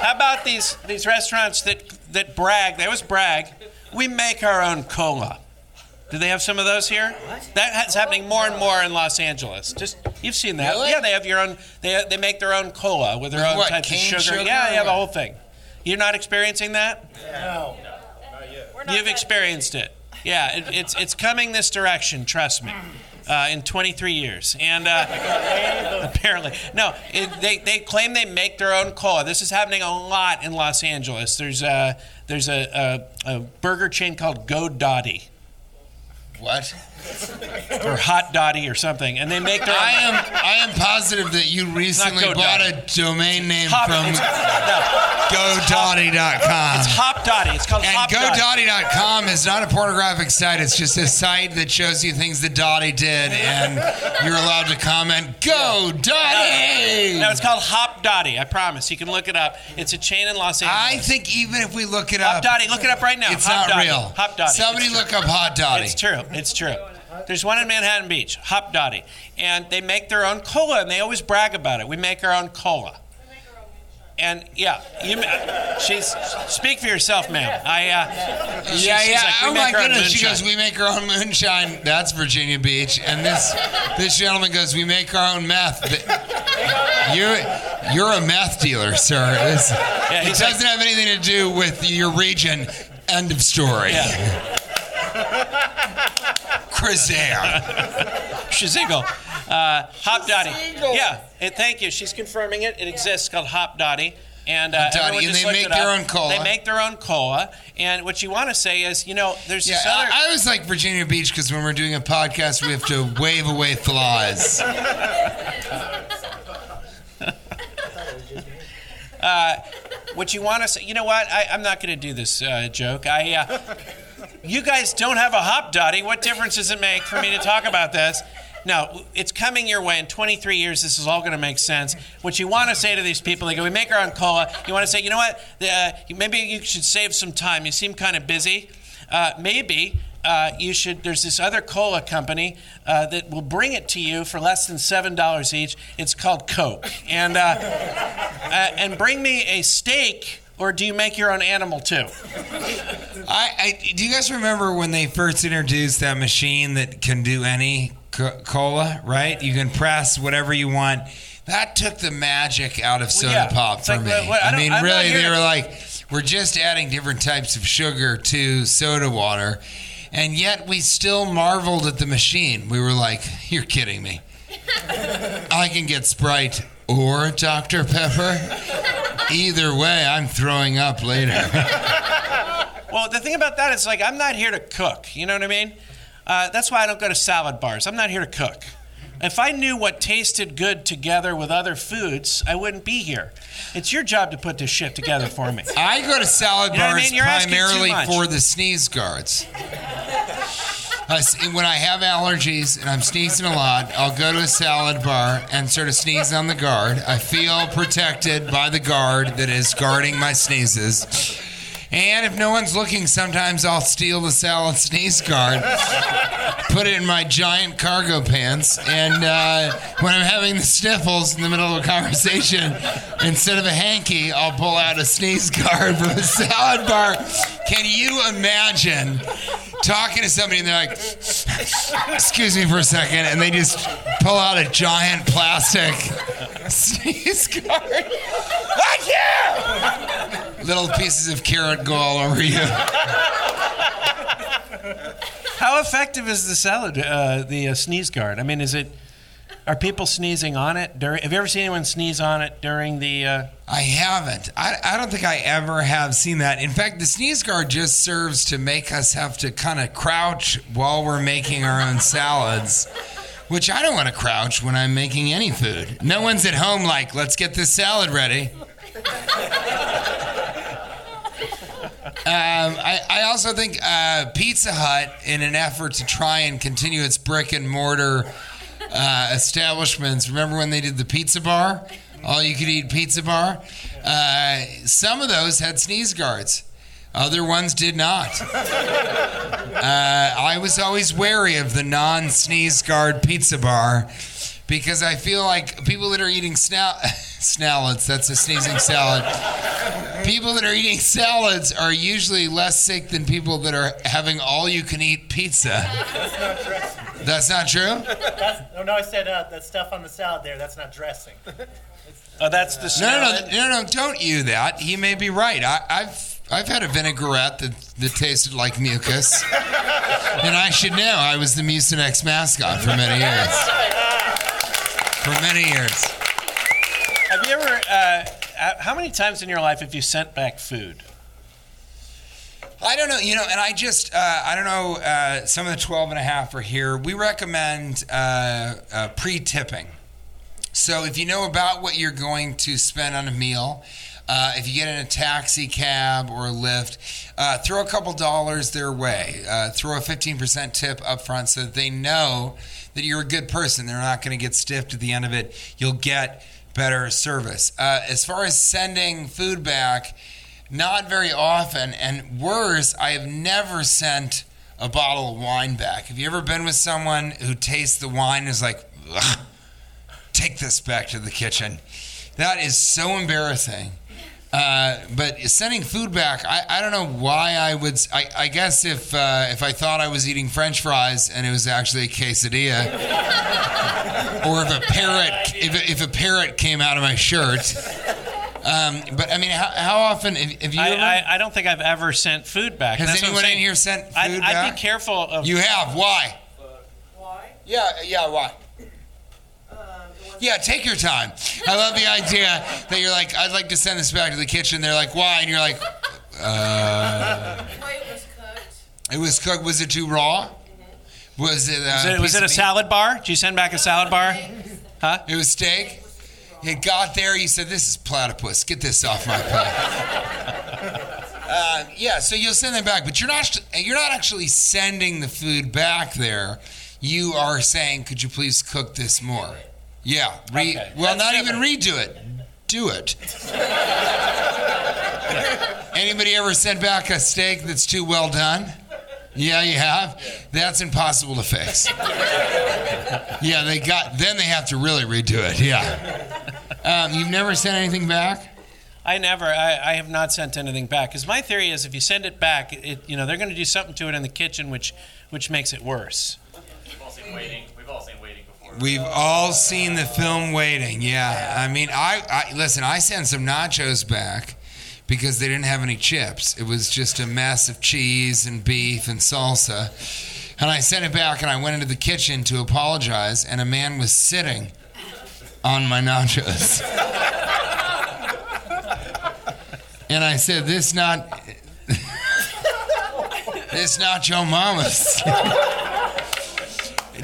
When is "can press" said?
159.54-160.18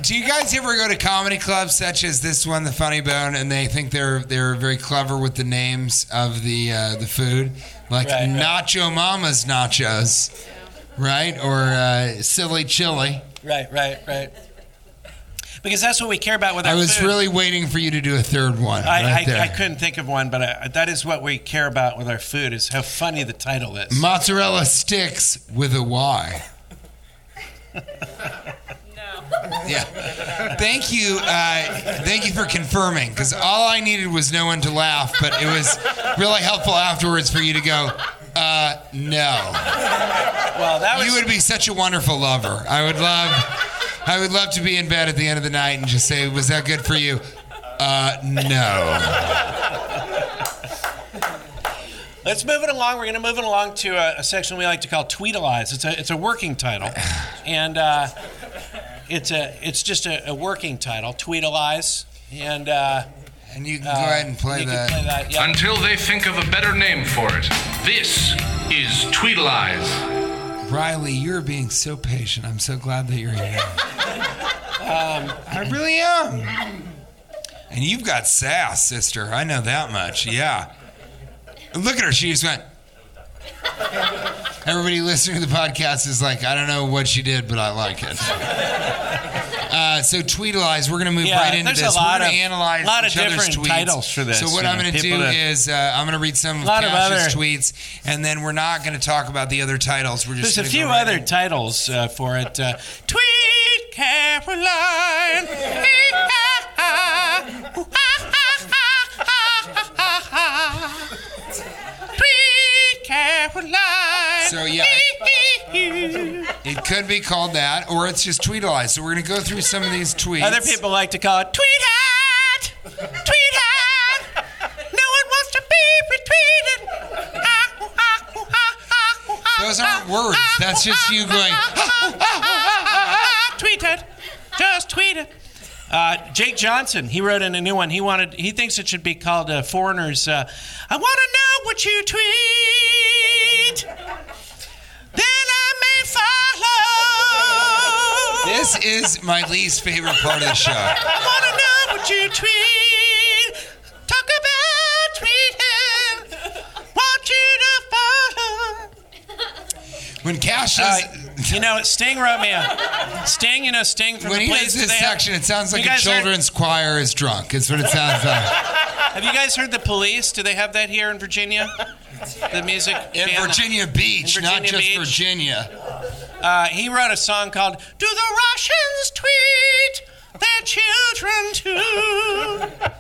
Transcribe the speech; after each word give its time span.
Do 0.03 0.14
you 0.16 0.26
guys 0.26 0.55
ever 0.55 0.76
go 0.76 0.88
to 0.88 0.97
comedy 0.97 1.38
clubs 1.38 1.76
such 1.76 2.05
as 2.05 2.20
this 2.20 2.47
one, 2.47 2.64
the 2.64 2.72
Funny 2.72 3.01
Bone, 3.01 3.34
and 3.36 3.51
they 3.51 3.66
think 3.66 3.90
they're 3.90 4.20
they're 4.20 4.55
very 4.55 4.76
clever 4.76 5.16
with 5.16 5.34
the 5.36 5.45
names 5.45 6.07
of 6.12 6.42
the 6.42 6.72
uh, 6.72 6.97
the 6.97 7.07
food, 7.07 7.53
like 7.90 8.09
Right, 8.09 8.28
right. 8.28 8.28
Nacho 8.28 8.92
Mama's 8.92 9.45
nachos, 9.45 10.47
right, 10.99 11.38
or 11.42 11.62
uh, 11.62 12.22
Silly 12.22 12.64
Chili? 12.64 13.22
Right, 13.45 13.66
right, 13.72 13.99
right. 14.07 14.30
Because 15.62 15.80
that's 15.80 16.01
what 16.01 16.11
we 16.11 16.18
care 16.18 16.34
about 16.34 16.57
with 16.57 16.66
our 16.66 16.72
I 16.72 16.74
was 16.74 16.95
food. 16.97 17.07
really 17.07 17.28
waiting 17.28 17.66
for 17.68 17.78
you 17.78 17.90
to 17.92 18.01
do 18.03 18.16
a 18.16 18.22
third 18.22 18.61
one. 18.61 18.82
I, 18.84 19.03
right 19.14 19.26
there. 19.26 19.40
I, 19.40 19.45
I 19.45 19.49
couldn't 19.49 19.76
think 19.76 19.97
of 19.97 20.07
one, 20.07 20.28
but 20.28 20.42
I, 20.42 20.68
that 20.68 20.88
is 20.90 21.07
what 21.07 21.22
we 21.22 21.38
care 21.38 21.66
about 21.66 21.97
with 21.97 22.09
our 22.09 22.18
food: 22.18 22.53
is 22.53 22.68
how 22.68 22.82
funny 22.82 23.22
the 23.22 23.32
title 23.32 23.76
is. 23.76 23.99
Mozzarella 23.99 24.66
sticks 24.66 25.38
with 25.55 25.74
a 25.74 25.82
Y. 25.82 26.42
Yeah. 29.66 29.85
Thank 30.57 30.93
you. 30.93 31.18
Uh, 31.22 31.64
thank 32.05 32.27
you 32.27 32.33
for 32.33 32.45
confirming, 32.45 33.11
because 33.11 33.33
all 33.33 33.68
I 33.68 33.81
needed 33.81 34.09
was 34.09 34.33
no 34.33 34.47
one 34.47 34.61
to 34.62 34.70
laugh, 34.70 35.14
but 35.20 35.41
it 35.43 35.47
was 35.47 35.79
really 36.18 36.41
helpful 36.41 36.75
afterwards 36.75 37.31
for 37.31 37.39
you 37.39 37.55
to 37.55 37.61
go, 37.61 37.91
uh, 38.37 38.77
no. 38.93 39.51
well, 40.59 40.81
that 40.81 40.99
was 40.99 41.07
You 41.07 41.14
would 41.14 41.27
be 41.27 41.39
such 41.39 41.68
a 41.68 41.75
wonderful 41.75 42.18
lover. 42.18 42.64
I 42.68 42.85
would 42.85 42.99
love, 42.99 43.31
I 44.07 44.18
would 44.20 44.33
love 44.33 44.51
to 44.55 44.62
be 44.62 44.77
in 44.77 44.89
bed 44.89 45.09
at 45.09 45.16
the 45.16 45.27
end 45.27 45.39
of 45.39 45.45
the 45.45 45.51
night 45.51 45.79
and 45.79 45.87
just 45.87 46.07
say, 46.07 46.29
was 46.29 46.49
that 46.49 46.64
good 46.64 46.85
for 46.85 46.95
you? 46.95 47.20
Uh, 47.79 48.16
no. 48.25 49.01
Let's 52.25 52.47
move 52.47 52.62
it 52.62 52.70
along. 52.70 52.97
We're 52.97 53.05
going 53.05 53.14
to 53.14 53.20
move 53.20 53.37
it 53.37 53.45
along 53.45 53.75
to 53.75 53.91
a, 53.97 54.20
a 54.20 54.25
section 54.25 54.57
we 54.57 54.64
like 54.64 54.81
to 54.81 54.89
call 54.89 55.05
Tweetalize. 55.05 55.75
It's 55.75 55.85
a 55.85 55.99
it's 56.01 56.09
a 56.09 56.16
working 56.16 56.57
title, 56.57 56.89
and 57.45 57.77
uh, 57.77 58.09
it's 59.09 59.30
a 59.30 59.57
it's 59.66 59.82
just 59.82 60.07
a, 60.07 60.30
a 60.30 60.34
working 60.34 60.78
title, 60.78 61.12
Tweetalize, 61.12 62.05
and 62.32 62.68
uh, 62.68 63.05
And 63.55 63.66
you 63.66 63.76
can 63.78 63.84
go 63.86 63.90
ahead 63.92 64.26
and 64.26 64.38
play 64.38 64.64
that. 64.64 64.90
play 64.90 65.02
that. 65.05 65.32
Yeah. 65.32 65.44
Until 65.48 65.76
they 65.76 65.96
think 65.96 66.26
of 66.26 66.36
a 66.36 66.50
better 66.50 66.74
name 66.74 67.05
for 67.05 67.28
it. 67.36 67.48
This 67.84 68.32
is 68.70 69.05
Tweedleize. 69.12 70.70
Riley, 70.70 71.12
you're 71.12 71.40
being 71.42 71.70
so 71.70 71.96
patient. 71.96 72.46
I'm 72.46 72.59
so 72.59 72.76
glad 72.76 73.09
that 73.09 73.16
you're 73.18 73.30
here. 73.30 73.61
I 74.86 75.68
really 75.70 75.98
am. 75.98 76.82
And 77.70 77.82
you've 77.82 78.05
got 78.05 78.26
sass, 78.26 78.88
sister. 78.88 79.26
I 79.32 79.44
know 79.44 79.61
that 79.61 79.92
much. 79.92 80.26
Yeah. 80.26 80.72
Look 81.74 81.96
at 81.96 82.05
her. 82.05 82.12
She 82.12 82.30
just 82.30 82.44
went. 82.44 82.62
Everybody 84.66 85.01
listening 85.03 85.40
to 85.42 85.47
the 85.47 85.55
podcast 85.55 86.07
is 86.09 86.22
like, 86.22 86.42
I 86.45 86.55
don't 86.55 86.66
know 86.68 86.86
what 86.86 87.07
she 87.07 87.22
did, 87.22 87.47
but 87.49 87.59
I 87.59 87.70
like 87.70 88.03
it. 88.03 88.18
Uh, 89.74 90.03
so 90.03 90.18
Tweetalize, 90.18 90.88
we're 90.88 90.99
going 90.99 91.07
to 91.07 91.11
move 91.11 91.26
Yeah, 91.26 91.40
right 91.40 91.53
into 91.53 91.64
there's 91.64 91.80
a 91.80 91.86
this. 91.86 91.97
lot 91.97 92.20
we're 92.20 92.26
going 92.26 92.30
of- 92.30 92.34
to 92.36 92.42
analyze 92.45 92.86
lot 92.86 93.05
of 93.05 93.11
each 93.11 93.18
other's 93.18 93.32
different 93.49 93.55
tweets. 93.66 93.66
titles 93.68 94.12
for 94.12 94.22
this, 94.22 94.38
So 94.38 94.47
what 94.51 94.64
I'm 94.64 94.78
going 94.78 94.92
to 94.92 94.97
do 94.97 95.03
people 95.03 95.18
that- 95.18 95.34
is 95.34 95.68
uh, 95.68 95.92
I'm 95.97 96.05
going 96.07 96.12
to 96.12 96.20
read 96.20 96.36
some 96.36 96.61
of 96.61 96.64
Lot 96.64 96.84
of 96.84 96.90
Cash's 96.90 97.34
other- 97.34 97.36
tweets, 97.45 97.72
and 98.05 98.24
then 98.24 98.42
we're 98.42 98.53
not 98.53 98.84
going 98.84 98.95
to 98.97 99.05
talk 99.05 99.28
about 99.28 99.51
the 99.51 99.62
other 99.62 99.76
titles. 99.76 100.28
We're 100.28 100.36
just 100.36 100.55
There's 100.55 100.59
a 100.59 100.61
gonna 100.61 100.70
few 100.70 100.84
go 100.84 100.90
right 100.90 101.01
other 101.01 101.16
in. 101.18 101.24
titles 101.24 101.88
uh, 101.88 102.07
for 102.07 102.36
it. 102.38 102.61
Uh, 102.61 102.76
Tweet 103.09 103.90
Caroline. 103.90 105.49
Caroline. 113.05 113.74
So, 114.48 114.64
yeah, 114.64 114.84
It 116.64 116.84
could 116.84 117.07
be 117.07 117.20
called 117.20 117.52
that, 117.55 117.90
or 117.90 118.07
it's 118.09 118.22
just 118.22 118.42
Tweetalize. 118.42 118.90
So 118.90 119.02
we're 119.02 119.12
going 119.14 119.24
to 119.24 119.28
go 119.28 119.40
through 119.40 119.61
some 119.61 119.82
of 119.82 119.90
these 119.92 120.14
tweets. 120.14 120.42
Other 120.42 120.61
people 120.61 120.90
like 120.90 121.11
to 121.12 121.18
call 121.18 121.40
it 121.40 121.52
Tweet 121.52 121.68
Hat. 121.80 122.72
Tweet 122.84 123.55
Hat. 123.55 124.44
No 124.76 125.07
one 125.16 125.26
wants 125.30 125.50
to 125.52 125.62
be 125.62 125.76
retweeted. 126.11 126.80
Those 129.61 129.80
aren't 129.80 130.09
words. 130.09 130.38
That's 130.59 130.84
just 130.84 131.09
you 131.11 131.26
going. 131.26 131.52
tweet 133.59 133.82
it. 133.82 134.05
Just 134.59 134.90
tweet 134.90 135.16
it. 135.16 135.30
Uh, 135.95 136.16
Jake 136.32 136.57
Johnson, 136.57 137.07
he 137.07 137.20
wrote 137.20 137.40
in 137.40 137.55
a 137.55 137.61
new 137.61 137.76
one. 137.76 137.88
He 137.88 138.01
wanted, 138.01 138.34
he 138.34 138.51
thinks 138.51 138.80
it 138.80 138.88
should 138.88 139.05
be 139.05 139.14
called 139.14 139.49
uh, 139.49 139.62
"Foreigners." 139.62 140.26
Uh, 140.26 140.51
I 140.90 140.97
want 140.97 141.18
to 141.20 141.28
know 141.32 141.66
what 141.66 141.84
you 141.84 142.03
tweet, 142.03 143.86
then 145.14 145.22
I 145.22 145.72
may 145.84 146.03
follow. 148.42 148.59
This 148.59 148.76
is 148.84 149.22
my 149.22 149.49
least 149.49 149.82
favorite 149.82 150.16
part 150.16 150.42
of 150.42 150.49
the 150.49 150.55
show. 150.55 150.72
I 150.72 150.97
want 151.24 151.45
to 151.45 151.53
know 151.62 151.97
what 151.97 152.11
you 152.11 152.28
tweet. 152.28 153.55
Talk 154.09 154.24
about 154.24 154.53
When 160.25 160.39
Cash 160.39 160.79
Uh, 160.79 160.99
you 161.53 161.61
know, 161.61 161.83
Sting 161.83 162.18
wrote 162.18 162.41
me 162.41 162.51
a 162.51 163.22
Sting. 163.27 163.64
You 163.64 163.72
know, 163.72 163.83
Sting 163.83 164.18
from 164.18 164.31
when 164.31 164.39
the 164.41 164.45
he 164.47 164.51
police. 164.51 164.72
does 164.72 164.83
this 164.89 164.91
have- 164.93 165.11
section, 165.11 165.35
it 165.35 165.45
sounds 165.45 165.72
like 165.72 165.83
a 165.83 165.87
guys 165.87 166.03
heard- 166.05 166.14
children's 166.22 166.49
choir 166.51 166.99
is 166.99 167.12
drunk. 167.14 167.53
It's 167.55 167.68
what 167.70 167.79
it 167.81 167.89
sounds 167.89 168.25
like. 168.25 168.43
Have 169.14 169.22
you 169.22 169.33
guys 169.33 169.55
heard 169.55 169.70
the 169.70 169.79
police? 169.79 170.33
Do 170.33 170.43
they 170.43 170.55
have 170.55 170.72
that 170.72 170.91
here 170.91 171.09
in 171.12 171.18
Virginia? 171.20 171.68
The 172.53 172.62
music 172.64 172.97
In 173.14 173.29
band? 173.29 173.47
Virginia 173.47 173.87
Beach, 173.87 174.37
In 174.37 174.43
not 174.43 174.64
just 174.64 174.79
Beach. 174.83 174.99
Virginia. 174.99 175.70
Uh, 176.43 176.66
he 176.66 176.89
wrote 176.89 177.12
a 177.12 177.16
song 177.16 177.53
called 177.53 177.77
"Do 177.99 178.07
the 178.07 178.37
Russians 178.53 179.12
Tweet 179.14 180.41
Their 180.41 180.62
Children 180.64 181.53
Too?" 181.53 182.99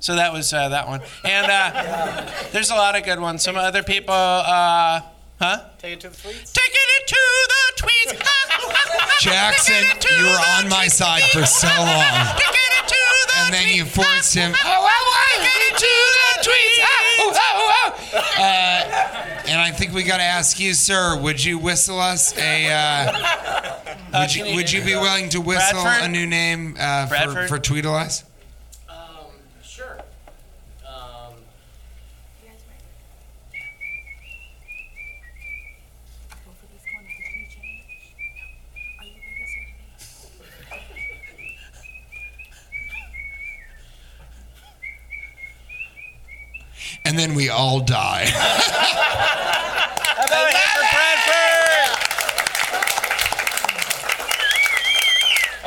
So 0.00 0.16
that 0.16 0.32
was 0.34 0.52
uh, 0.52 0.68
that 0.68 0.88
one, 0.88 1.00
and 1.24 1.46
uh, 1.50 2.30
there's 2.52 2.68
a 2.70 2.74
lot 2.74 2.94
of 2.94 3.04
good 3.04 3.18
ones. 3.20 3.42
Some 3.42 3.56
other 3.56 3.82
people, 3.82 4.12
uh, 4.14 5.00
huh? 5.38 5.64
Take 5.78 5.94
it 5.94 6.00
to 6.00 6.08
the 6.10 6.16
tweets. 6.16 6.52
Taking 6.52 6.88
it 6.98 7.06
to 7.08 7.16
the 7.48 7.82
tweets. 7.82 9.20
Jackson, 9.20 9.74
Taking 9.74 9.90
it 9.96 10.00
to 10.02 10.14
you 10.14 10.24
were 10.24 10.30
on 10.58 10.68
my 10.68 10.86
tweets. 10.86 10.90
side 10.92 11.22
for 11.32 11.44
so 11.46 11.68
long. 11.68 12.36
Taking 12.36 12.74
it 12.80 12.88
to 12.88 12.94
the 13.28 13.34
And 13.38 13.54
then 13.54 13.68
you 13.74 13.84
forced 13.84 14.34
him. 14.34 14.52
Oh, 14.54 14.58
oh, 14.64 14.88
oh, 14.88 15.42
Taking 15.42 15.62
it 15.70 15.78
to 15.78 15.86
the 15.86 16.50
tweets. 16.50 16.82
And 19.46 19.60
I 19.60 19.70
think 19.70 19.92
we 19.92 20.02
got 20.04 20.16
to 20.18 20.22
ask 20.22 20.58
you, 20.58 20.72
sir, 20.74 21.16
would 21.20 21.42
you 21.44 21.58
whistle 21.58 22.00
us 22.00 22.36
a. 22.38 22.70
Uh, 22.72 23.80
would, 24.20 24.34
you, 24.34 24.44
you- 24.46 24.56
would 24.56 24.72
you 24.72 24.82
be 24.82 24.94
willing 24.94 25.28
to 25.30 25.40
whistle 25.40 25.82
Bradford? 25.82 26.08
a 26.08 26.12
new 26.12 26.26
name 26.26 26.76
uh, 26.78 27.06
for, 27.06 27.10
Bradford? 27.10 27.48
for 27.48 27.58
Tweetalize? 27.58 28.24
Um, 28.88 28.96
sure. 29.62 29.98
Um, 30.86 31.34
And 47.06 47.18
then 47.18 47.34
we 47.34 47.50
all 47.50 47.80
die. 47.80 48.24
How 48.34 50.24
about 50.24 50.48
it 50.48 50.56
for 50.56 50.84
Bradford? 50.94 52.00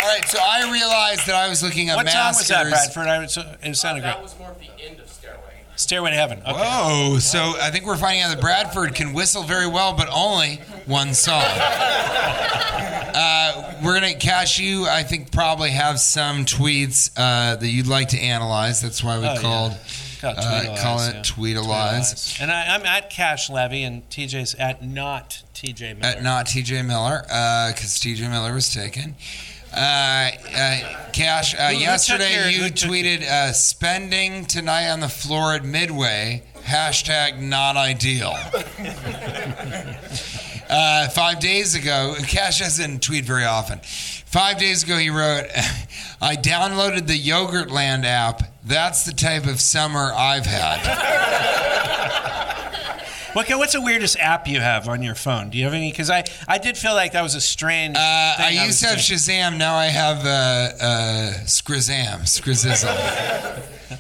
All 0.02 0.08
right, 0.08 0.26
so 0.28 0.40
I 0.42 0.72
realized 0.72 1.28
that 1.28 1.36
I 1.36 1.48
was 1.48 1.62
looking 1.62 1.90
at 1.90 1.96
What 1.96 2.10
song 2.10 2.28
was 2.30 2.48
that, 2.48 2.68
Bradford? 2.70 3.08
I 3.08 3.20
was, 3.20 3.38
it 3.62 3.76
sounded 3.76 4.02
great. 4.02 4.10
that 4.10 4.16
great. 4.16 4.24
was 4.24 4.40
more 4.40 4.50
of 4.50 4.60
the 4.60 4.70
end 4.84 5.00
of 5.00 5.08
Stairway. 5.10 5.42
Stairway 5.76 6.10
to 6.10 6.16
Heaven. 6.16 6.40
Okay. 6.40 6.54
Whoa! 6.54 7.20
So 7.20 7.54
I 7.62 7.70
think 7.70 7.86
we're 7.86 7.98
finding 7.98 8.24
out 8.24 8.30
that 8.30 8.42
Bradford 8.42 8.96
can 8.96 9.14
whistle 9.14 9.44
very 9.44 9.68
well, 9.68 9.94
but 9.94 10.10
only 10.12 10.60
one 10.88 11.14
song. 11.14 11.44
Uh, 13.20 13.74
we're 13.84 13.96
gonna 13.96 14.14
cash 14.14 14.60
you. 14.60 14.86
I 14.86 15.02
think 15.02 15.32
probably 15.32 15.72
have 15.72 16.00
some 16.00 16.46
tweets 16.46 17.10
uh, 17.18 17.56
that 17.56 17.68
you'd 17.68 17.88
like 17.88 18.10
to 18.10 18.20
analyze. 18.20 18.80
That's 18.80 19.04
why 19.04 19.18
we 19.18 19.26
Oh, 19.26 19.34
yeah. 19.34 19.42
called 19.42 19.76
Call 20.22 20.32
it 20.32 20.38
uh, 20.40 20.62
it 20.64 21.16
yeah. 21.16 21.22
Tweetalize. 21.22 22.42
And 22.42 22.52
I, 22.52 22.76
I'm 22.76 22.86
at 22.86 23.10
Cash 23.10 23.50
Levy, 23.50 23.84
and 23.84 24.08
TJ's 24.10 24.56
at 24.56 24.84
not 24.84 25.44
TJ 25.54 25.98
Miller. 26.00 26.14
At 26.18 26.24
not 26.24 26.46
TJ 26.48 26.86
Miller, 26.86 27.22
because 27.24 28.00
TJ 28.00 28.30
Miller 28.30 28.54
was 28.54 28.74
taken. 28.74 29.16
Uh, 29.76 29.78
uh, 29.80 30.80
Cash, 31.12 31.54
uh, 31.54 31.70
Who- 31.70 31.76
who 31.76 31.82
yesterday 31.82 32.34
your- 32.36 32.48
you 32.50 32.64
who 32.64 32.70
took- 32.70 32.90
tweeted 32.90 33.22
uh, 33.24 33.52
spending 33.54 34.46
tonight 34.46 34.90
on 34.90 35.02
the 35.02 35.10
floor 35.10 35.54
at 35.56 35.64
Midway, 35.66 36.44
hashtag 36.64 37.40
not 37.40 37.76
ideal. 37.78 38.36
uh, 40.70 41.10
five 41.10 41.40
days 41.40 41.76
ago, 41.76 42.16
Cash 42.28 42.60
doesn't 42.60 43.02
tweet 43.02 43.26
very 43.26 43.46
often. 43.46 43.80
Five 44.26 44.58
days 44.58 44.84
ago, 44.84 44.98
he 44.98 45.10
wrote, 45.10 45.46
I 46.22 46.36
downloaded 46.36 47.08
the 47.08 47.20
Yogurtland 47.20 48.04
app. 48.04 48.44
That's 48.66 49.06
the 49.06 49.14
type 49.14 49.46
of 49.48 49.62
summer 49.62 50.12
I've 50.14 50.46
had. 50.46 51.56
Okay, 53.36 53.54
what's 53.54 53.74
the 53.74 53.82
weirdest 53.82 54.18
app 54.18 54.48
you 54.48 54.60
have 54.60 54.88
on 54.90 55.04
your 55.04 55.14
phone? 55.14 55.52
Do 55.52 55.60
you 55.60 55.66
have 55.66 55.74
any? 55.76 55.92
Because 55.92 56.10
I, 56.10 56.24
I 56.48 56.58
did 56.58 56.76
feel 56.76 56.96
like 56.96 57.12
that 57.12 57.22
was 57.22 57.36
a 57.36 57.42
strange. 57.42 57.96
Uh, 57.96 58.00
I 58.00 58.56
thing 58.56 58.66
used 58.66 58.80
to 58.80 58.88
have 58.88 58.96
doing. 58.96 59.20
Shazam. 59.20 59.58
Now 59.58 59.76
I 59.76 59.86
have 59.86 60.26
uh, 60.26 60.30
uh, 60.84 61.34
Skrizam, 61.46 62.22
Skrizizzle. 62.22 62.90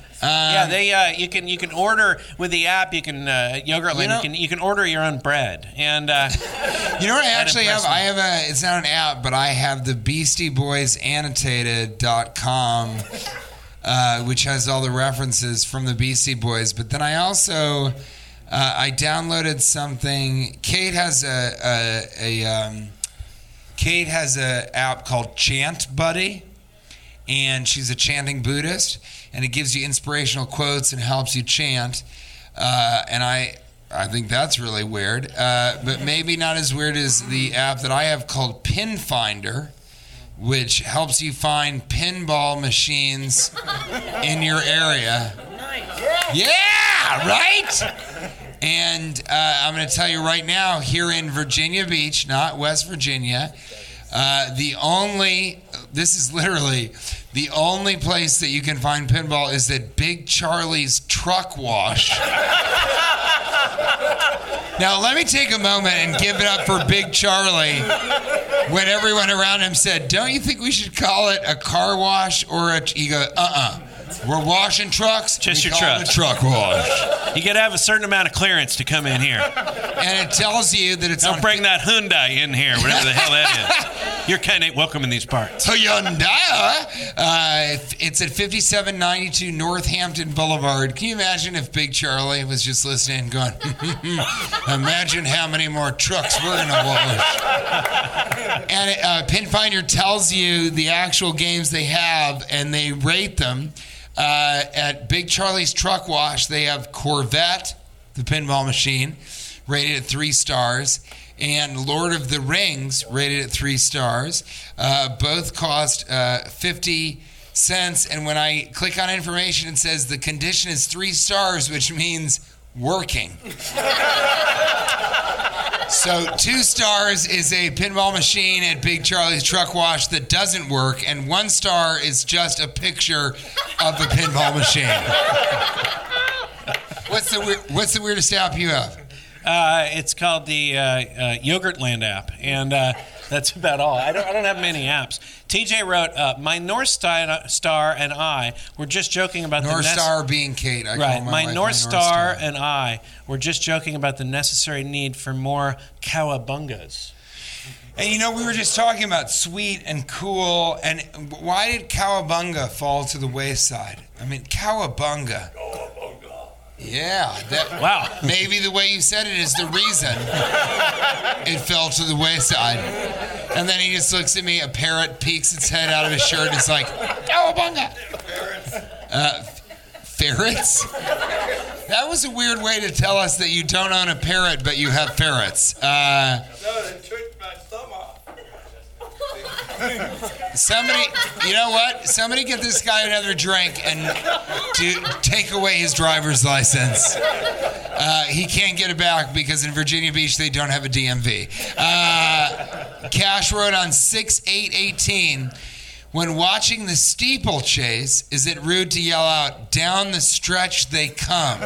yeah, 0.21 0.67
they 0.67 0.93
uh, 0.93 1.11
you 1.17 1.27
can 1.29 1.47
you 1.47 1.57
can 1.57 1.71
order 1.71 2.19
with 2.37 2.51
the 2.51 2.67
app. 2.67 2.93
You 2.93 3.01
can 3.01 3.27
uh, 3.27 3.59
Yogurtland. 3.65 4.01
You, 4.01 4.07
know- 4.07 4.21
can 4.21 4.35
you 4.35 4.47
can 4.47 4.59
order 4.59 4.85
your 4.85 5.03
own 5.03 5.19
bread, 5.19 5.67
and 5.77 6.09
uh, 6.09 6.29
You 6.99 7.07
know 7.07 7.15
what 7.15 7.25
I 7.25 7.29
actually 7.31 7.65
have? 7.65 7.83
me. 7.83 7.89
I 7.89 7.99
have 7.99 8.17
a. 8.17 8.49
It's 8.49 8.63
not 8.63 8.79
an 8.79 8.85
app, 8.85 9.21
but 9.21 9.33
I 9.33 9.47
have 9.47 9.85
the 9.85 9.93
Beastie 9.93 10.49
Boys 10.49 10.97
Annotated.com, 10.97 12.97
uh, 13.83 14.23
which 14.23 14.43
has 14.45 14.67
all 14.67 14.81
the 14.81 14.91
references 14.91 15.63
from 15.63 15.85
the 15.85 15.93
Beastie 15.93 16.33
Boys. 16.33 16.73
But 16.73 16.89
then 16.89 17.01
I 17.01 17.15
also 17.15 17.87
uh, 17.87 17.93
I 18.51 18.91
downloaded 18.91 19.61
something. 19.61 20.57
Kate 20.61 20.93
has 20.93 21.23
a 21.23 21.51
a, 21.63 22.03
a 22.19 22.45
um, 22.45 22.87
Kate 23.75 24.07
has 24.07 24.37
a 24.37 24.75
app 24.75 25.05
called 25.05 25.35
Chant 25.35 25.95
Buddy, 25.95 26.43
and 27.27 27.67
she's 27.67 27.89
a 27.89 27.95
chanting 27.95 28.41
Buddhist, 28.41 28.99
and 29.33 29.43
it 29.43 29.49
gives 29.49 29.75
you 29.75 29.85
inspirational 29.85 30.45
quotes 30.45 30.93
and 30.93 31.01
helps 31.01 31.35
you 31.35 31.43
chant. 31.43 32.03
Uh, 32.55 33.03
and 33.09 33.23
I 33.23 33.55
I 33.89 34.07
think 34.07 34.27
that's 34.27 34.59
really 34.59 34.83
weird, 34.83 35.31
uh, 35.37 35.77
but 35.85 36.01
maybe 36.03 36.35
not 36.35 36.57
as 36.57 36.73
weird 36.73 36.97
as 36.97 37.21
the 37.27 37.53
app 37.53 37.81
that 37.81 37.91
I 37.91 38.03
have 38.03 38.27
called 38.27 38.63
Pin 38.63 38.97
Finder, 38.97 39.71
which 40.37 40.79
helps 40.79 41.21
you 41.21 41.31
find 41.31 41.87
pinball 41.87 42.59
machines 42.59 43.51
in 44.23 44.41
your 44.41 44.59
area. 44.61 45.33
Yeah, 46.33 47.27
right. 47.27 47.93
And 48.61 49.21
uh, 49.29 49.61
I'm 49.63 49.75
going 49.75 49.87
to 49.87 49.95
tell 49.95 50.09
you 50.09 50.21
right 50.21 50.45
now, 50.45 50.79
here 50.79 51.11
in 51.11 51.29
Virginia 51.29 51.87
Beach, 51.87 52.27
not 52.27 52.57
West 52.57 52.89
Virginia, 52.89 53.53
uh, 54.11 54.55
the 54.55 54.75
only, 54.81 55.61
this 55.93 56.15
is 56.15 56.33
literally 56.33 56.91
the 57.33 57.49
only 57.55 57.97
place 57.97 58.39
that 58.39 58.49
you 58.49 58.61
can 58.61 58.77
find 58.77 59.07
pinball 59.07 59.53
is 59.53 59.69
at 59.69 59.95
Big 59.95 60.25
Charlie's 60.27 61.01
Truck 61.01 61.57
Wash 61.57 62.17
Now, 64.79 65.01
let 65.01 65.15
me 65.15 65.23
take 65.23 65.51
a 65.51 65.57
moment 65.57 65.95
and 65.95 66.17
give 66.19 66.35
it 66.35 66.45
up 66.45 66.67
for 66.67 66.85
Big 66.87 67.11
Charlie 67.11 67.79
when 68.69 68.87
everyone 68.87 69.31
around 69.31 69.61
him 69.61 69.73
said, 69.73 70.07
Don't 70.07 70.31
you 70.31 70.39
think 70.39 70.61
we 70.61 70.69
should 70.69 70.95
call 70.95 71.29
it 71.29 71.41
a 71.47 71.55
car 71.55 71.97
wash 71.97 72.47
or 72.47 72.69
a. 72.69 72.85
He 72.87 73.07
goes, 73.07 73.25
Uh 73.35 73.51
uh 73.55 73.86
We're 74.27 74.43
washing 74.43 74.89
trucks. 74.89 75.37
Just 75.37 75.63
your 75.63 75.73
call 75.73 76.01
it 76.01 76.09
trucks. 76.09 76.09
a 76.09 76.13
truck 76.13 76.43
wash. 76.43 77.35
You 77.35 77.43
got 77.43 77.53
to 77.53 77.59
have 77.59 77.73
a 77.73 77.77
certain 77.77 78.05
amount 78.05 78.27
of 78.27 78.33
clearance 78.33 78.77
to 78.77 78.83
come 78.83 79.05
in 79.05 79.21
here. 79.21 79.39
And 79.39 80.27
it 80.27 80.31
tells 80.33 80.73
you 80.73 80.95
that 80.95 81.11
it's 81.11 81.23
Don't 81.23 81.35
on 81.35 81.41
bring 81.41 81.63
that 81.63 81.81
Hyundai 81.81 82.37
in 82.37 82.53
here, 82.53 82.75
whatever 82.77 83.05
the 83.05 83.13
hell 83.13 83.31
that 83.31 84.23
is. 84.23 84.29
You're 84.29 84.39
kind 84.39 84.63
of 84.63 84.75
welcome 84.75 85.03
in 85.03 85.09
these 85.09 85.25
parts. 85.25 85.65
Hyundai. 85.67 87.13
Uh, 87.17 87.77
it's 87.99 88.21
at 88.21 88.29
5792 88.29 89.51
Northampton 89.51 90.31
Boulevard. 90.31 90.95
Can 90.95 91.07
you 91.09 91.15
imagine 91.15 91.55
if 91.55 91.71
Big 91.71 91.93
Charlie 91.93 92.43
was 92.43 92.61
just 92.61 92.85
listening 92.85 93.19
and 93.19 93.31
going, 93.31 93.53
imagine 94.67 95.25
how 95.25 95.47
many 95.47 95.67
more 95.67 95.91
trucks 95.91 96.43
we're 96.43 96.55
to 96.57 96.71
wash? 96.71 97.41
And 98.69 98.99
uh, 99.03 99.23
Pinfinder 99.27 99.85
tells 99.87 100.31
you 100.33 100.71
the 100.71 100.89
actual 100.89 101.33
games 101.33 101.69
they 101.71 101.85
have 101.85 102.45
and 102.49 102.73
they 102.73 102.91
rate 102.91 103.37
them. 103.37 103.71
Uh, 104.17 104.63
at 104.73 105.09
Big 105.09 105.29
Charlie's 105.29 105.73
Truck 105.73 106.07
Wash, 106.07 106.47
they 106.47 106.63
have 106.63 106.91
Corvette, 106.91 107.75
the 108.15 108.23
pinball 108.23 108.65
machine, 108.65 109.15
rated 109.67 109.97
at 109.97 110.03
three 110.05 110.31
stars, 110.31 111.01
and 111.39 111.85
Lord 111.85 112.13
of 112.13 112.29
the 112.29 112.41
Rings, 112.41 113.05
rated 113.11 113.45
at 113.45 113.51
three 113.51 113.77
stars. 113.77 114.43
Uh, 114.77 115.15
both 115.17 115.55
cost 115.55 116.09
uh, 116.09 116.39
50 116.45 117.21
cents. 117.53 118.07
And 118.07 118.25
when 118.25 118.37
I 118.37 118.69
click 118.73 119.01
on 119.01 119.09
information, 119.09 119.69
it 119.69 119.77
says 119.77 120.07
the 120.07 120.17
condition 120.17 120.71
is 120.71 120.87
three 120.87 121.11
stars, 121.11 121.69
which 121.69 121.93
means 121.93 122.39
working. 122.79 123.31
So 125.89 126.25
two 126.37 126.63
stars 126.63 127.25
is 127.27 127.53
a 127.53 127.71
pinball 127.71 128.11
machine 128.13 128.61
at 128.63 128.81
Big 128.81 129.05
Charlie's 129.05 129.41
Truck 129.41 129.73
Wash 129.73 130.07
that 130.07 130.27
doesn't 130.27 130.67
work, 130.69 131.07
and 131.09 131.27
one 131.29 131.49
star 131.49 131.97
is 131.99 132.25
just 132.25 132.59
a 132.59 132.67
picture 132.67 133.27
of 133.83 133.97
the 133.97 134.05
pinball 134.11 134.53
machine. 134.55 134.85
What's 137.09 137.31
the 137.31 137.39
weir- 137.39 137.63
What's 137.71 137.93
the 137.93 138.01
weirdest 138.01 138.33
app 138.33 138.57
you 138.57 138.69
have? 138.69 138.97
Uh, 139.45 139.85
it's 139.91 140.13
called 140.13 140.45
the 140.45 140.77
uh, 140.77 140.81
uh, 140.81 141.37
Yogurtland 141.37 142.03
app, 142.03 142.31
and 142.41 142.73
uh, 142.73 142.91
that's 143.29 143.55
about 143.55 143.79
all. 143.79 143.95
I 143.97 144.11
don't, 144.11 144.27
I 144.27 144.33
don't 144.33 144.43
have 144.43 144.57
many 144.59 144.83
apps. 144.87 145.19
TJ 145.47 145.85
wrote, 145.85 146.11
uh, 146.15 146.35
"My 146.39 146.59
North 146.59 146.89
Star, 146.89 147.47
Star 147.47 147.95
and 147.97 148.13
I 148.13 148.53
were 148.77 148.85
just 148.85 149.11
joking 149.11 149.45
about 149.45 149.63
North 149.63 149.77
the 149.77 149.81
nec- 149.83 149.99
Star 149.99 150.23
being 150.23 150.55
Kate. 150.55 150.85
I 150.85 150.97
call 150.97 150.99
Right, 150.99 151.23
my, 151.23 151.31
my, 151.31 151.45
wife 151.45 151.55
North, 151.55 151.75
Star 151.75 152.35
and 152.39 152.57
I 152.57 153.01
were 153.27 153.37
just 153.37 153.61
joking 153.61 153.95
about 153.95 154.17
the 154.17 154.23
necessary 154.25 154.83
need 154.83 155.15
for 155.15 155.33
more 155.33 155.77
cowabungas. 156.01 157.11
And 157.97 158.11
you 158.11 158.19
know, 158.19 158.31
we 158.31 158.45
were 158.45 158.53
just 158.53 158.75
talking 158.75 159.05
about 159.05 159.31
sweet 159.31 159.81
and 159.85 160.07
cool, 160.07 160.77
and 160.83 161.01
why 161.39 161.71
did 161.71 161.89
cowabunga 161.89 162.69
fall 162.69 163.05
to 163.05 163.17
the 163.17 163.27
wayside? 163.27 164.01
I 164.21 164.25
mean, 164.25 164.43
cowabunga. 164.43 165.49
Yeah, 166.79 167.35
that, 167.49 167.81
Wow. 167.81 168.07
maybe 168.23 168.59
the 168.59 168.69
way 168.69 168.87
you 168.87 169.01
said 169.01 169.25
it 169.25 169.37
is 169.39 169.51
the 169.55 169.65
reason 169.67 170.15
it 171.51 171.59
fell 171.61 171.89
to 171.89 172.03
the 172.03 172.15
wayside. 172.15 172.77
And 173.55 173.67
then 173.67 173.79
he 173.79 173.95
just 173.95 174.13
looks 174.13 174.37
at 174.37 174.43
me, 174.43 174.61
a 174.61 174.67
parrot 174.67 175.19
peeks 175.19 175.53
its 175.53 175.69
head 175.69 175.89
out 175.89 176.05
of 176.05 176.11
his 176.11 176.21
shirt 176.21 176.49
and 176.49 176.55
is 176.57 176.69
like, 176.69 176.85
cowabunga. 177.25 177.91
Uh, 179.11 179.41
ferrets? 180.03 180.83
That 181.87 182.05
was 182.07 182.25
a 182.25 182.29
weird 182.31 182.61
way 182.61 182.79
to 182.81 182.91
tell 182.91 183.17
us 183.17 183.37
that 183.37 183.49
you 183.49 183.63
don't 183.63 183.91
own 183.91 184.09
a 184.09 184.15
parrot, 184.15 184.63
but 184.63 184.77
you 184.77 184.89
have 184.91 185.15
ferrets. 185.15 185.81
Uh, 185.81 186.45
No, 186.63 186.83
they 186.91 186.99
tricked 187.07 187.39
my 187.39 187.53
thumb 187.55 187.91
off. 187.93 188.19
Somebody, 190.57 191.03
you 191.45 191.53
know 191.53 191.69
what? 191.69 192.07
Somebody 192.07 192.43
get 192.43 192.61
this 192.61 192.81
guy 192.81 193.03
another 193.03 193.33
drink 193.35 193.85
and 193.85 193.99
do, 194.73 194.95
take 195.21 195.51
away 195.51 195.75
his 195.75 195.93
driver's 195.93 196.43
license. 196.43 197.15
Uh, 197.15 198.23
he 198.27 198.45
can't 198.47 198.77
get 198.77 198.89
it 198.89 198.97
back 198.97 199.33
because 199.33 199.65
in 199.65 199.71
Virginia 199.71 200.11
Beach 200.11 200.37
they 200.37 200.49
don't 200.49 200.69
have 200.69 200.83
a 200.83 200.89
DMV. 200.89 201.49
Uh, 201.77 203.09
Cash 203.09 203.53
wrote 203.53 203.73
on 203.73 203.91
6 203.91 204.41
8 204.47 204.73
18 204.73 205.51
When 206.11 206.35
watching 206.35 206.87
the 206.87 206.95
steeplechase, 206.95 208.27
is 208.31 208.47
it 208.47 208.61
rude 208.63 208.91
to 208.91 209.01
yell 209.01 209.21
out, 209.21 209.71
down 209.71 210.11
the 210.11 210.21
stretch 210.21 210.89
they 210.89 211.09
come? 211.09 211.61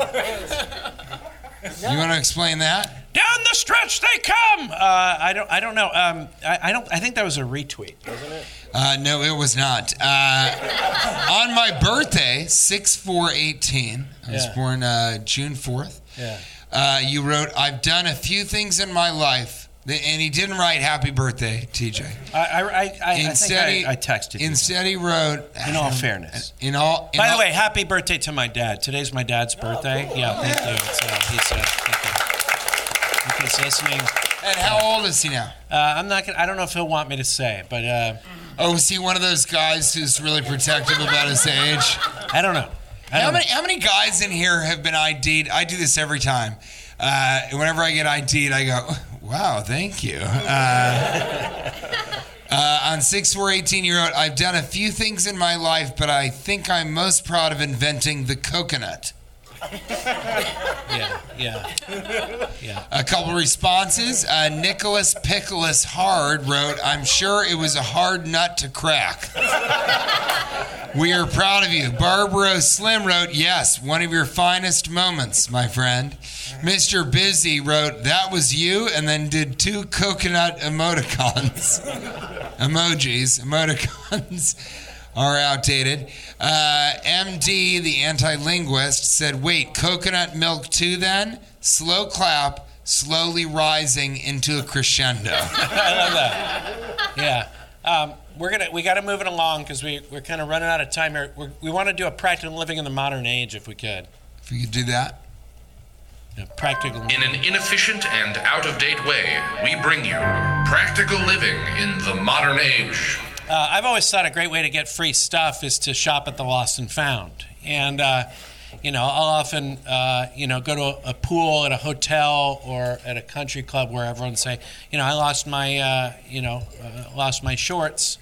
You 1.81 1.97
want 1.97 2.11
to 2.11 2.17
explain 2.17 2.59
that? 2.59 3.00
Down 3.13 3.39
the 3.43 3.55
stretch 3.55 3.99
they 4.01 4.19
come. 4.23 4.71
Uh, 4.71 4.75
I 5.19 5.33
don't. 5.33 5.51
I 5.51 5.59
don't 5.59 5.75
know. 5.75 5.87
Um, 5.93 6.29
I, 6.45 6.59
I 6.63 6.71
don't. 6.71 6.87
I 6.91 6.99
think 6.99 7.15
that 7.15 7.25
was 7.25 7.37
a 7.37 7.41
retweet. 7.41 7.95
Wasn't 8.07 8.31
it? 8.31 8.45
Uh, 8.73 8.97
no, 9.01 9.21
it 9.21 9.37
was 9.37 9.57
not. 9.57 9.93
Uh, 9.99 11.27
on 11.29 11.53
my 11.53 11.77
birthday, 11.81 12.45
6 12.47 12.95
4 12.95 13.31
18, 13.31 14.05
I 14.27 14.31
was 14.31 14.45
Yeah. 14.45 14.55
born 14.55 14.81
uh, 14.83 15.17
June 15.25 15.53
4th. 15.55 15.99
Yeah. 16.17 16.37
Uh, 16.71 17.01
you 17.03 17.21
wrote, 17.21 17.49
I've 17.57 17.81
done 17.81 18.07
a 18.07 18.15
few 18.15 18.45
things 18.45 18.79
in 18.79 18.93
my 18.93 19.11
life. 19.11 19.67
And 19.83 20.21
he 20.21 20.29
didn't 20.29 20.57
write 20.59 20.79
happy 20.79 21.09
birthday, 21.09 21.67
TJ. 21.73 22.05
I. 22.35 22.37
I. 22.37 22.61
I, 22.61 22.83
I, 22.83 22.99
I 23.03 23.13
Instead, 23.15 23.65
think 23.65 23.79
he, 23.79 23.85
I, 23.87 23.91
I 23.91 23.95
texted 23.95 24.39
you. 24.39 24.45
Instead, 24.47 24.85
he 24.85 24.95
wrote, 24.95 25.41
In 25.67 25.75
all 25.75 25.89
fairness. 25.91 26.53
in 26.61 26.75
all. 26.75 27.09
in 27.13 27.17
By 27.17 27.27
the 27.27 27.33
all- 27.33 27.39
way, 27.39 27.51
happy 27.51 27.83
birthday 27.83 28.19
to 28.19 28.31
my 28.31 28.47
dad. 28.47 28.83
Today's 28.83 29.11
my 29.11 29.23
dad's 29.23 29.55
birthday. 29.55 30.09
Yeah, 30.15 30.39
thank 30.39 30.55
you. 30.61 30.75
It's, 30.87 31.01
uh, 31.01 31.31
he's, 31.31 31.51
uh, 31.51 31.55
thank 31.65 32.05
you. 32.05 33.10
If 33.23 33.37
he's 33.37 33.59
listening, 33.63 33.99
and 34.43 34.57
how 34.57 34.79
old 34.81 35.05
is 35.05 35.21
he 35.21 35.29
now? 35.29 35.53
uh, 35.69 35.75
I'm 35.97 36.07
not. 36.07 36.25
Gonna, 36.25 36.39
I 36.39 36.45
don't 36.47 36.57
know 36.57 36.63
if 36.63 36.73
he'll 36.73 36.87
want 36.87 37.07
me 37.09 37.17
to 37.17 37.23
say, 37.23 37.63
but 37.69 37.85
uh, 37.85 38.13
Oh, 38.57 38.73
is 38.75 38.89
he 38.89 38.97
one 38.99 39.15
of 39.15 39.21
those 39.21 39.45
guys 39.45 39.93
who's 39.93 40.19
really 40.21 40.41
protective 40.41 40.99
about 40.99 41.27
his 41.27 41.45
age? 41.45 41.97
I 42.33 42.41
don't 42.41 42.53
know. 42.53 42.69
I 43.11 43.19
How 43.19 43.25
don't 43.25 43.33
many, 43.33 43.45
how 43.47 43.61
many 43.61 43.77
guys 43.79 44.21
in 44.21 44.31
here 44.31 44.59
have 44.61 44.81
been 44.83 44.95
ID'd? 44.95 45.49
I 45.49 45.63
do 45.65 45.77
this 45.77 45.97
every 45.97 46.19
time. 46.19 46.55
Uh, 46.99 47.41
whenever 47.53 47.81
I 47.81 47.91
get 47.91 48.05
ID'd, 48.07 48.51
I 48.51 48.63
go, 48.65 48.89
wow, 49.21 49.61
thank 49.61 50.03
you. 50.03 50.19
Uh, 50.21 51.71
uh, 52.49 52.79
on 52.91 53.01
6418, 53.01 53.85
you 53.85 53.95
wrote, 53.97 54.13
I've 54.15 54.35
done 54.35 54.55
a 54.55 54.61
few 54.61 54.91
things 54.91 55.25
in 55.27 55.37
my 55.37 55.55
life, 55.55 55.95
but 55.95 56.09
I 56.09 56.29
think 56.29 56.69
I'm 56.69 56.91
most 56.93 57.25
proud 57.25 57.51
of 57.51 57.61
inventing 57.61 58.25
the 58.25 58.35
coconut. 58.35 59.13
Yeah, 60.91 61.19
yeah, 61.37 62.49
yeah. 62.61 62.83
A 62.91 63.03
couple 63.03 63.33
responses. 63.33 64.25
Uh, 64.25 64.49
Nicholas 64.49 65.15
Pickles 65.23 65.83
Hard 65.83 66.47
wrote, 66.47 66.77
I'm 66.83 67.05
sure 67.05 67.45
it 67.45 67.55
was 67.55 67.75
a 67.75 67.81
hard 67.81 68.27
nut 68.27 68.57
to 68.57 68.69
crack. 68.69 69.29
we 70.95 71.13
are 71.13 71.25
proud 71.25 71.65
of 71.65 71.71
you. 71.71 71.91
Barbara 71.91 72.61
Slim 72.61 73.05
wrote, 73.05 73.33
Yes, 73.33 73.81
one 73.81 74.01
of 74.01 74.11
your 74.11 74.25
finest 74.25 74.89
moments, 74.89 75.49
my 75.49 75.67
friend. 75.67 76.17
Mr. 76.61 77.09
Busy 77.09 77.61
wrote, 77.61 78.03
That 78.03 78.31
was 78.31 78.53
you, 78.53 78.89
and 78.93 79.07
then 79.07 79.29
did 79.29 79.57
two 79.57 79.83
coconut 79.85 80.59
emoticons. 80.59 81.79
Emojis, 82.57 83.39
emoticons 83.41 84.55
are 85.15 85.37
outdated. 85.37 86.09
Uh, 86.39 86.93
MD, 87.03 87.81
the 87.81 88.01
anti 88.03 88.35
linguist, 88.35 89.17
said, 89.17 89.41
Wait, 89.43 89.73
coconut 89.73 90.35
milk 90.35 90.67
too 90.67 90.97
then? 90.97 91.39
Slow 91.59 92.07
clap, 92.07 92.67
slowly 92.83 93.45
rising 93.45 94.17
into 94.17 94.59
a 94.59 94.63
crescendo. 94.63 95.31
I 95.33 95.95
love 95.97 96.13
that. 96.13 97.11
Yeah. 97.17 97.49
Um, 97.83 98.13
we're 98.37 98.51
gonna 98.51 98.67
we 98.71 98.81
got 98.81 98.95
to 98.95 99.01
move 99.01 99.21
it 99.21 99.27
along 99.27 99.63
because 99.63 99.83
we 99.83 100.01
we're 100.11 100.21
kind 100.21 100.41
of 100.41 100.47
running 100.47 100.67
out 100.67 100.81
of 100.81 100.89
time 100.89 101.11
here. 101.13 101.31
We're, 101.35 101.51
we 101.61 101.69
want 101.69 101.89
to 101.89 101.93
do 101.93 102.07
a 102.07 102.11
practical 102.11 102.57
living 102.57 102.77
in 102.77 102.83
the 102.83 102.89
modern 102.91 103.25
age 103.25 103.55
if 103.55 103.67
we 103.67 103.75
could. 103.75 104.07
if 104.41 104.51
we 104.51 104.61
could 104.61 104.71
do 104.71 104.83
that. 104.85 105.21
Yeah, 106.37 106.45
practical. 106.57 107.01
In 107.01 107.23
an 107.23 107.35
inefficient 107.43 108.05
and 108.05 108.37
out 108.37 108.65
of 108.65 108.77
date 108.77 109.03
way, 109.05 109.37
we 109.63 109.75
bring 109.81 110.05
you 110.05 110.15
practical 110.65 111.19
living 111.19 111.57
in 111.77 111.97
the 112.05 112.15
modern 112.15 112.57
age. 112.59 113.19
Uh, 113.51 113.67
I've 113.69 113.83
always 113.83 114.09
thought 114.09 114.25
a 114.25 114.29
great 114.29 114.49
way 114.49 114.61
to 114.61 114.69
get 114.69 114.87
free 114.87 115.11
stuff 115.11 115.61
is 115.61 115.79
to 115.79 115.93
shop 115.93 116.29
at 116.29 116.37
the 116.37 116.43
Lost 116.43 116.79
and 116.79 116.89
Found, 116.89 117.33
and 117.65 117.99
uh, 117.99 118.23
you 118.81 118.93
know 118.93 119.01
I'll 119.01 119.25
often 119.25 119.77
uh, 119.85 120.27
you 120.33 120.47
know 120.47 120.61
go 120.61 120.73
to 120.73 120.81
a, 120.81 121.09
a 121.09 121.13
pool 121.13 121.65
at 121.65 121.73
a 121.73 121.75
hotel 121.75 122.61
or 122.63 122.97
at 123.05 123.17
a 123.17 123.21
country 123.21 123.61
club 123.61 123.91
where 123.91 124.05
everyone 124.05 124.37
say 124.37 124.61
you 124.89 124.97
know 124.97 125.03
I 125.03 125.15
lost 125.15 125.47
my 125.47 125.79
uh, 125.79 126.13
you 126.29 126.41
know 126.41 126.63
uh, 126.81 127.09
lost 127.13 127.43
my 127.43 127.55
shorts, 127.55 128.19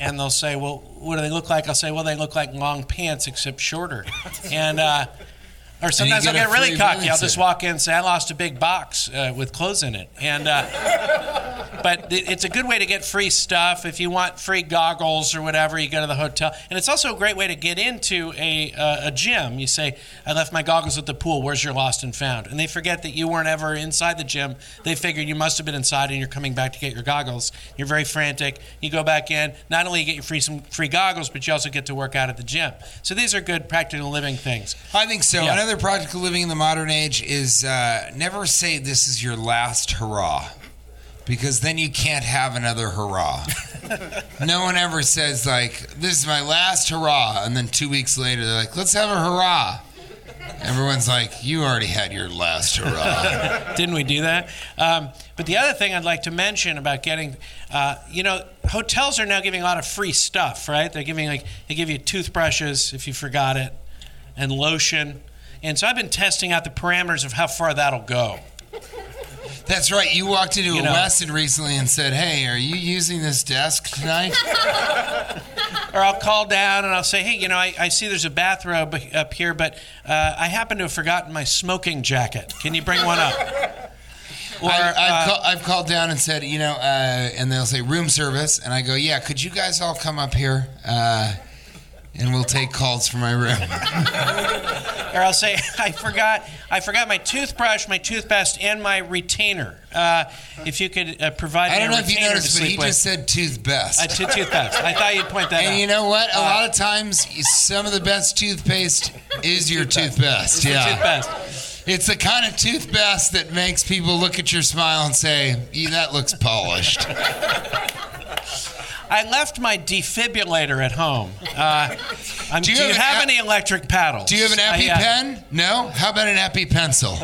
and 0.00 0.18
they'll 0.18 0.30
say 0.30 0.56
well 0.56 0.78
what 0.98 1.14
do 1.14 1.22
they 1.22 1.30
look 1.30 1.48
like? 1.48 1.68
I'll 1.68 1.76
say 1.76 1.92
well 1.92 2.02
they 2.02 2.16
look 2.16 2.34
like 2.34 2.52
long 2.52 2.82
pants 2.82 3.28
except 3.28 3.60
shorter, 3.60 4.04
and. 4.50 4.80
Uh, 4.80 5.06
or 5.82 5.92
sometimes 5.92 6.26
I'll 6.26 6.32
get 6.32 6.50
really 6.50 6.76
cocky. 6.76 7.10
I'll 7.10 7.18
just 7.18 7.36
walk 7.36 7.62
in 7.62 7.70
and 7.70 7.82
say, 7.82 7.92
I 7.92 8.00
lost 8.00 8.30
a 8.30 8.34
big 8.34 8.58
box 8.58 9.10
uh, 9.10 9.34
with 9.36 9.52
clothes 9.52 9.82
in 9.82 9.94
it. 9.94 10.08
And 10.18 10.48
uh, 10.48 11.63
but 11.84 12.06
it's 12.10 12.44
a 12.44 12.48
good 12.48 12.66
way 12.66 12.78
to 12.78 12.86
get 12.86 13.04
free 13.04 13.28
stuff. 13.28 13.84
If 13.84 14.00
you 14.00 14.08
want 14.08 14.40
free 14.40 14.62
goggles 14.62 15.34
or 15.34 15.42
whatever, 15.42 15.78
you 15.78 15.90
go 15.90 16.00
to 16.00 16.06
the 16.06 16.14
hotel, 16.14 16.54
and 16.70 16.78
it's 16.78 16.88
also 16.88 17.14
a 17.14 17.18
great 17.18 17.36
way 17.36 17.46
to 17.46 17.54
get 17.54 17.78
into 17.78 18.32
a 18.38 18.72
uh, 18.72 19.08
a 19.08 19.10
gym. 19.10 19.58
You 19.58 19.66
say, 19.66 19.98
"I 20.24 20.32
left 20.32 20.50
my 20.50 20.62
goggles 20.62 20.96
at 20.96 21.04
the 21.04 21.12
pool. 21.12 21.42
Where's 21.42 21.62
your 21.62 21.74
lost 21.74 22.02
and 22.02 22.16
found?" 22.16 22.46
And 22.46 22.58
they 22.58 22.66
forget 22.66 23.02
that 23.02 23.10
you 23.10 23.28
weren't 23.28 23.48
ever 23.48 23.74
inside 23.74 24.16
the 24.16 24.24
gym. 24.24 24.56
They 24.82 24.94
figured 24.94 25.28
you 25.28 25.34
must 25.34 25.58
have 25.58 25.66
been 25.66 25.74
inside, 25.74 26.08
and 26.08 26.18
you're 26.18 26.26
coming 26.26 26.54
back 26.54 26.72
to 26.72 26.78
get 26.78 26.94
your 26.94 27.02
goggles. 27.02 27.52
You're 27.76 27.86
very 27.86 28.04
frantic. 28.04 28.60
You 28.80 28.88
go 28.88 29.04
back 29.04 29.30
in. 29.30 29.52
Not 29.68 29.86
only 29.86 30.00
you 30.00 30.06
get 30.06 30.14
your 30.14 30.24
free 30.24 30.40
some 30.40 30.60
free 30.60 30.88
goggles, 30.88 31.28
but 31.28 31.46
you 31.46 31.52
also 31.52 31.68
get 31.68 31.84
to 31.86 31.94
work 31.94 32.16
out 32.16 32.30
at 32.30 32.38
the 32.38 32.44
gym. 32.44 32.72
So 33.02 33.14
these 33.14 33.34
are 33.34 33.42
good 33.42 33.68
practical 33.68 34.08
living 34.08 34.36
things. 34.36 34.74
I 34.94 35.04
think 35.04 35.22
so. 35.22 35.42
Yeah. 35.42 35.52
Another 35.52 35.76
practical 35.76 36.22
living 36.22 36.40
in 36.40 36.48
the 36.48 36.54
modern 36.54 36.88
age 36.88 37.22
is 37.22 37.62
uh, 37.62 38.10
never 38.16 38.46
say 38.46 38.78
this 38.78 39.06
is 39.06 39.22
your 39.22 39.36
last 39.36 39.90
hurrah. 39.90 40.48
Because 41.26 41.60
then 41.60 41.78
you 41.78 41.90
can't 41.90 42.24
have 42.24 42.54
another 42.54 42.90
hurrah. 42.90 43.46
no 44.44 44.62
one 44.62 44.76
ever 44.76 45.02
says 45.02 45.46
like, 45.46 45.88
"This 45.94 46.20
is 46.20 46.26
my 46.26 46.42
last 46.42 46.90
hurrah," 46.90 47.44
and 47.44 47.56
then 47.56 47.68
two 47.68 47.88
weeks 47.88 48.18
later 48.18 48.44
they're 48.44 48.54
like, 48.54 48.76
"Let's 48.76 48.92
have 48.92 49.08
a 49.08 49.18
hurrah." 49.18 49.80
Everyone's 50.60 51.08
like, 51.08 51.44
"You 51.44 51.62
already 51.62 51.86
had 51.86 52.12
your 52.12 52.28
last 52.28 52.76
hurrah." 52.76 53.74
Didn't 53.76 53.94
we 53.94 54.04
do 54.04 54.22
that? 54.22 54.50
Um, 54.76 55.10
but 55.36 55.46
the 55.46 55.56
other 55.56 55.72
thing 55.72 55.94
I'd 55.94 56.04
like 56.04 56.22
to 56.22 56.30
mention 56.30 56.78
about 56.78 57.02
getting, 57.02 57.36
uh, 57.72 57.96
you 58.10 58.22
know, 58.22 58.44
hotels 58.68 59.18
are 59.18 59.26
now 59.26 59.40
giving 59.40 59.60
a 59.60 59.64
lot 59.64 59.78
of 59.78 59.86
free 59.86 60.12
stuff, 60.12 60.68
right? 60.68 60.92
They're 60.92 61.02
giving 61.02 61.26
like 61.26 61.44
they 61.68 61.74
give 61.74 61.90
you 61.90 61.98
toothbrushes 61.98 62.92
if 62.92 63.06
you 63.06 63.14
forgot 63.14 63.56
it, 63.56 63.72
and 64.36 64.52
lotion. 64.52 65.22
And 65.62 65.78
so 65.78 65.86
I've 65.86 65.96
been 65.96 66.10
testing 66.10 66.52
out 66.52 66.64
the 66.64 66.70
parameters 66.70 67.24
of 67.24 67.32
how 67.32 67.46
far 67.46 67.72
that'll 67.72 68.00
go. 68.00 68.40
That's 69.66 69.90
right. 69.90 70.12
You 70.14 70.26
walked 70.26 70.56
into 70.56 70.74
You 70.74 70.80
a 70.80 70.82
know. 70.82 70.92
Westin 70.92 71.32
recently 71.32 71.76
and 71.76 71.88
said, 71.88 72.12
"Hey, 72.12 72.46
are 72.46 72.56
you 72.56 72.76
using 72.76 73.22
this 73.22 73.42
desk 73.42 73.88
tonight?" 73.88 74.34
Or 75.94 76.00
I'll 76.00 76.18
call 76.18 76.46
down 76.46 76.84
and 76.84 76.92
I'll 76.92 77.04
say, 77.04 77.22
hey, 77.22 77.36
you 77.36 77.46
know, 77.46 77.56
I, 77.56 77.72
I 77.78 77.88
see 77.88 78.08
there's 78.08 78.24
a 78.24 78.30
bathrobe 78.30 78.96
up 79.14 79.32
here, 79.32 79.54
but 79.54 79.74
uh, 80.04 80.34
I 80.36 80.48
happen 80.48 80.78
to 80.78 80.84
have 80.84 80.92
forgotten 80.92 81.32
my 81.32 81.44
smoking 81.44 82.02
jacket. 82.02 82.52
Can 82.60 82.74
you 82.74 82.82
bring 82.82 83.04
one 83.06 83.20
up? 83.20 83.32
Or, 84.60 84.70
I, 84.70 84.92
I've, 84.96 84.96
uh, 84.96 85.24
call, 85.26 85.40
I've 85.44 85.62
called 85.62 85.86
down 85.86 86.10
and 86.10 86.18
said, 86.18 86.42
you 86.42 86.58
know, 86.58 86.72
uh, 86.72 86.80
and 87.36 87.50
they'll 87.50 87.64
say 87.64 87.80
room 87.80 88.08
service, 88.08 88.58
and 88.58 88.74
I 88.74 88.82
go, 88.82 88.96
yeah, 88.96 89.20
could 89.20 89.40
you 89.40 89.50
guys 89.50 89.80
all 89.80 89.94
come 89.94 90.18
up 90.18 90.34
here, 90.34 90.66
uh, 90.84 91.34
and 92.16 92.32
we'll 92.32 92.44
take 92.44 92.70
calls 92.72 93.08
from 93.08 93.20
my 93.20 93.32
room. 93.32 93.56
or 95.14 95.20
I'll 95.22 95.32
say 95.32 95.56
I 95.78 95.90
forgot 95.92 96.48
I 96.70 96.80
forgot 96.80 97.08
my 97.08 97.18
toothbrush, 97.18 97.88
my 97.88 97.98
toothpaste, 97.98 98.60
and 98.62 98.82
my 98.82 98.98
retainer. 98.98 99.76
Uh, 99.94 100.24
if 100.66 100.80
you 100.80 100.88
could 100.90 101.20
uh, 101.22 101.30
provide 101.32 101.70
I 101.70 101.78
don't 101.78 101.90
know 101.90 101.98
if 101.98 102.10
you 102.12 102.20
noticed, 102.20 102.58
but 102.58 102.68
he 102.68 102.76
with. 102.76 102.88
just 102.88 103.02
said 103.02 103.28
tooth 103.28 103.62
best. 103.62 104.04
a 104.04 104.08
t- 104.08 104.24
toothpaste. 104.24 104.82
I 104.82 104.92
thought 104.92 105.14
you'd 105.14 105.26
point 105.28 105.50
that 105.50 105.62
out. 105.64 105.70
and 105.70 105.78
you 105.80 105.86
know 105.86 106.08
what? 106.08 106.28
A 106.30 106.38
Uh, 106.38 106.42
lot 106.42 106.68
of 106.68 106.74
times, 106.74 107.26
some 107.64 107.86
of 107.86 107.92
the 107.92 108.00
best 108.00 108.36
toothpaste 108.36 109.12
is 109.44 109.70
your 109.70 109.84
tooth 109.84 110.18
best. 110.20 110.56
It's 110.56 110.64
the 110.64 110.70
Yeah. 110.70 110.88
toothpaste. 111.22 111.30
It's 111.86 112.06
the 112.06 112.16
kind 112.16 112.46
of 112.46 112.56
toothpaste 112.56 113.32
that 113.34 113.52
makes 113.52 113.84
people 113.84 114.16
look 114.18 114.38
at 114.38 114.52
your 114.52 114.62
smile 114.62 115.04
and 115.06 115.14
say, 115.14 115.54
"Yeah, 115.72 115.90
that 115.90 116.12
looks 116.14 116.32
polished. 116.34 117.06
I 119.10 119.28
left 119.30 119.60
my 119.60 119.78
defibrillator 119.78 120.82
at 120.84 120.92
home. 120.92 121.30
Uh, 121.56 121.96
do 122.60 122.72
you 122.72 122.78
you, 122.78 122.82
have 122.84 122.90
an 122.90 123.00
have 123.00 123.16
ep- 123.16 123.22
any 123.22 123.38
electric 123.38 123.88
paddles? 123.88 124.28
Do 124.28 124.36
you 124.36 124.42
have 124.42 124.52
an 124.52 124.60
I, 124.60 124.88
uh, 124.88 124.96
EpiPen? 124.96 125.44
No? 125.52 125.88
How 125.88 126.10
about 126.10 126.28
an 126.28 126.36
EpiPencil? 126.36 127.18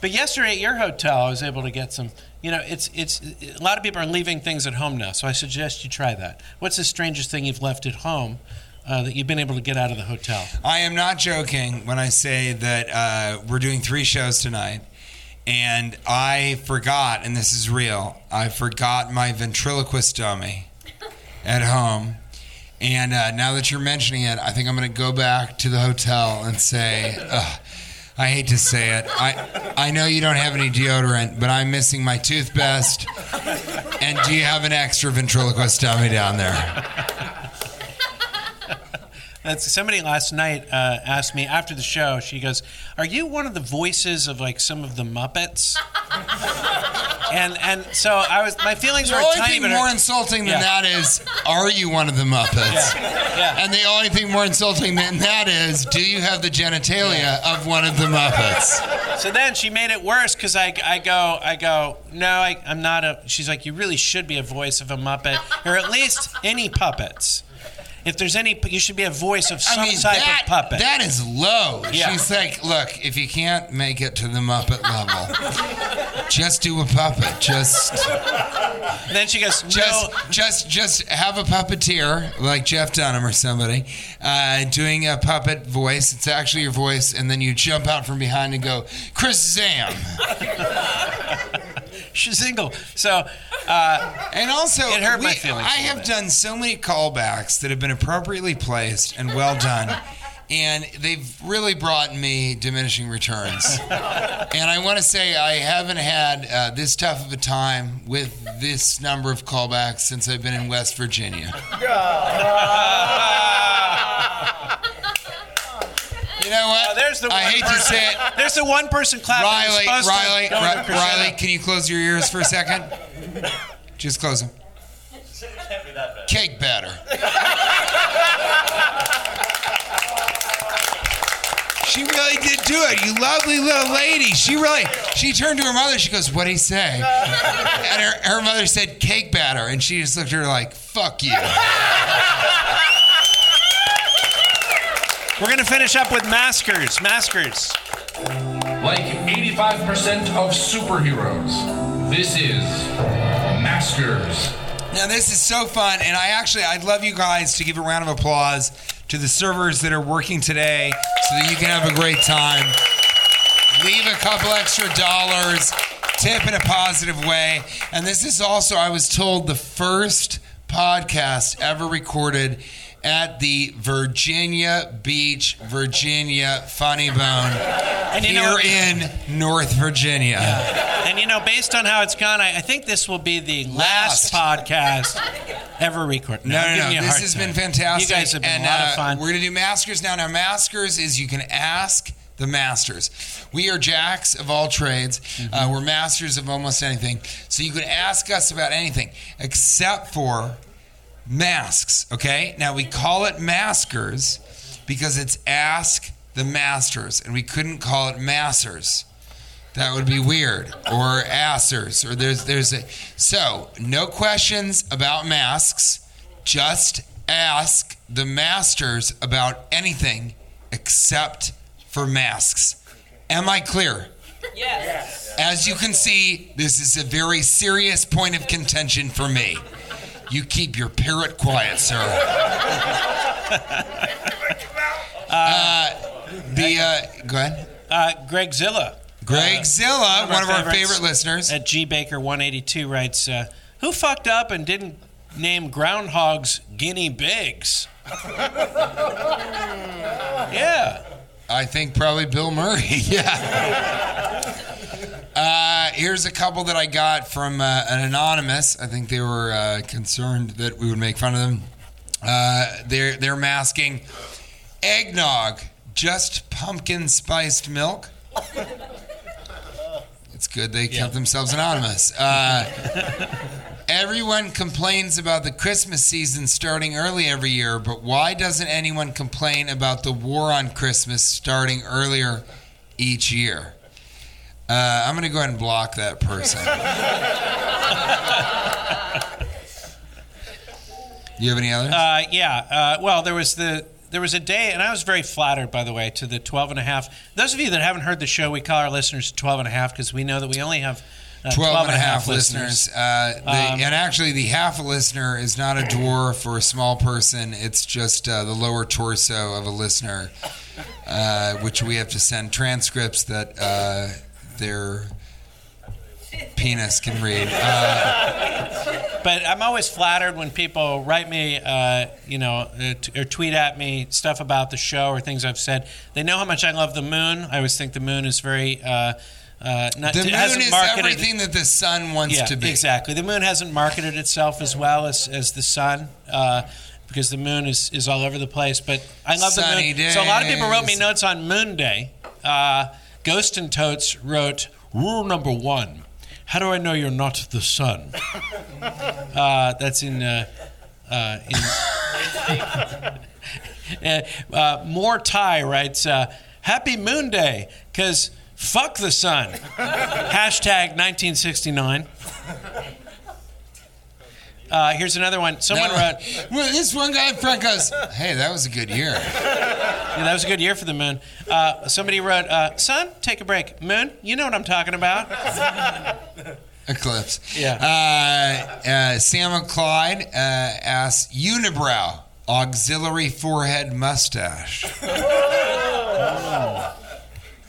But 0.00 0.10
yesterday 0.10 0.52
at 0.52 0.58
your 0.58 0.76
hotel, 0.76 1.22
I 1.22 1.30
was 1.30 1.42
able 1.42 1.62
to 1.62 1.70
get 1.70 1.92
some. 1.92 2.10
You 2.40 2.52
know, 2.52 2.60
it's 2.64 2.88
it's 2.94 3.20
a 3.58 3.62
lot 3.62 3.78
of 3.78 3.82
people 3.82 4.00
are 4.00 4.06
leaving 4.06 4.40
things 4.40 4.66
at 4.66 4.74
home 4.74 4.96
now, 4.96 5.12
so 5.12 5.26
I 5.26 5.32
suggest 5.32 5.82
you 5.82 5.90
try 5.90 6.14
that. 6.14 6.40
What's 6.60 6.76
the 6.76 6.84
strangest 6.84 7.30
thing 7.30 7.44
you've 7.44 7.62
left 7.62 7.84
at 7.84 7.96
home 7.96 8.38
uh, 8.86 9.02
that 9.02 9.16
you've 9.16 9.26
been 9.26 9.40
able 9.40 9.56
to 9.56 9.60
get 9.60 9.76
out 9.76 9.90
of 9.90 9.96
the 9.96 10.04
hotel? 10.04 10.46
I 10.64 10.78
am 10.80 10.94
not 10.94 11.18
joking 11.18 11.84
when 11.84 11.98
I 11.98 12.10
say 12.10 12.52
that 12.52 12.88
uh, 12.92 13.42
we're 13.48 13.58
doing 13.58 13.80
three 13.80 14.04
shows 14.04 14.40
tonight. 14.40 14.82
And 15.48 15.96
I 16.06 16.60
forgot, 16.66 17.24
and 17.24 17.34
this 17.34 17.54
is 17.54 17.70
real, 17.70 18.20
I 18.30 18.50
forgot 18.50 19.10
my 19.10 19.32
ventriloquist 19.32 20.14
dummy 20.16 20.66
at 21.42 21.62
home. 21.62 22.16
And 22.82 23.14
uh, 23.14 23.30
now 23.30 23.54
that 23.54 23.70
you're 23.70 23.80
mentioning 23.80 24.24
it, 24.24 24.38
I 24.38 24.50
think 24.50 24.68
I'm 24.68 24.76
going 24.76 24.92
to 24.92 24.96
go 24.96 25.10
back 25.10 25.56
to 25.60 25.70
the 25.70 25.80
hotel 25.80 26.44
and 26.44 26.60
say, 26.60 27.16
I 28.18 28.26
hate 28.26 28.48
to 28.48 28.58
say 28.58 28.98
it. 28.98 29.06
I, 29.08 29.72
I 29.74 29.90
know 29.90 30.04
you 30.04 30.20
don't 30.20 30.36
have 30.36 30.52
any 30.52 30.68
deodorant, 30.68 31.40
but 31.40 31.48
I'm 31.48 31.70
missing 31.70 32.04
my 32.04 32.18
toothpaste. 32.18 33.06
And 34.02 34.18
do 34.26 34.34
you 34.34 34.44
have 34.44 34.64
an 34.64 34.72
extra 34.72 35.10
ventriloquist 35.10 35.80
dummy 35.80 36.10
down 36.10 36.36
there? 36.36 36.54
That's 39.44 39.70
somebody 39.70 40.00
last 40.02 40.32
night 40.32 40.66
uh, 40.72 40.98
asked 41.06 41.34
me 41.34 41.46
after 41.46 41.74
the 41.74 41.82
show. 41.82 42.20
She 42.20 42.40
goes, 42.40 42.62
"Are 42.98 43.04
you 43.04 43.26
one 43.26 43.46
of 43.46 43.54
the 43.54 43.60
voices 43.60 44.26
of 44.28 44.40
like 44.40 44.58
some 44.60 44.82
of 44.84 44.96
the 44.96 45.04
Muppets?" 45.04 45.76
and 47.32 47.56
and 47.60 47.84
so 47.92 48.10
I 48.10 48.42
was. 48.42 48.56
My 48.64 48.74
feelings 48.74 49.10
The 49.10 49.16
were 49.16 49.22
only 49.22 49.36
tiny 49.38 49.60
thing 49.60 49.70
more 49.70 49.88
insulting 49.88 50.44
than 50.44 50.60
Yeah. 50.60 50.82
that 50.82 50.84
is, 50.86 51.22
are 51.46 51.70
you 51.70 51.88
one 51.90 52.08
of 52.08 52.16
the 52.16 52.24
Muppets? 52.24 52.94
yeah. 52.94 53.58
And 53.58 53.72
the 53.72 53.84
only 53.84 54.08
thing 54.08 54.30
more 54.30 54.44
insulting 54.44 54.94
than 54.96 55.18
that 55.18 55.46
is, 55.48 55.84
do 55.86 56.00
you 56.02 56.20
have 56.20 56.42
the 56.42 56.48
genitalia 56.50 57.40
of 57.44 57.66
one 57.66 57.84
of 57.84 57.96
the 57.98 58.06
Muppets? 58.06 59.18
So 59.18 59.30
then 59.30 59.54
she 59.54 59.70
made 59.70 59.90
it 59.90 60.02
worse 60.02 60.34
because 60.34 60.56
I, 60.56 60.74
I 60.84 60.98
go 60.98 61.38
I 61.42 61.56
go 61.56 61.98
no 62.12 62.26
I, 62.28 62.56
I'm 62.66 62.82
not 62.82 63.04
a. 63.04 63.20
She's 63.26 63.48
like 63.48 63.66
you 63.66 63.72
really 63.72 63.96
should 63.96 64.26
be 64.26 64.38
a 64.38 64.42
voice 64.42 64.80
of 64.80 64.90
a 64.90 64.96
Muppet 64.96 65.38
or 65.64 65.76
at 65.76 65.90
least 65.90 66.34
any 66.44 66.68
puppets. 66.68 67.42
If 68.08 68.16
there's 68.16 68.36
any, 68.36 68.58
you 68.66 68.80
should 68.80 68.96
be 68.96 69.02
a 69.04 69.10
voice 69.10 69.50
of 69.50 69.60
some 69.60 69.80
I 69.80 69.84
mean, 69.84 69.98
type 69.98 70.16
that, 70.16 70.42
of 70.44 70.48
puppet. 70.48 70.78
that 70.78 71.02
is 71.02 71.24
low. 71.26 71.82
Yeah. 71.92 72.10
She's 72.10 72.30
like, 72.30 72.64
look, 72.64 73.04
if 73.04 73.16
you 73.18 73.28
can't 73.28 73.70
make 73.70 74.00
it 74.00 74.16
to 74.16 74.28
the 74.28 74.38
Muppet 74.40 74.82
level, 74.82 76.24
just 76.30 76.62
do 76.62 76.80
a 76.80 76.86
puppet. 76.86 77.38
Just, 77.40 77.92
and 78.08 79.14
then 79.14 79.28
she 79.28 79.40
goes, 79.40 79.62
just, 79.62 80.10
no. 80.10 80.18
just, 80.30 80.70
just 80.70 81.02
have 81.08 81.36
a 81.36 81.42
puppeteer 81.42 82.38
like 82.40 82.64
Jeff 82.64 82.92
Dunham 82.94 83.24
or 83.26 83.32
somebody 83.32 83.84
uh, 84.22 84.64
doing 84.70 85.06
a 85.06 85.18
puppet 85.18 85.66
voice. 85.66 86.14
It's 86.14 86.26
actually 86.26 86.62
your 86.62 86.72
voice, 86.72 87.12
and 87.12 87.30
then 87.30 87.42
you 87.42 87.54
jump 87.54 87.86
out 87.86 88.06
from 88.06 88.18
behind 88.18 88.54
and 88.54 88.62
go, 88.62 88.86
Chris 89.14 89.38
Zam. 89.40 89.92
Shazingle. 92.14 92.74
So, 92.96 93.26
uh, 93.68 94.28
And 94.32 94.50
also, 94.50 94.82
It 94.88 95.02
hurt 95.02 95.22
my 95.22 95.34
feelings 95.34 95.66
I 95.66 95.80
have 95.82 95.98
bit. 95.98 96.06
done 96.06 96.30
so 96.30 96.56
many 96.56 96.76
callbacks 96.76 97.60
that 97.60 97.70
have 97.70 97.78
been 97.78 97.90
appropriately 98.00 98.54
placed 98.54 99.18
and 99.18 99.34
well 99.34 99.58
done. 99.58 99.94
And 100.50 100.84
they've 101.00 101.30
really 101.44 101.74
brought 101.74 102.16
me 102.16 102.54
diminishing 102.54 103.08
returns. 103.10 103.78
and 103.90 104.70
I 104.70 104.80
want 104.82 104.96
to 104.96 105.02
say 105.04 105.36
I 105.36 105.54
haven't 105.56 105.98
had 105.98 106.46
uh, 106.50 106.70
this 106.74 106.96
tough 106.96 107.26
of 107.26 107.32
a 107.32 107.36
time 107.36 108.00
with 108.06 108.42
this 108.58 108.98
number 109.00 109.30
of 109.30 109.44
callbacks 109.44 110.00
since 110.00 110.26
I've 110.26 110.42
been 110.42 110.54
in 110.54 110.68
West 110.68 110.96
Virginia. 110.96 111.52
You 116.44 116.50
know 116.54 116.68
what? 116.68 116.88
Oh, 116.90 116.94
there's 116.94 117.20
the 117.20 117.28
I 117.30 117.42
one 117.42 117.52
hate 117.52 117.60
to 117.60 117.66
person- 117.66 117.94
say 117.96 118.10
it. 118.12 118.16
There's 118.36 118.54
the 118.54 118.64
one 118.64 118.88
person 118.88 119.20
clapping. 119.20 119.70
who's 119.70 119.86
Riley, 119.86 120.02
to 120.02 120.08
Riley, 120.08 120.48
go 120.48 120.56
into 120.56 120.78
Ri- 120.78 120.84
crescendo. 120.86 121.22
Riley, 121.22 121.36
can 121.36 121.48
you 121.50 121.58
close 121.58 121.90
your 121.90 122.00
ears 122.00 122.30
for 122.30 122.40
a 122.40 122.44
second? 122.44 122.84
Just 123.98 124.20
close 124.20 124.40
them. 124.42 124.50
Cake 126.26 126.58
batter. 126.58 126.92
She 131.86 132.02
really 132.02 132.36
did 132.36 132.58
do 132.64 132.74
it. 132.76 133.04
You 133.04 133.14
lovely 133.14 133.58
little 133.58 133.92
lady. 133.94 134.24
She 134.34 134.56
really, 134.56 134.84
she 135.14 135.32
turned 135.32 135.58
to 135.58 135.64
her 135.64 135.72
mother. 135.72 135.98
She 135.98 136.10
goes, 136.10 136.32
what'd 136.32 136.50
he 136.50 136.58
say? 136.58 137.02
And 137.02 138.02
her, 138.02 138.12
her 138.24 138.42
mother 138.42 138.66
said 138.66 139.00
cake 139.00 139.32
batter. 139.32 139.66
And 139.68 139.82
she 139.82 140.00
just 140.00 140.16
looked 140.16 140.32
at 140.32 140.38
her 140.38 140.46
like, 140.46 140.72
fuck 140.74 141.22
you. 141.22 141.34
We're 145.40 145.46
going 145.46 145.58
to 145.58 145.64
finish 145.64 145.94
up 145.96 146.10
with 146.12 146.24
maskers. 146.24 147.00
Maskers. 147.00 147.72
Like 148.82 149.06
85% 149.28 150.30
of 150.36 150.50
superheroes, 150.50 152.10
this 152.10 152.36
is 152.36 152.62
Maskers. 153.62 154.52
Now 154.94 155.06
this 155.06 155.30
is 155.30 155.40
so 155.40 155.66
fun, 155.66 156.00
and 156.02 156.16
I 156.16 156.28
actually 156.28 156.64
I'd 156.64 156.82
love 156.82 157.04
you 157.04 157.14
guys 157.14 157.56
to 157.58 157.64
give 157.64 157.78
a 157.78 157.80
round 157.80 158.08
of 158.08 158.18
applause 158.18 158.72
to 159.08 159.18
the 159.18 159.28
servers 159.28 159.82
that 159.82 159.92
are 159.92 160.00
working 160.00 160.40
today, 160.40 160.90
so 160.90 161.36
that 161.36 161.50
you 161.50 161.56
can 161.56 161.66
have 161.68 161.90
a 161.90 161.94
great 161.94 162.18
time. 162.22 162.64
Leave 163.84 164.06
a 164.06 164.16
couple 164.18 164.50
extra 164.50 164.92
dollars, 164.94 165.72
tip 166.16 166.46
in 166.48 166.54
a 166.54 166.60
positive 166.60 167.24
way, 167.26 167.60
and 167.92 168.06
this 168.06 168.24
is 168.24 168.40
also 168.40 168.76
I 168.76 168.90
was 168.90 169.08
told 169.08 169.46
the 169.46 169.54
first 169.54 170.40
podcast 170.68 171.60
ever 171.60 171.86
recorded 171.86 172.58
at 173.04 173.40
the 173.40 173.72
Virginia 173.76 174.98
Beach, 175.02 175.56
Virginia 175.64 176.64
Funny 176.68 177.10
Bone 177.10 177.18
And 177.20 178.24
you 178.24 178.32
here 178.32 178.42
know- 178.42 178.58
in 178.58 179.38
North 179.38 179.72
Virginia. 179.74 180.38
And 180.38 181.18
you 181.18 181.26
know, 181.26 181.40
based 181.40 181.74
on 181.74 181.84
how 181.84 182.02
it's 182.02 182.14
gone, 182.14 182.40
I, 182.40 182.58
I 182.58 182.60
think 182.60 182.84
this 182.84 183.08
will 183.08 183.18
be 183.18 183.40
the 183.40 183.64
last, 183.66 184.32
podcast 184.32 185.16
ever 185.80 186.04
recorded. 186.04 186.46
No, 186.46 186.58
I'm 186.58 186.78
no, 186.78 186.92
no. 186.92 187.00
This 187.00 187.20
has 187.20 187.34
time. 187.34 187.46
been 187.46 187.54
fantastic. 187.54 188.08
You 188.10 188.14
guys 188.14 188.32
have 188.32 188.42
been 188.42 188.50
and, 188.50 188.64
a 188.64 188.66
lot 188.66 188.80
uh, 188.80 188.84
of 188.84 188.94
fun. 188.94 189.18
We're 189.18 189.28
going 189.28 189.40
to 189.40 189.46
do 189.46 189.52
Maskers 189.52 190.02
now. 190.02 190.16
Now, 190.16 190.28
Maskers 190.28 190.98
is 190.98 191.20
you 191.20 191.28
can 191.28 191.40
ask 191.50 192.12
the 192.36 192.46
masters. 192.46 193.10
We 193.52 193.68
are 193.70 193.78
jacks 193.78 194.34
of 194.34 194.50
all 194.50 194.68
trades. 194.68 195.20
Mm-hmm. 195.20 195.54
Uh, 195.54 195.72
we're 195.72 195.80
masters 195.80 196.38
of 196.38 196.48
almost 196.48 196.82
anything. 196.82 197.20
So 197.48 197.62
you 197.62 197.72
can 197.72 197.82
ask 197.82 198.30
us 198.30 198.50
about 198.50 198.72
anything 198.72 199.10
except 199.38 200.14
for 200.14 200.56
masks, 201.28 202.06
okay? 202.12 202.54
Now, 202.58 202.74
we 202.74 202.84
call 202.84 203.24
it 203.26 203.38
Maskers 203.38 204.40
because 204.86 205.18
it's 205.18 205.38
Ask 205.46 206.12
the 206.34 206.44
Masters, 206.44 207.20
and 207.20 207.32
we 207.32 207.42
couldn't 207.42 207.78
call 207.78 208.08
it 208.08 208.18
Masters. 208.18 209.04
That 209.74 209.94
would 209.94 210.06
be 210.06 210.18
weird. 210.18 210.74
Or 210.90 211.22
assers. 211.22 212.04
Or 212.04 212.16
there's 212.16 212.44
there's 212.44 212.72
a 212.72 212.82
so 213.16 213.70
no 213.78 214.06
questions 214.06 214.84
about 214.90 215.26
masks. 215.26 216.00
Just 216.42 217.02
ask 217.28 217.96
the 218.08 218.24
masters 218.24 219.14
about 219.22 219.66
anything 219.70 220.34
except 220.72 221.52
for 221.86 222.06
masks. 222.06 222.82
Am 223.30 223.48
I 223.48 223.60
clear? 223.60 224.08
Yes. 224.56 225.32
As 225.38 225.68
you 225.68 225.74
can 225.74 225.92
see, 225.92 226.52
this 226.56 226.80
is 226.80 226.96
a 226.96 227.06
very 227.06 227.42
serious 227.42 228.04
point 228.04 228.34
of 228.34 228.48
contention 228.48 229.08
for 229.10 229.28
me. 229.28 229.58
You 230.30 230.44
keep 230.44 230.76
your 230.76 230.88
parrot 230.88 231.38
quiet, 231.38 231.78
sir. 231.78 231.96
Uh, 235.30 235.90
the 236.54 236.78
uh, 236.80 237.02
go 237.26 237.36
ahead. 237.36 237.68
Uh, 237.90 238.12
Greg 238.28 238.54
Zilla. 238.54 238.96
Greg 239.26 239.60
Uh, 239.60 239.64
Zilla, 239.64 240.26
one 240.30 240.42
of 240.42 240.48
our 240.48 240.64
favorites 240.64 240.96
favorite 240.96 241.02
listeners. 241.02 241.52
At 241.52 241.66
G 241.66 241.84
Baker 241.84 242.18
182 242.18 242.88
writes, 242.88 243.28
uh, 243.28 243.44
"Who 243.80 243.92
fucked 243.92 244.26
up 244.26 244.50
and 244.50 244.64
didn't 244.64 244.96
name 245.36 245.70
groundhogs 245.70 246.60
guinea 246.76 247.10
pigs?" 247.10 247.88
yeah. 250.50 251.02
I 251.50 251.64
think 251.66 251.94
probably 251.94 252.24
Bill 252.26 252.50
Murray. 252.50 252.82
yeah. 252.88 254.40
Uh, 255.40 255.90
here's 255.92 256.26
a 256.26 256.32
couple 256.32 256.64
that 256.64 256.74
I 256.74 256.86
got 256.86 257.28
from 257.28 257.60
uh, 257.60 257.84
an 257.88 258.00
anonymous. 258.00 258.76
I 258.80 258.88
think 258.88 259.08
they 259.08 259.20
were 259.20 259.52
uh, 259.52 259.82
concerned 259.86 260.50
that 260.52 260.78
we 260.78 260.90
would 260.90 260.98
make 260.98 261.16
fun 261.16 261.34
of 261.34 261.40
them. 261.40 261.62
Uh, 262.20 262.66
they're 262.86 263.16
they're 263.16 263.36
masking 263.36 264.00
eggnog, 264.82 265.60
just 265.94 266.50
pumpkin 266.50 267.06
spiced 267.06 267.68
milk. 267.68 268.08
It's 270.34 270.48
good 270.48 270.72
they 270.72 270.88
kept 270.88 271.14
themselves 271.14 271.52
anonymous. 271.52 272.12
Uh, 272.18 273.28
everyone 273.88 274.50
complains 274.50 275.18
about 275.18 275.44
the 275.44 275.52
Christmas 275.52 276.04
season 276.04 276.48
starting 276.48 276.96
early 276.96 277.26
every 277.26 277.50
year, 277.50 277.78
but 277.78 278.02
why 278.02 278.34
doesn't 278.34 278.66
anyone 278.66 279.12
complain 279.12 279.68
about 279.68 280.02
the 280.02 280.12
war 280.12 280.50
on 280.50 280.70
Christmas 280.70 281.22
starting 281.22 281.82
earlier 281.84 282.42
each 282.96 283.30
year? 283.30 283.74
Uh, 284.68 285.04
I'm 285.06 285.14
going 285.14 285.22
to 285.22 285.30
go 285.30 285.38
ahead 285.38 285.50
and 285.50 285.58
block 285.58 285.94
that 285.94 286.20
person. 286.20 286.60
you 291.38 291.48
have 291.48 291.58
any 291.58 291.72
others? 291.72 291.92
Uh, 291.92 292.22
yeah. 292.30 292.66
Uh, 292.70 293.02
well, 293.02 293.22
there 293.22 293.34
was 293.34 293.54
the 293.54 293.86
there 294.10 294.20
was 294.20 294.34
a 294.34 294.40
day, 294.40 294.70
and 294.72 294.82
I 294.82 294.90
was 294.90 295.02
very 295.02 295.22
flattered, 295.22 295.70
by 295.70 295.84
the 295.84 295.92
way, 295.92 296.10
to 296.16 296.26
the 296.26 296.38
12 296.38 296.70
and 296.70 296.78
a 296.78 296.82
half. 296.82 297.14
Those 297.34 297.54
of 297.54 297.60
you 297.60 297.70
that 297.70 297.82
haven't 297.82 298.02
heard 298.02 298.20
the 298.20 298.26
show, 298.26 298.50
we 298.50 298.60
call 298.60 298.78
our 298.78 298.90
listeners 298.90 299.32
12 299.32 299.60
and 299.60 299.68
a 299.68 299.70
half 299.70 299.92
because 299.92 300.12
we 300.12 300.24
know 300.24 300.40
that 300.40 300.48
we 300.48 300.60
only 300.62 300.80
have 300.80 301.02
uh, 301.44 301.50
12 301.52 301.88
and 301.88 301.94
a 301.94 301.98
half 301.98 302.26
listeners. 302.26 302.88
Uh, 302.88 303.34
the, 303.44 303.50
Um, 303.50 303.80
and 303.80 303.94
actually, 303.94 304.32
the 304.32 304.46
half 304.46 304.78
a 304.78 304.82
listener 304.82 305.38
is 305.38 305.58
not 305.58 305.78
a 305.78 305.82
dwarf 305.82 306.46
or 306.46 306.56
a 306.56 306.62
small 306.62 306.96
person. 306.96 307.52
It's 307.54 307.84
just 307.86 308.28
uh, 308.28 308.44
the 308.44 308.52
lower 308.54 308.84
torso 308.84 309.54
of 309.54 309.66
a 309.66 309.70
listener, 309.70 310.30
uh, 311.06 311.56
which 311.58 311.82
we 311.82 311.96
have 311.96 312.08
to 312.10 312.18
send 312.18 312.52
transcripts 312.52 313.24
that 313.24 313.54
uh, 313.60 314.08
their 314.58 315.06
penis 316.56 317.00
can 317.00 317.22
read. 317.22 317.48
Uh, 317.50 319.04
But 319.24 319.44
I'm 319.46 319.62
always 319.62 319.88
flattered 319.88 320.36
when 320.36 320.50
people 320.50 321.02
write 321.02 321.28
me, 321.28 321.58
uh, 321.58 322.06
you 322.26 322.38
know, 322.38 322.60
uh, 322.60 322.94
t- 323.00 323.20
or 323.20 323.24
tweet 323.24 323.52
at 323.52 323.76
me 323.76 324.06
stuff 324.10 324.40
about 324.40 324.70
the 324.70 324.76
show 324.76 325.10
or 325.10 325.20
things 325.20 325.44
I've 325.44 325.58
said. 325.58 325.88
They 326.14 326.22
know 326.22 326.38
how 326.38 326.44
much 326.44 326.64
I 326.64 326.70
love 326.70 326.94
the 326.94 327.02
moon. 327.02 327.46
I 327.50 327.56
always 327.56 327.76
think 327.76 327.92
the 327.92 328.00
moon 328.00 328.24
is 328.24 328.40
very. 328.40 328.80
Uh, 328.82 329.14
uh, 329.60 329.90
not, 329.98 330.14
the 330.14 330.20
moon 330.20 330.62
is 330.62 330.72
everything 330.96 331.38
that 331.38 331.52
the 331.52 331.64
sun 331.64 332.12
wants 332.14 332.36
yeah, 332.36 332.44
to 332.46 332.56
be. 332.56 332.70
exactly. 332.70 333.12
The 333.12 333.24
moon 333.24 333.42
hasn't 333.42 333.72
marketed 333.72 334.16
itself 334.16 334.62
as 334.62 334.76
well 334.76 335.06
as, 335.06 335.26
as 335.26 335.52
the 335.52 335.62
sun. 335.62 336.08
Uh, 336.32 336.62
because 337.08 337.30
the 337.30 337.38
moon 337.38 337.66
is, 337.66 337.90
is 337.92 338.06
all 338.06 338.20
over 338.20 338.36
the 338.38 338.46
place, 338.46 338.80
but 338.80 339.00
I 339.26 339.36
love 339.36 339.54
Sunny 339.54 339.94
the 339.94 340.02
moon. 340.04 340.12
So 340.12 340.22
a 340.22 340.26
lot 340.26 340.42
of 340.42 340.48
people 340.48 340.68
wrote 340.70 340.84
me 340.84 340.94
notes 340.94 341.22
on 341.22 341.48
Moon 341.48 341.74
Day. 341.74 342.10
Uh, 342.44 342.88
Ghost 343.28 343.58
and 343.58 343.70
Totes 343.70 344.24
wrote 344.24 344.68
rule 344.94 345.22
number 345.22 345.52
one: 345.52 346.06
How 346.46 346.60
do 346.60 346.70
I 346.70 346.78
know 346.78 346.94
you're 346.94 347.10
not 347.10 347.48
the 347.50 347.60
sun? 347.60 348.12
Uh, 348.80 349.74
that's 349.74 350.02
in. 350.02 350.22
Uh, 350.22 350.46
uh, 351.10 351.38
in 351.46 351.56
uh, 354.06 354.22
uh, 354.52 354.84
More 354.86 355.18
Ty 355.18 355.62
writes, 355.64 356.06
uh, 356.06 356.34
"Happy 356.62 356.96
Moon 356.96 357.28
Day, 357.28 357.68
cause 357.92 358.30
fuck 358.54 358.96
the 358.96 359.10
sun." 359.10 359.50
Hashtag 359.76 360.96
1969. 360.96 362.06
Uh, 364.70 364.92
here's 364.92 365.16
another 365.16 365.40
one. 365.40 365.60
Someone 365.60 365.88
That- 365.90 366.22
wrote, 366.22 366.46
well, 366.50 366.70
this 366.72 366.94
one 366.94 367.12
guy 367.12 367.30
in 367.30 367.36
front 367.36 367.62
goes, 367.62 367.90
"Hey, 368.12 368.34
that 368.34 368.52
was 368.52 368.66
a 368.66 368.70
good 368.70 368.90
year." 368.90 369.10
Yeah, 369.12 370.24
that 370.24 370.32
was 370.32 370.44
a 370.44 370.48
good 370.48 370.60
year 370.60 370.74
for 370.74 370.84
the 370.84 370.94
moon. 370.94 371.20
Uh, 371.50 371.88
somebody 371.88 372.20
wrote, 372.20 372.46
uh, 372.46 372.76
"Son, 372.76 373.08
take 373.22 373.40
a 373.40 373.44
break." 373.44 373.82
Moon, 373.82 374.10
you 374.22 374.36
know 374.36 374.44
what 374.44 374.54
I'm 374.54 374.64
talking 374.64 374.94
about. 374.94 375.30
Eclipse. 376.88 377.40
Yeah. 377.58 378.78
Uh, 378.84 378.88
uh, 378.88 379.18
Sam 379.18 379.64
Clyde 379.66 380.22
uh, 380.32 380.36
asks 380.36 381.34
unibrow, 381.36 382.20
auxiliary 382.48 383.28
forehead 383.28 383.92
mustache. 383.92 384.86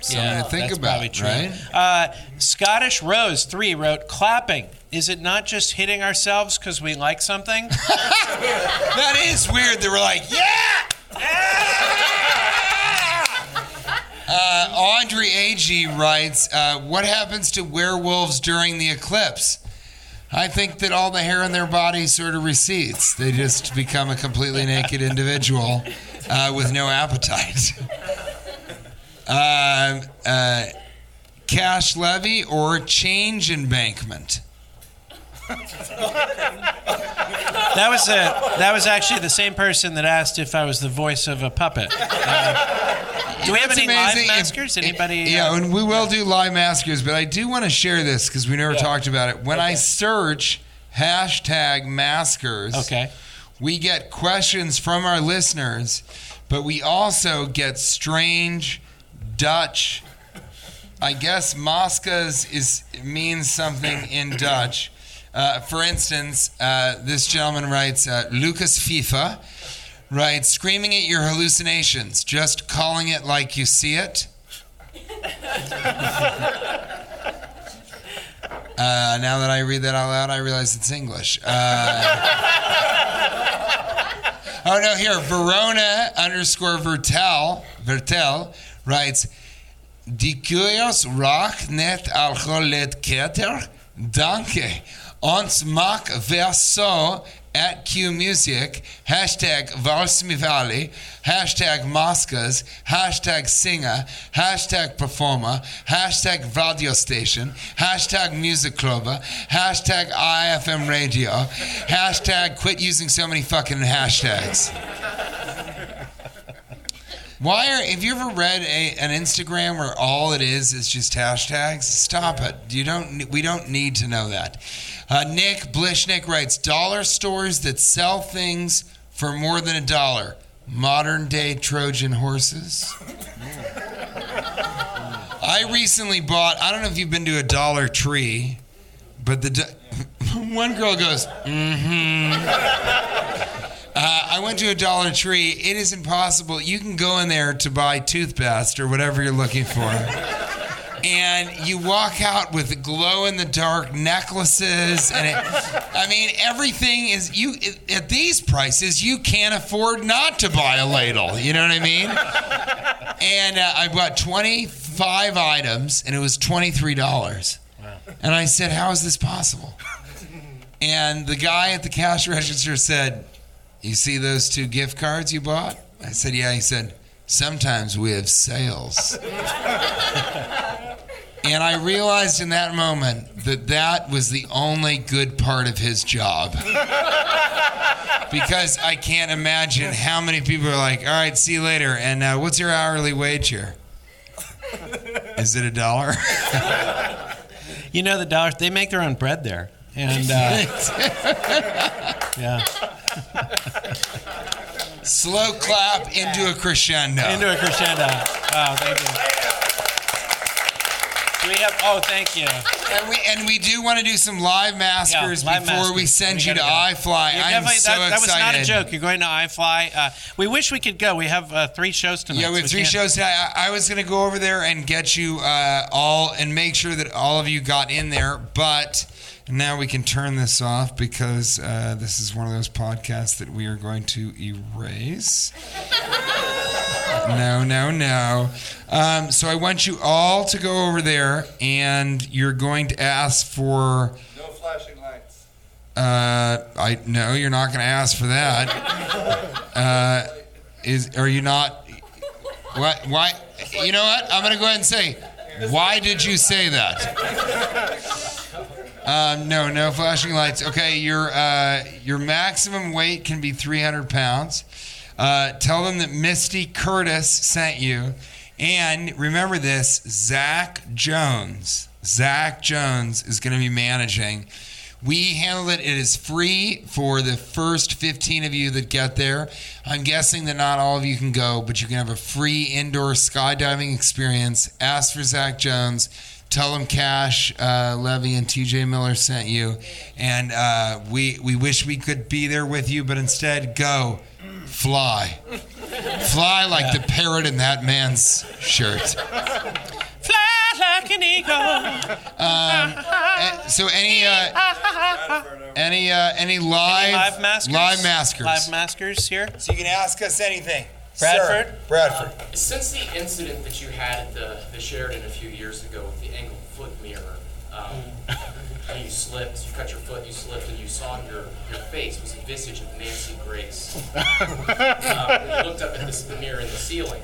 Something 0.02 0.44
to 0.44 0.50
think 0.50 0.72
about, 0.72 1.14
true. 1.14 1.28
right? 1.28 1.52
Uh, 1.74 2.14
Scottish 2.38 3.04
Rose 3.04 3.46
three 3.46 3.76
wrote, 3.76 4.08
"Clapping. 4.08 4.68
Is 4.92 5.10
it 5.10 5.20
not 5.22 5.46
just 5.46 5.74
hitting 5.74 6.02
ourselves 6.02 6.58
because 6.58 6.82
we 6.82 6.96
like 6.96 7.22
something?" 7.22 7.70
That 8.40 9.22
is 9.28 9.52
weird. 9.52 9.82
They 9.82 9.90
were 9.90 10.00
like, 10.00 10.24
yeah. 10.32 10.90
Uh, 14.32 14.68
Audrey 14.76 15.30
Agee 15.30 15.88
writes, 15.98 16.54
uh, 16.54 16.80
"What 16.82 17.04
happens 17.04 17.50
to 17.52 17.64
werewolves 17.64 18.40
during 18.40 18.78
the 18.78 18.92
eclipse?" 18.92 19.58
I 20.32 20.48
think 20.48 20.78
that 20.80 20.92
all 20.92 21.10
the 21.10 21.22
hair 21.24 21.42
on 21.42 21.52
their 21.52 21.66
body 21.66 22.06
sort 22.06 22.36
of 22.36 22.44
recedes. 22.44 23.16
They 23.16 23.32
just 23.32 23.74
become 23.74 24.12
a 24.12 24.16
completely 24.16 24.68
naked 24.68 25.02
individual 25.02 25.82
uh, 26.30 26.54
with 26.56 26.72
no 26.72 26.88
appetite. 26.88 27.74
Uh, 29.30 30.02
uh, 30.26 30.66
cash 31.48 31.96
levy 31.96 32.44
or 32.44 32.80
change 32.80 33.52
embankment? 33.52 34.42
that 37.76 37.88
was 37.90 38.08
a, 38.08 38.12
that 38.60 38.72
was 38.74 38.86
actually 38.88 39.20
the 39.20 39.30
same 39.30 39.54
person 39.54 39.94
that 39.96 40.06
asked 40.06 40.40
if 40.40 40.54
I 40.56 40.66
was 40.66 40.80
the 40.80 40.90
voice 40.90 41.28
of 41.28 41.44
a 41.44 41.50
puppet. 41.50 41.94
Uh, 42.00 43.46
do 43.46 43.54
we 43.54 43.60
have 43.60 43.72
It's 43.72 43.80
any 43.80 43.88
live 43.88 44.14
amazing. 44.14 44.28
maskers? 44.28 44.78
Anybody? 44.78 45.18
Yeah, 45.28 45.50
uh, 45.52 45.56
and 45.56 45.74
we 45.74 45.84
will 45.84 46.08
do 46.08 46.24
live 46.24 46.54
maskers, 46.54 47.02
but 47.02 47.14
I 47.16 47.26
do 47.26 47.48
want 47.48 47.64
to 47.64 47.70
share 47.70 48.04
this 48.04 48.28
because 48.28 48.50
we 48.50 48.58
never 48.58 48.74
talked 48.76 49.08
about 49.08 49.30
it. 49.30 49.44
When 49.44 49.60
I 49.60 49.76
search 49.76 50.62
hashtag 50.96 51.86
maskers, 51.88 52.76
Okay. 52.76 53.10
we 53.60 53.78
get 53.80 54.12
questions 54.12 54.78
from 54.78 55.06
our 55.06 55.22
listeners, 55.22 56.04
but 56.50 56.64
we 56.64 56.82
also 56.82 57.46
get 57.46 57.78
strange 57.80 58.82
Dutch. 59.40 60.04
I 61.02 61.14
guess 61.14 61.54
Moscas 61.56 62.54
is 62.54 62.84
means 63.04 63.50
something 63.50 63.98
in 64.12 64.32
Dutch. 64.32 64.92
Uh, 65.34 65.62
for 65.62 65.82
instance, 65.82 66.52
uh, 66.60 66.96
this 67.02 67.26
gentleman 67.26 67.70
writes, 67.70 68.06
uh, 68.06 68.28
Lucas 68.34 68.78
FIFA 68.78 69.40
writes, 70.12 70.50
screaming 70.50 70.94
at 70.94 71.04
your 71.04 71.22
hallucinations, 71.22 72.26
just 72.26 72.68
calling 72.68 73.08
it 73.08 73.24
like 73.24 73.56
you 73.56 73.66
see 73.66 73.96
it. 73.96 74.28
Uh, 78.78 79.18
now 79.22 79.40
that 79.40 79.50
I 79.50 79.60
read 79.60 79.84
that 79.84 79.96
out 79.96 80.10
loud, 80.10 80.30
I 80.30 80.38
realize 80.38 80.76
it's 80.76 80.92
English. 80.92 81.40
Uh, 81.46 82.46
Oh 84.66 84.80
no, 84.82 84.94
here 84.96 85.18
Verona 85.22 86.12
underscore 86.18 86.78
Vertel 86.78 87.64
Vertel 87.84 88.54
writes 88.90 89.28
Dikuyos 90.10 91.06
rock 91.18 91.70
net 91.70 92.10
alcoholet 92.10 93.02
keter? 93.02 93.68
Danke. 93.96 94.82
Ons 95.22 95.64
mak 95.66 96.08
verso 96.08 97.24
at 97.54 97.86
Q 97.86 98.12
Music. 98.12 98.82
Hashtag 99.08 99.70
Valsmivali 99.72 100.92
hashtag 101.26 101.86
Moscas. 101.86 102.64
Hashtag 102.88 103.48
Singer. 103.48 104.06
Hashtag 104.34 104.98
Performer. 104.98 105.62
Hashtag 105.88 106.56
Radio 106.56 106.94
Station. 106.94 107.52
Hashtag 107.78 108.34
Music 108.34 108.78
Clover. 108.78 109.20
Hashtag 109.50 110.12
IFM 110.12 110.88
Radio. 110.88 111.32
Hashtag 111.88 112.60
Quit 112.60 112.80
using 112.80 113.10
so 113.10 113.28
many 113.28 113.42
fucking 113.42 113.78
hashtags. 113.78 114.74
Why 117.40 117.68
are? 117.68 117.82
Have 117.84 118.04
you 118.04 118.16
ever 118.16 118.36
read 118.36 118.64
a, 118.64 118.96
an 119.00 119.12
Instagram 119.12 119.80
where 119.80 119.98
all 119.98 120.34
it 120.34 120.42
is 120.42 120.74
is 120.74 120.90
just 120.90 121.14
hashtags? 121.14 121.84
Stop 121.84 122.42
it. 122.42 122.56
You 122.70 122.84
don't. 122.84 123.30
We 123.32 123.42
don't 123.42 123.70
need 123.70 123.96
to 123.98 124.10
know 124.10 124.28
that. 124.30 124.62
Uh, 125.10 125.24
Nick 125.24 125.72
Blishnick 125.72 126.28
writes: 126.28 126.58
Dollar 126.58 127.06
stores 127.06 127.62
that 127.62 127.80
sell 127.80 128.20
things 128.20 128.84
for 129.12 129.32
more 129.32 129.62
than 129.62 129.78
a 129.78 129.86
dollar. 129.86 130.36
Modern 130.68 131.30
day 131.30 131.56
Trojan 131.56 132.12
horses. 132.12 132.94
I 135.42 135.70
recently 135.72 136.20
bought. 136.20 136.58
I 136.62 136.74
don't 136.74 136.82
know 136.82 136.90
if 136.90 136.98
you've 136.98 137.10
been 137.10 137.24
to 137.24 137.40
a 137.40 137.44
Dollar 137.44 137.88
Tree, 137.88 138.58
but 139.24 139.42
the 139.42 139.74
one 140.36 140.76
girl 140.76 140.96
goes, 140.98 141.26
mm-hmm. 141.46 142.34
Uh, 143.96 144.28
I 144.32 144.40
went 144.40 144.60
to 144.60 144.68
a 144.68 144.76
Dollar 144.76 145.12
Tree. 145.12 145.50
It 145.50 145.76
is 145.76 145.94
impossible. 145.94 146.62
You 146.62 146.80
can 146.80 146.96
go 146.96 147.20
in 147.20 147.30
there 147.30 147.54
to 147.56 147.70
buy 147.70 148.00
toothpaste 148.00 148.80
or 148.80 148.88
whatever 148.88 149.24
you're 149.24 149.32
looking 149.32 149.66
for. 149.66 149.82
And 151.04 151.68
you 151.68 151.78
walk 151.78 152.22
out 152.22 152.54
with 152.54 152.84
glow 152.84 153.26
in 153.26 153.38
the 153.38 153.46
dark 153.46 153.94
necklaces, 153.94 155.12
and 155.12 155.28
it, 155.28 155.36
I 155.96 156.08
mean 156.10 156.30
everything 156.40 157.10
is 157.10 157.40
you 157.40 157.56
at 157.96 158.10
these 158.10 158.42
prices. 158.42 159.02
You 159.02 159.20
can't 159.20 159.56
afford 159.56 160.04
not 160.04 160.40
to 160.40 160.50
buy 160.50 160.76
a 160.76 160.86
ladle. 160.86 161.40
You 161.40 161.54
know 161.54 161.62
what 161.62 161.72
I 161.72 161.80
mean? 161.80 162.10
And 163.22 163.58
uh, 163.58 163.74
I 163.78 163.88
bought 163.88 164.18
25 164.18 165.38
items, 165.38 166.04
and 166.06 166.14
it 166.14 166.20
was 166.20 166.38
$23. 166.38 167.58
And 168.22 168.36
I 168.36 168.44
said, 168.46 168.72
"How 168.72 168.92
is 168.92 169.02
this 169.02 169.16
possible?" 169.16 169.74
And 170.82 171.28
the 171.28 171.36
guy 171.36 171.72
at 171.72 171.84
the 171.84 171.90
cash 171.90 172.28
register 172.28 172.78
said, 172.78 173.26
you 173.82 173.96
see 173.96 174.18
those 174.18 174.50
two 174.50 174.68
gift 174.68 174.98
cards 174.98 175.32
you 175.34 175.42
bought? 175.42 175.78
I 176.04 176.12
said, 176.12 176.34
Yeah. 176.36 176.54
He 176.54 176.62
said, 176.62 176.94
Sometimes 177.26 177.98
we 177.98 178.12
have 178.12 178.30
sales. 178.30 179.18
and 181.44 181.64
I 181.64 181.80
realized 181.82 182.42
in 182.42 182.50
that 182.50 182.76
moment 182.76 183.46
that 183.46 183.68
that 183.68 184.10
was 184.10 184.30
the 184.30 184.46
only 184.52 184.98
good 184.98 185.38
part 185.38 185.70
of 185.70 185.78
his 185.78 186.04
job. 186.04 186.52
because 188.32 188.78
I 188.80 188.96
can't 189.00 189.32
imagine 189.32 189.94
how 189.94 190.22
many 190.22 190.42
people 190.42 190.68
are 190.70 190.78
like, 190.78 191.02
All 191.02 191.06
right, 191.08 191.38
see 191.38 191.54
you 191.54 191.64
later. 191.64 191.96
And 192.00 192.24
uh, 192.24 192.38
what's 192.38 192.60
your 192.60 192.72
hourly 192.72 193.14
wage 193.14 193.50
here? 193.50 193.76
Is 195.38 195.56
it 195.56 195.66
a 195.66 195.72
dollar? 195.72 196.14
You 197.92 198.04
know 198.04 198.20
the 198.20 198.26
dollars 198.26 198.54
they 198.60 198.70
make 198.70 198.92
their 198.92 199.02
own 199.02 199.16
bread 199.16 199.44
there, 199.44 199.72
and 199.96 200.30
uh, 200.30 200.34
yeah, 202.38 202.64
Slow 205.04 205.54
clap 205.60 206.16
into 206.16 206.50
a 206.52 206.54
crescendo. 206.54 207.28
into 207.30 207.52
a 207.52 207.58
crescendo. 207.58 208.04
Wow, 208.54 208.76
thank 208.78 209.00
you. 209.00 209.06
Do 211.42 211.48
we 211.48 211.56
have? 211.56 211.74
Oh, 211.84 212.02
thank 212.04 212.36
you. 212.36 212.46
And 212.92 213.10
we 213.10 213.18
and 213.30 213.48
we 213.48 213.60
do 213.60 213.82
want 213.82 213.98
to 213.98 214.04
do 214.06 214.18
some 214.18 214.40
live 214.40 214.78
maskers 214.78 215.44
live 215.46 215.66
before 215.66 215.94
we 215.96 216.06
send 216.06 216.40
We 216.40 216.44
you 216.44 216.54
to 216.56 216.60
go. 216.60 216.66
iFly. 216.66 217.34
You're 217.36 217.44
I 217.44 217.52
am 217.54 217.64
so 217.66 217.92
that, 217.92 218.10
that 218.10 218.20
was 218.20 218.28
not 218.28 218.56
a 218.56 218.64
joke. 218.64 218.92
You're 218.92 219.00
going 219.02 219.22
to 219.22 219.26
iFly. 219.26 219.90
Uh, 219.96 220.10
we 220.36 220.48
wish 220.48 220.70
we 220.72 220.80
could 220.82 221.00
go. 221.00 221.16
We 221.16 221.28
have 221.28 221.54
uh, 221.54 221.68
three 221.70 221.92
shows 221.94 222.24
tonight. 222.26 222.42
Yeah, 222.42 222.50
we 222.50 222.56
so 222.58 222.62
have 222.64 222.70
three 222.72 222.82
can't- 222.82 222.92
shows 222.92 223.14
tonight. 223.14 223.52
I, 223.56 223.68
I 223.68 223.72
was 223.72 223.88
going 223.88 224.04
to 224.04 224.08
go 224.08 224.26
over 224.26 224.38
there 224.38 224.64
and 224.64 224.86
get 224.86 225.16
you 225.16 225.40
uh, 225.40 225.88
all 225.94 226.34
and 226.38 226.54
make 226.54 226.76
sure 226.76 226.94
that 226.94 227.12
all 227.14 227.40
of 227.40 227.48
you 227.48 227.62
got 227.62 227.90
in 227.90 228.10
there, 228.10 228.38
but 228.38 229.06
now 229.50 229.78
we 229.78 229.88
can 229.88 230.04
turn 230.04 230.36
this 230.36 230.62
off 230.62 230.96
because 230.96 231.60
uh, 231.60 231.96
this 232.00 232.20
is 232.20 232.36
one 232.36 232.48
of 232.48 232.54
those 232.54 232.70
podcasts 232.70 233.38
that 233.40 233.50
we 233.50 233.66
are 233.66 233.76
going 233.76 234.04
to 234.04 234.34
erase. 234.40 235.52
No, 237.28 237.64
no, 237.64 237.92
no. 237.92 238.50
Um, 238.90 239.32
so 239.32 239.48
I 239.48 239.56
want 239.56 239.86
you 239.86 239.98
all 240.02 240.46
to 240.46 240.58
go 240.60 240.88
over 240.88 241.02
there, 241.02 241.46
and 241.62 242.28
you're 242.34 242.54
going 242.54 242.88
to 242.88 243.02
ask 243.02 243.46
for. 243.46 244.16
No 244.38 244.44
flashing 244.48 245.00
lights. 245.00 245.46
Uh, 245.96 246.64
I 246.76 247.00
no, 247.06 247.34
you're 247.34 247.50
not 247.50 247.68
going 247.68 247.80
to 247.80 247.86
ask 247.86 248.18
for 248.18 248.28
that. 248.28 249.56
Uh, 249.80 250.28
is 250.84 251.16
are 251.18 251.28
you 251.28 251.42
not? 251.42 251.88
What? 252.76 253.06
Why? 253.08 253.32
You 253.72 253.94
know 253.94 254.04
what? 254.04 254.26
I'm 254.30 254.44
going 254.44 254.54
to 254.54 254.60
go 254.60 254.66
ahead 254.66 254.78
and 254.78 254.86
say. 254.86 255.16
Why 255.70 256.00
did 256.00 256.24
you 256.24 256.36
say 256.36 256.68
that? 256.70 258.04
Um, 259.06 259.48
no, 259.48 259.72
no 259.72 259.92
flashing 259.92 260.34
lights. 260.34 260.66
Okay, 260.66 261.00
your 261.00 261.32
uh, 261.32 261.84
your 262.04 262.18
maximum 262.18 262.92
weight 262.92 263.24
can 263.24 263.42
be 263.42 263.52
300 263.52 264.10
pounds. 264.10 264.64
Uh, 265.18 265.54
tell 265.54 265.84
them 265.84 265.98
that 266.00 266.12
Misty 266.12 266.66
Curtis 266.66 267.30
sent 267.30 267.80
you, 267.80 268.14
and 268.58 269.18
remember 269.18 269.58
this: 269.58 270.02
Zach 270.08 270.82
Jones. 270.94 271.88
Zach 272.04 272.62
Jones 272.62 273.26
is 273.28 273.40
going 273.40 273.54
to 273.54 273.60
be 273.60 273.70
managing. 273.70 274.46
We 275.02 275.36
handle 275.36 275.70
it. 275.70 275.80
It 275.80 275.98
is 275.98 276.18
free 276.18 276.84
for 276.86 277.22
the 277.22 277.38
first 277.38 277.94
15 277.94 278.44
of 278.44 278.54
you 278.54 278.70
that 278.72 278.90
get 278.90 279.16
there. 279.16 279.48
I'm 279.86 280.04
guessing 280.04 280.44
that 280.46 280.58
not 280.58 280.78
all 280.78 280.98
of 280.98 281.06
you 281.06 281.16
can 281.16 281.32
go, 281.32 281.64
but 281.66 281.82
you 281.82 281.88
can 281.88 281.96
have 281.96 282.10
a 282.10 282.18
free 282.18 282.64
indoor 282.64 283.14
skydiving 283.14 283.96
experience. 283.96 284.76
Ask 284.82 285.14
for 285.14 285.24
Zach 285.24 285.58
Jones. 285.58 286.10
Tell 286.50 286.74
them 286.74 286.88
Cash, 286.88 287.54
uh, 287.60 287.96
Levy, 288.00 288.34
and 288.34 288.48
TJ 288.48 288.88
Miller 288.88 289.14
sent 289.14 289.48
you. 289.48 289.78
And 290.18 290.52
uh, 290.52 291.00
we, 291.12 291.38
we 291.44 291.56
wish 291.56 291.86
we 291.86 291.98
could 291.98 292.28
be 292.28 292.48
there 292.48 292.66
with 292.66 292.90
you, 292.90 293.04
but 293.04 293.20
instead, 293.20 293.76
go 293.76 294.20
fly. 294.66 295.40
Fly 296.32 296.66
like 296.66 296.92
the 296.94 297.06
parrot 297.08 297.46
in 297.46 297.58
that 297.58 297.84
man's 297.84 298.46
shirt. 298.60 299.02
Fly 299.02 300.72
like 300.80 301.12
an 301.12 301.22
eagle. 301.22 301.54
Uh, 302.40 303.68
so 303.68 303.88
any 303.94 304.26
uh, 304.26 305.44
any 305.76 306.12
uh, 306.12 306.34
any 306.38 306.58
live 306.58 307.14
live 307.14 307.42
maskers. 307.42 307.74
live 307.74 308.04
maskers. 308.04 308.46
Live 308.46 308.72
maskers 308.72 309.28
here. 309.28 309.50
So 309.60 309.72
you 309.72 309.78
can 309.78 309.88
ask 309.88 310.22
us 310.22 310.40
anything. 310.40 310.86
Bradford? 311.20 311.68
Sir, 311.68 311.80
Bradford. 311.88 312.58
Since 312.58 312.92
the 312.92 313.18
incident 313.20 313.64
that 313.64 313.82
you 313.82 313.90
had 313.90 314.28
at 314.28 314.34
the, 314.34 314.64
the 314.72 314.80
Sheraton 314.80 315.26
a 315.26 315.30
few 315.30 315.50
years 315.50 315.84
ago 315.84 316.06
with 316.06 316.22
the 316.22 316.36
angled 316.36 316.60
foot 316.74 316.92
mirror, 317.02 317.36
um, 317.74 318.38
and 318.90 319.04
you 319.04 319.10
slipped, 319.10 319.68
you 319.68 319.74
cut 319.74 319.92
your 319.92 320.00
foot, 320.00 320.26
you 320.26 320.34
slipped, 320.34 320.68
and 320.70 320.80
you 320.80 320.88
saw 320.88 321.22
your, 321.26 321.46
your 321.70 321.80
face 321.92 322.20
was 322.22 322.34
a 322.34 322.38
visage 322.46 322.82
of 322.82 322.88
Nancy 322.98 323.36
Grace. 323.46 323.96
um, 324.16 324.24
when 324.66 325.66
you 325.66 325.70
looked 325.70 325.82
up 325.82 325.94
at 325.94 326.06
this, 326.06 326.24
the 326.24 326.36
mirror 326.38 326.60
in 326.62 326.68
the 326.68 326.74
ceiling. 326.74 327.22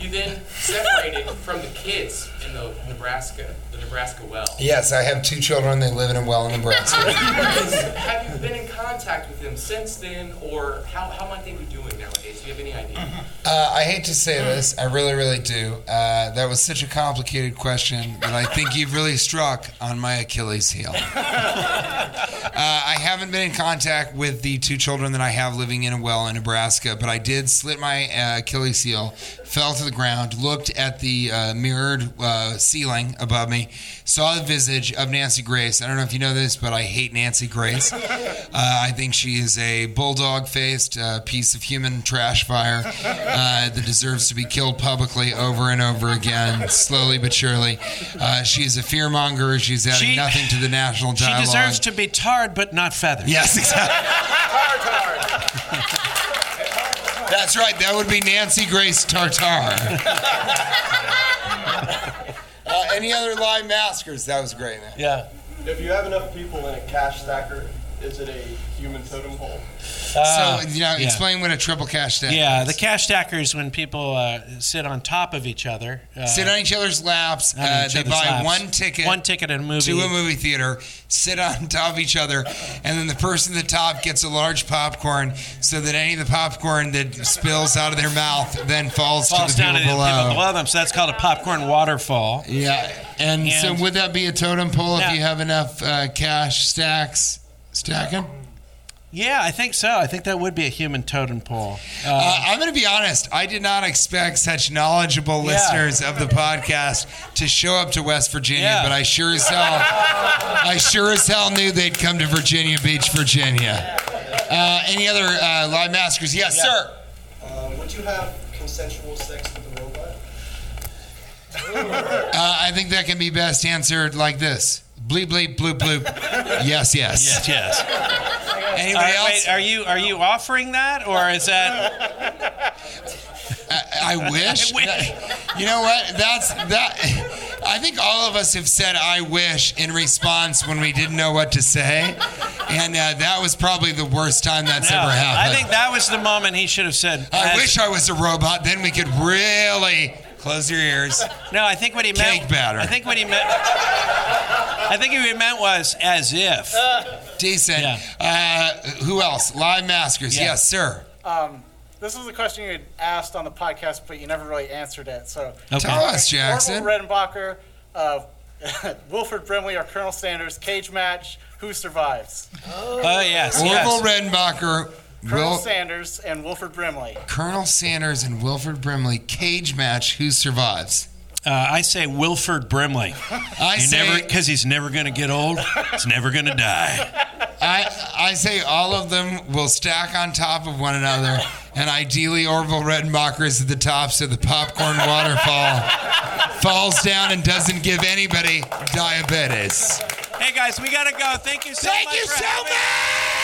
You 0.00 0.10
then 0.10 0.40
separated 0.46 1.28
from 1.30 1.60
the 1.60 1.68
kids 1.68 2.30
in 2.46 2.54
the 2.54 2.72
Nebraska, 2.88 3.54
the 3.72 3.78
Nebraska 3.78 4.24
well. 4.26 4.46
Yes, 4.58 4.92
I 4.92 5.02
have 5.02 5.22
two 5.22 5.40
children. 5.40 5.80
They 5.80 5.90
live 5.90 6.10
in 6.10 6.16
a 6.16 6.24
well 6.24 6.46
in 6.46 6.52
Nebraska. 6.52 7.12
Have 7.12 8.32
you 8.32 8.38
been 8.48 8.56
in 8.58 8.68
contact 8.68 9.28
with 9.28 9.40
them 9.40 9.56
since 9.56 9.96
then, 9.96 10.32
or 10.40 10.84
how, 10.92 11.10
how 11.10 11.28
might 11.28 11.44
they 11.44 11.52
be 11.52 11.64
doing 11.64 11.98
nowadays? 11.98 12.40
Do 12.40 12.48
you 12.48 12.54
have 12.54 12.60
any 12.60 12.72
idea? 12.72 13.24
Uh, 13.44 13.72
I 13.74 13.82
hate 13.82 14.04
to 14.04 14.14
say 14.14 14.38
this, 14.38 14.78
I 14.78 14.84
really, 14.84 15.14
really 15.14 15.38
do. 15.38 15.76
Uh, 15.88 16.30
that 16.30 16.48
was 16.48 16.60
such 16.60 16.82
a 16.82 16.86
complicated 16.86 17.56
question 17.56 18.16
that 18.20 18.32
I 18.32 18.44
think 18.44 18.76
you've 18.76 18.94
really 18.94 19.16
struck 19.16 19.70
on 19.80 19.98
my 19.98 20.14
Achilles 20.14 20.70
heel. 20.70 20.92
Uh, 22.52 22.82
I 22.86 22.96
haven't 23.00 23.30
been 23.30 23.42
in 23.50 23.54
contact 23.54 24.14
with 24.14 24.42
the 24.42 24.58
two 24.58 24.76
children 24.76 25.12
that 25.12 25.20
I 25.20 25.30
have 25.30 25.56
living 25.56 25.84
in 25.84 25.92
a 25.92 26.00
well 26.00 26.26
in 26.26 26.34
Nebraska, 26.34 26.96
but 26.98 27.08
I 27.08 27.18
did 27.18 27.48
slit 27.48 27.78
my 27.78 28.04
uh, 28.06 28.38
Achilles 28.38 28.82
heel, 28.82 29.14
fell 29.50 29.74
to 29.74 29.84
the 29.84 29.90
ground, 29.90 30.38
looked 30.38 30.70
at 30.70 31.00
the 31.00 31.30
uh, 31.32 31.54
mirrored 31.54 32.08
uh, 32.20 32.56
ceiling 32.56 33.16
above 33.18 33.50
me, 33.50 33.68
saw 34.04 34.36
the 34.36 34.42
visage 34.42 34.92
of 34.92 35.10
Nancy 35.10 35.42
Grace. 35.42 35.82
I 35.82 35.88
don't 35.88 35.96
know 35.96 36.04
if 36.04 36.12
you 36.12 36.20
know 36.20 36.32
this, 36.34 36.56
but 36.56 36.72
I 36.72 36.82
hate 36.82 37.12
Nancy 37.12 37.46
Grace. 37.46 37.92
Uh, 38.52 38.80
I 38.82 38.90
think 38.90 39.14
she 39.14 39.34
is 39.38 39.56
a 39.58 39.86
bulldog 39.86 40.48
faced 40.48 40.98
uh, 40.98 41.20
piece 41.20 41.54
of 41.54 41.62
human 41.62 42.02
trash 42.02 42.44
fire 42.44 42.82
uh, 42.84 43.68
that 43.68 43.86
deserves 43.86 44.28
to 44.28 44.34
be 44.34 44.44
killed 44.44 44.76
publicly 44.76 45.32
over 45.32 45.70
and 45.70 45.80
over 45.80 46.08
again, 46.08 46.68
slowly 46.68 47.16
but 47.16 47.32
surely. 47.32 47.78
Uh, 48.18 48.42
she 48.42 48.64
is 48.64 48.76
a 48.76 48.82
fearmonger. 48.82 49.60
She's 49.60 49.86
adding 49.86 50.08
She- 50.08 50.16
nothing 50.16 50.48
to 50.48 50.56
the 50.56 50.68
national 50.68 51.14
She 51.14 51.32
deserves 51.32 51.78
to 51.80 51.92
be 51.92 52.08
tarred 52.08 52.54
but 52.54 52.72
not 52.72 52.92
feathered. 52.92 53.28
Yes, 53.28 53.56
exactly. 53.56 53.96
That's 57.30 57.56
right. 57.56 57.78
That 57.78 57.94
would 57.94 58.08
be 58.08 58.20
Nancy 58.20 58.66
Grace 58.66 59.04
Tartar. 59.04 59.44
uh, 62.66 62.84
any 62.92 63.12
other 63.12 63.36
live 63.36 63.66
maskers? 63.66 64.26
That 64.26 64.40
was 64.40 64.52
great, 64.52 64.80
man. 64.80 64.92
Yeah. 64.98 65.28
If 65.64 65.80
you 65.80 65.90
have 65.90 66.06
enough 66.06 66.34
people 66.34 66.58
in 66.66 66.74
a 66.74 66.80
cash 66.88 67.22
stacker, 67.22 67.70
is 68.02 68.18
it 68.18 68.28
a 68.28 68.80
human 68.80 69.04
totem 69.04 69.36
pole? 69.36 69.60
Uh, 70.16 70.60
so, 70.62 70.68
you 70.70 70.80
know, 70.80 70.96
yeah. 70.96 71.04
explain 71.06 71.40
what 71.40 71.50
a 71.50 71.56
triple 71.56 71.86
cash 71.86 72.16
stack 72.16 72.32
Yeah, 72.32 72.62
is. 72.62 72.68
the 72.68 72.74
cash 72.74 73.04
stackers 73.04 73.54
when 73.54 73.70
people 73.70 74.16
uh, 74.16 74.40
sit 74.58 74.86
on 74.86 75.00
top 75.00 75.34
of 75.34 75.46
each 75.46 75.66
other. 75.66 76.00
Uh, 76.16 76.26
Sit 76.26 76.48
on 76.48 76.58
each 76.58 76.72
other's 76.72 77.02
laps. 77.04 77.54
Uh, 77.56 77.84
each 77.86 77.94
they 77.94 78.00
other's 78.00 78.12
buy 78.12 78.24
laps. 78.24 78.44
one 78.44 78.70
ticket. 78.70 79.06
One 79.06 79.22
ticket 79.22 79.50
at 79.50 79.60
a 79.60 79.62
movie. 79.62 79.80
to 79.92 79.98
a 80.00 80.08
movie 80.08 80.34
theater, 80.34 80.80
sit 81.08 81.38
on 81.38 81.66
top 81.68 81.92
of 81.92 81.98
each 81.98 82.16
other, 82.16 82.44
and 82.84 82.98
then 82.98 83.06
the 83.06 83.14
person 83.14 83.56
at 83.56 83.62
the 83.62 83.68
top 83.68 84.02
gets 84.02 84.24
a 84.24 84.28
large 84.28 84.66
popcorn 84.66 85.34
so 85.60 85.80
that 85.80 85.94
any 85.94 86.14
of 86.14 86.18
the 86.18 86.30
popcorn 86.30 86.92
that 86.92 87.14
spills 87.26 87.76
out 87.76 87.92
of 87.92 87.98
their 87.98 88.10
mouth 88.10 88.66
then 88.66 88.90
falls, 88.90 89.28
falls 89.30 89.52
to 89.52 89.56
the 89.56 89.62
down 89.62 89.74
people 89.76 89.82
to 89.82 89.88
the 89.90 89.94
below. 89.96 90.22
people 90.22 90.34
below 90.34 90.52
them. 90.52 90.66
So 90.66 90.78
that's 90.78 90.92
called 90.92 91.10
a 91.10 91.14
popcorn 91.14 91.68
waterfall. 91.68 92.44
Yeah, 92.48 92.90
and, 93.18 93.50
so 93.52 93.74
would 93.74 93.94
that 93.94 94.12
be 94.12 94.26
a 94.26 94.32
totem 94.32 94.70
pole 94.70 94.98
if 94.98 95.12
you 95.12 95.20
have 95.20 95.40
enough 95.40 95.82
uh, 95.82 96.08
cash 96.12 96.66
stacks 96.66 97.40
stacking? 97.72 98.24
Yeah, 99.12 99.40
I 99.42 99.50
think 99.50 99.74
so. 99.74 99.88
I 99.90 100.06
think 100.06 100.22
that 100.24 100.38
would 100.38 100.54
be 100.54 100.66
a 100.66 100.68
human 100.68 101.02
totem 101.02 101.40
pole. 101.40 101.80
Uh, 102.06 102.10
Uh, 102.12 102.42
I'm 102.46 102.60
going 102.60 102.72
to 102.72 102.78
be 102.80 102.86
honest. 102.86 103.28
I 103.32 103.46
did 103.46 103.60
not 103.60 103.82
expect 103.82 104.38
such 104.38 104.70
knowledgeable 104.70 105.38
Yeah. 105.44 105.52
listeners 105.54 106.00
of 106.00 106.20
the 106.20 106.26
podcast 106.26 107.06
to 107.34 107.48
show 107.48 107.74
up 107.74 107.90
to 107.92 108.04
West 108.04 108.30
Virginia, 108.30 108.62
Yeah. 108.66 108.82
but 108.84 108.92
I 108.92 109.02
sure 109.02 109.32
as 109.34 109.48
hell, 109.48 109.82
I 109.84 110.76
sure 110.78 111.10
as 111.12 111.26
hell 111.26 111.50
knew 111.50 111.72
they'd 111.72 111.98
come 111.98 112.20
to 112.20 112.26
Virginia 112.26 112.78
Beach, 112.84 113.10
Virginia. 113.10 113.98
Uh, 114.48 114.82
any 114.86 115.08
other 115.08 115.26
uh, 115.26 115.66
live 115.68 115.90
maskers? 115.90 116.32
Yes, 116.32 116.56
Yeah. 116.56 116.62
sir. 116.62 116.90
Um, 117.46 117.78
would 117.78 117.92
you 117.92 118.02
have 118.02 118.32
consensual 118.56 119.16
sex 119.16 119.42
with 119.54 119.76
a 119.76 119.82
robot? 119.82 120.16
Uh, 122.32 122.58
I 122.60 122.70
think 122.72 122.90
that 122.90 123.06
can 123.06 123.18
be 123.18 123.30
best 123.30 123.64
answered 123.66 124.14
like 124.14 124.38
this: 124.38 124.82
bleep, 125.10 125.26
bleep, 125.26 125.56
bloop, 125.56 125.78
bloop. 125.78 126.02
Yes, 126.64 126.94
yes. 126.94 127.46
yes, 127.46 127.48
yes. 127.48 127.84
Anybody 128.78 129.12
Uh, 129.12 129.16
else? 129.18 129.28
wait, 129.28 129.48
are 129.48 129.60
you 129.60 129.84
are 129.84 129.98
you 129.98 130.18
offering 130.18 130.72
that, 130.72 131.06
or 131.06 131.28
is 131.30 131.46
that? 131.46 132.76
I, 133.70 134.14
I 134.14 134.30
wish. 134.30 134.72
I 134.74 134.76
wish. 134.76 135.60
You 135.60 135.66
know 135.66 135.80
what? 135.82 136.16
That's 136.16 136.52
that. 136.54 136.96
I 137.66 137.78
think 137.78 137.98
all 138.02 138.28
of 138.28 138.36
us 138.36 138.54
have 138.54 138.68
said 138.68 138.96
"I 138.96 139.20
wish" 139.20 139.74
in 139.76 139.92
response 139.92 140.66
when 140.66 140.80
we 140.80 140.92
didn't 140.92 141.16
know 141.16 141.32
what 141.32 141.52
to 141.52 141.62
say, 141.62 142.16
and 142.70 142.94
uh, 142.94 143.14
that 143.18 143.38
was 143.42 143.54
probably 143.56 143.92
the 143.92 144.04
worst 144.06 144.44
time 144.44 144.64
that's 144.66 144.90
No, 144.90 144.98
ever 145.00 145.10
happened. 145.10 145.52
I 145.52 145.54
think 145.54 145.68
that 145.70 145.90
was 145.92 146.08
the 146.08 146.18
moment 146.18 146.56
he 146.56 146.66
should 146.66 146.86
have 146.86 146.94
said. 146.96 147.28
I 147.32 147.54
wish 147.56 147.78
I 147.78 147.88
was 147.88 148.08
a 148.08 148.14
robot. 148.14 148.64
Then 148.64 148.82
we 148.82 148.90
could 148.90 149.08
really 149.18 150.14
close 150.40 150.70
your 150.70 150.80
ears. 150.80 151.22
No, 151.52 151.64
I 151.64 151.74
think 151.74 151.96
what 151.96 152.04
he 152.04 152.12
meant. 152.12 152.42
Cake 152.42 152.48
batter. 152.48 152.78
I 152.78 152.86
think 152.86 153.04
what 153.04 153.18
he 153.18 153.24
meant. 153.24 153.44
I 153.44 154.96
think 155.00 155.12
what 155.12 155.24
he 155.26 155.34
meant 155.34 155.60
was 155.60 155.96
as 156.00 156.32
if. 156.32 156.72
Decent. 157.38 157.80
Yeah. 157.82 157.98
Uh, 158.20 158.88
who 159.04 159.20
else? 159.20 159.52
Live 159.56 159.84
maskers. 159.86 160.36
Yeah. 160.36 160.44
Yes, 160.44 160.68
sir. 160.68 161.04
Um, 161.24 161.64
this 161.98 162.16
is 162.16 162.24
a 162.28 162.32
question 162.32 162.64
you 162.64 162.70
had 162.72 162.82
asked 163.00 163.34
on 163.34 163.44
the 163.44 163.50
podcast, 163.50 164.02
but 164.06 164.20
you 164.20 164.28
never 164.28 164.48
really 164.48 164.70
answered 164.70 165.08
it. 165.08 165.28
So, 165.28 165.52
Okay. 165.72 165.80
Tell 165.80 166.04
us, 166.04 166.28
Jackson. 166.28 166.84
Orville 166.84 167.00
Redenbacher, 167.08 167.56
uh, 167.96 168.20
Wilford 169.10 169.46
Brimley, 169.46 169.74
or 169.76 169.82
Colonel 169.82 170.12
Sanders, 170.12 170.56
cage 170.56 170.92
match. 170.92 171.38
Who 171.58 171.72
survives? 171.74 172.48
Oh 172.68 173.20
yes, 173.20 173.60
Orville 173.60 173.72
yes. 173.72 174.02
Redenbacher, 174.02 174.92
Colonel 175.28 175.50
Will, 175.50 175.58
Sanders 175.58 176.18
and 176.18 176.42
Wilford 176.44 176.72
Brimley. 176.72 177.16
Colonel 177.26 177.66
Sanders, 177.66 178.22
and 178.22 178.42
Wilford 178.42 178.80
Brimley 178.80 179.18
cage 179.18 179.76
match. 179.76 180.16
Who 180.16 180.30
survives? 180.30 181.08
Uh, 181.44 181.50
I 181.70 181.80
say 181.82 182.06
Wilford 182.06 182.68
Brimley. 182.68 183.14
I 183.30 183.76
You 183.76 183.80
say. 183.82 184.22
because 184.22 184.46
he's 184.46 184.66
never 184.66 184.90
going 184.90 185.06
to 185.06 185.10
get 185.10 185.30
old. 185.30 185.58
He's 185.92 186.06
never 186.06 186.30
going 186.30 186.44
to 186.46 186.54
die. 186.54 187.26
I, 187.62 187.86
I 188.16 188.34
say 188.34 188.60
all 188.60 188.92
of 188.94 189.10
them 189.10 189.50
will 189.52 189.68
stack 189.68 190.14
on 190.14 190.32
top 190.32 190.66
of 190.66 190.78
one 190.80 190.94
another, 190.94 191.38
and 191.74 191.88
ideally 191.90 192.46
Orville 192.46 192.82
Redenbacher 192.82 193.46
is 193.46 193.60
at 193.60 193.68
the 193.68 193.76
top, 193.76 194.12
so 194.12 194.26
the 194.26 194.38
popcorn 194.38 194.96
waterfall 194.96 195.80
falls 196.60 197.00
down 197.02 197.32
and 197.32 197.42
doesn't 197.42 197.82
give 197.82 198.02
anybody 198.04 198.62
diabetes. 198.94 199.98
Hey 200.38 200.52
guys, 200.54 200.80
we 200.80 200.90
got 200.90 201.04
to 201.04 201.12
go. 201.12 201.34
Thank 201.38 201.66
you 201.66 201.74
so 201.74 201.88
Thank 201.90 202.06
much. 202.06 202.14
Thank 202.14 202.24
you 202.24 202.30
for 202.32 202.38
so 202.38 202.44
having- 202.46 202.64
much! 202.64 203.39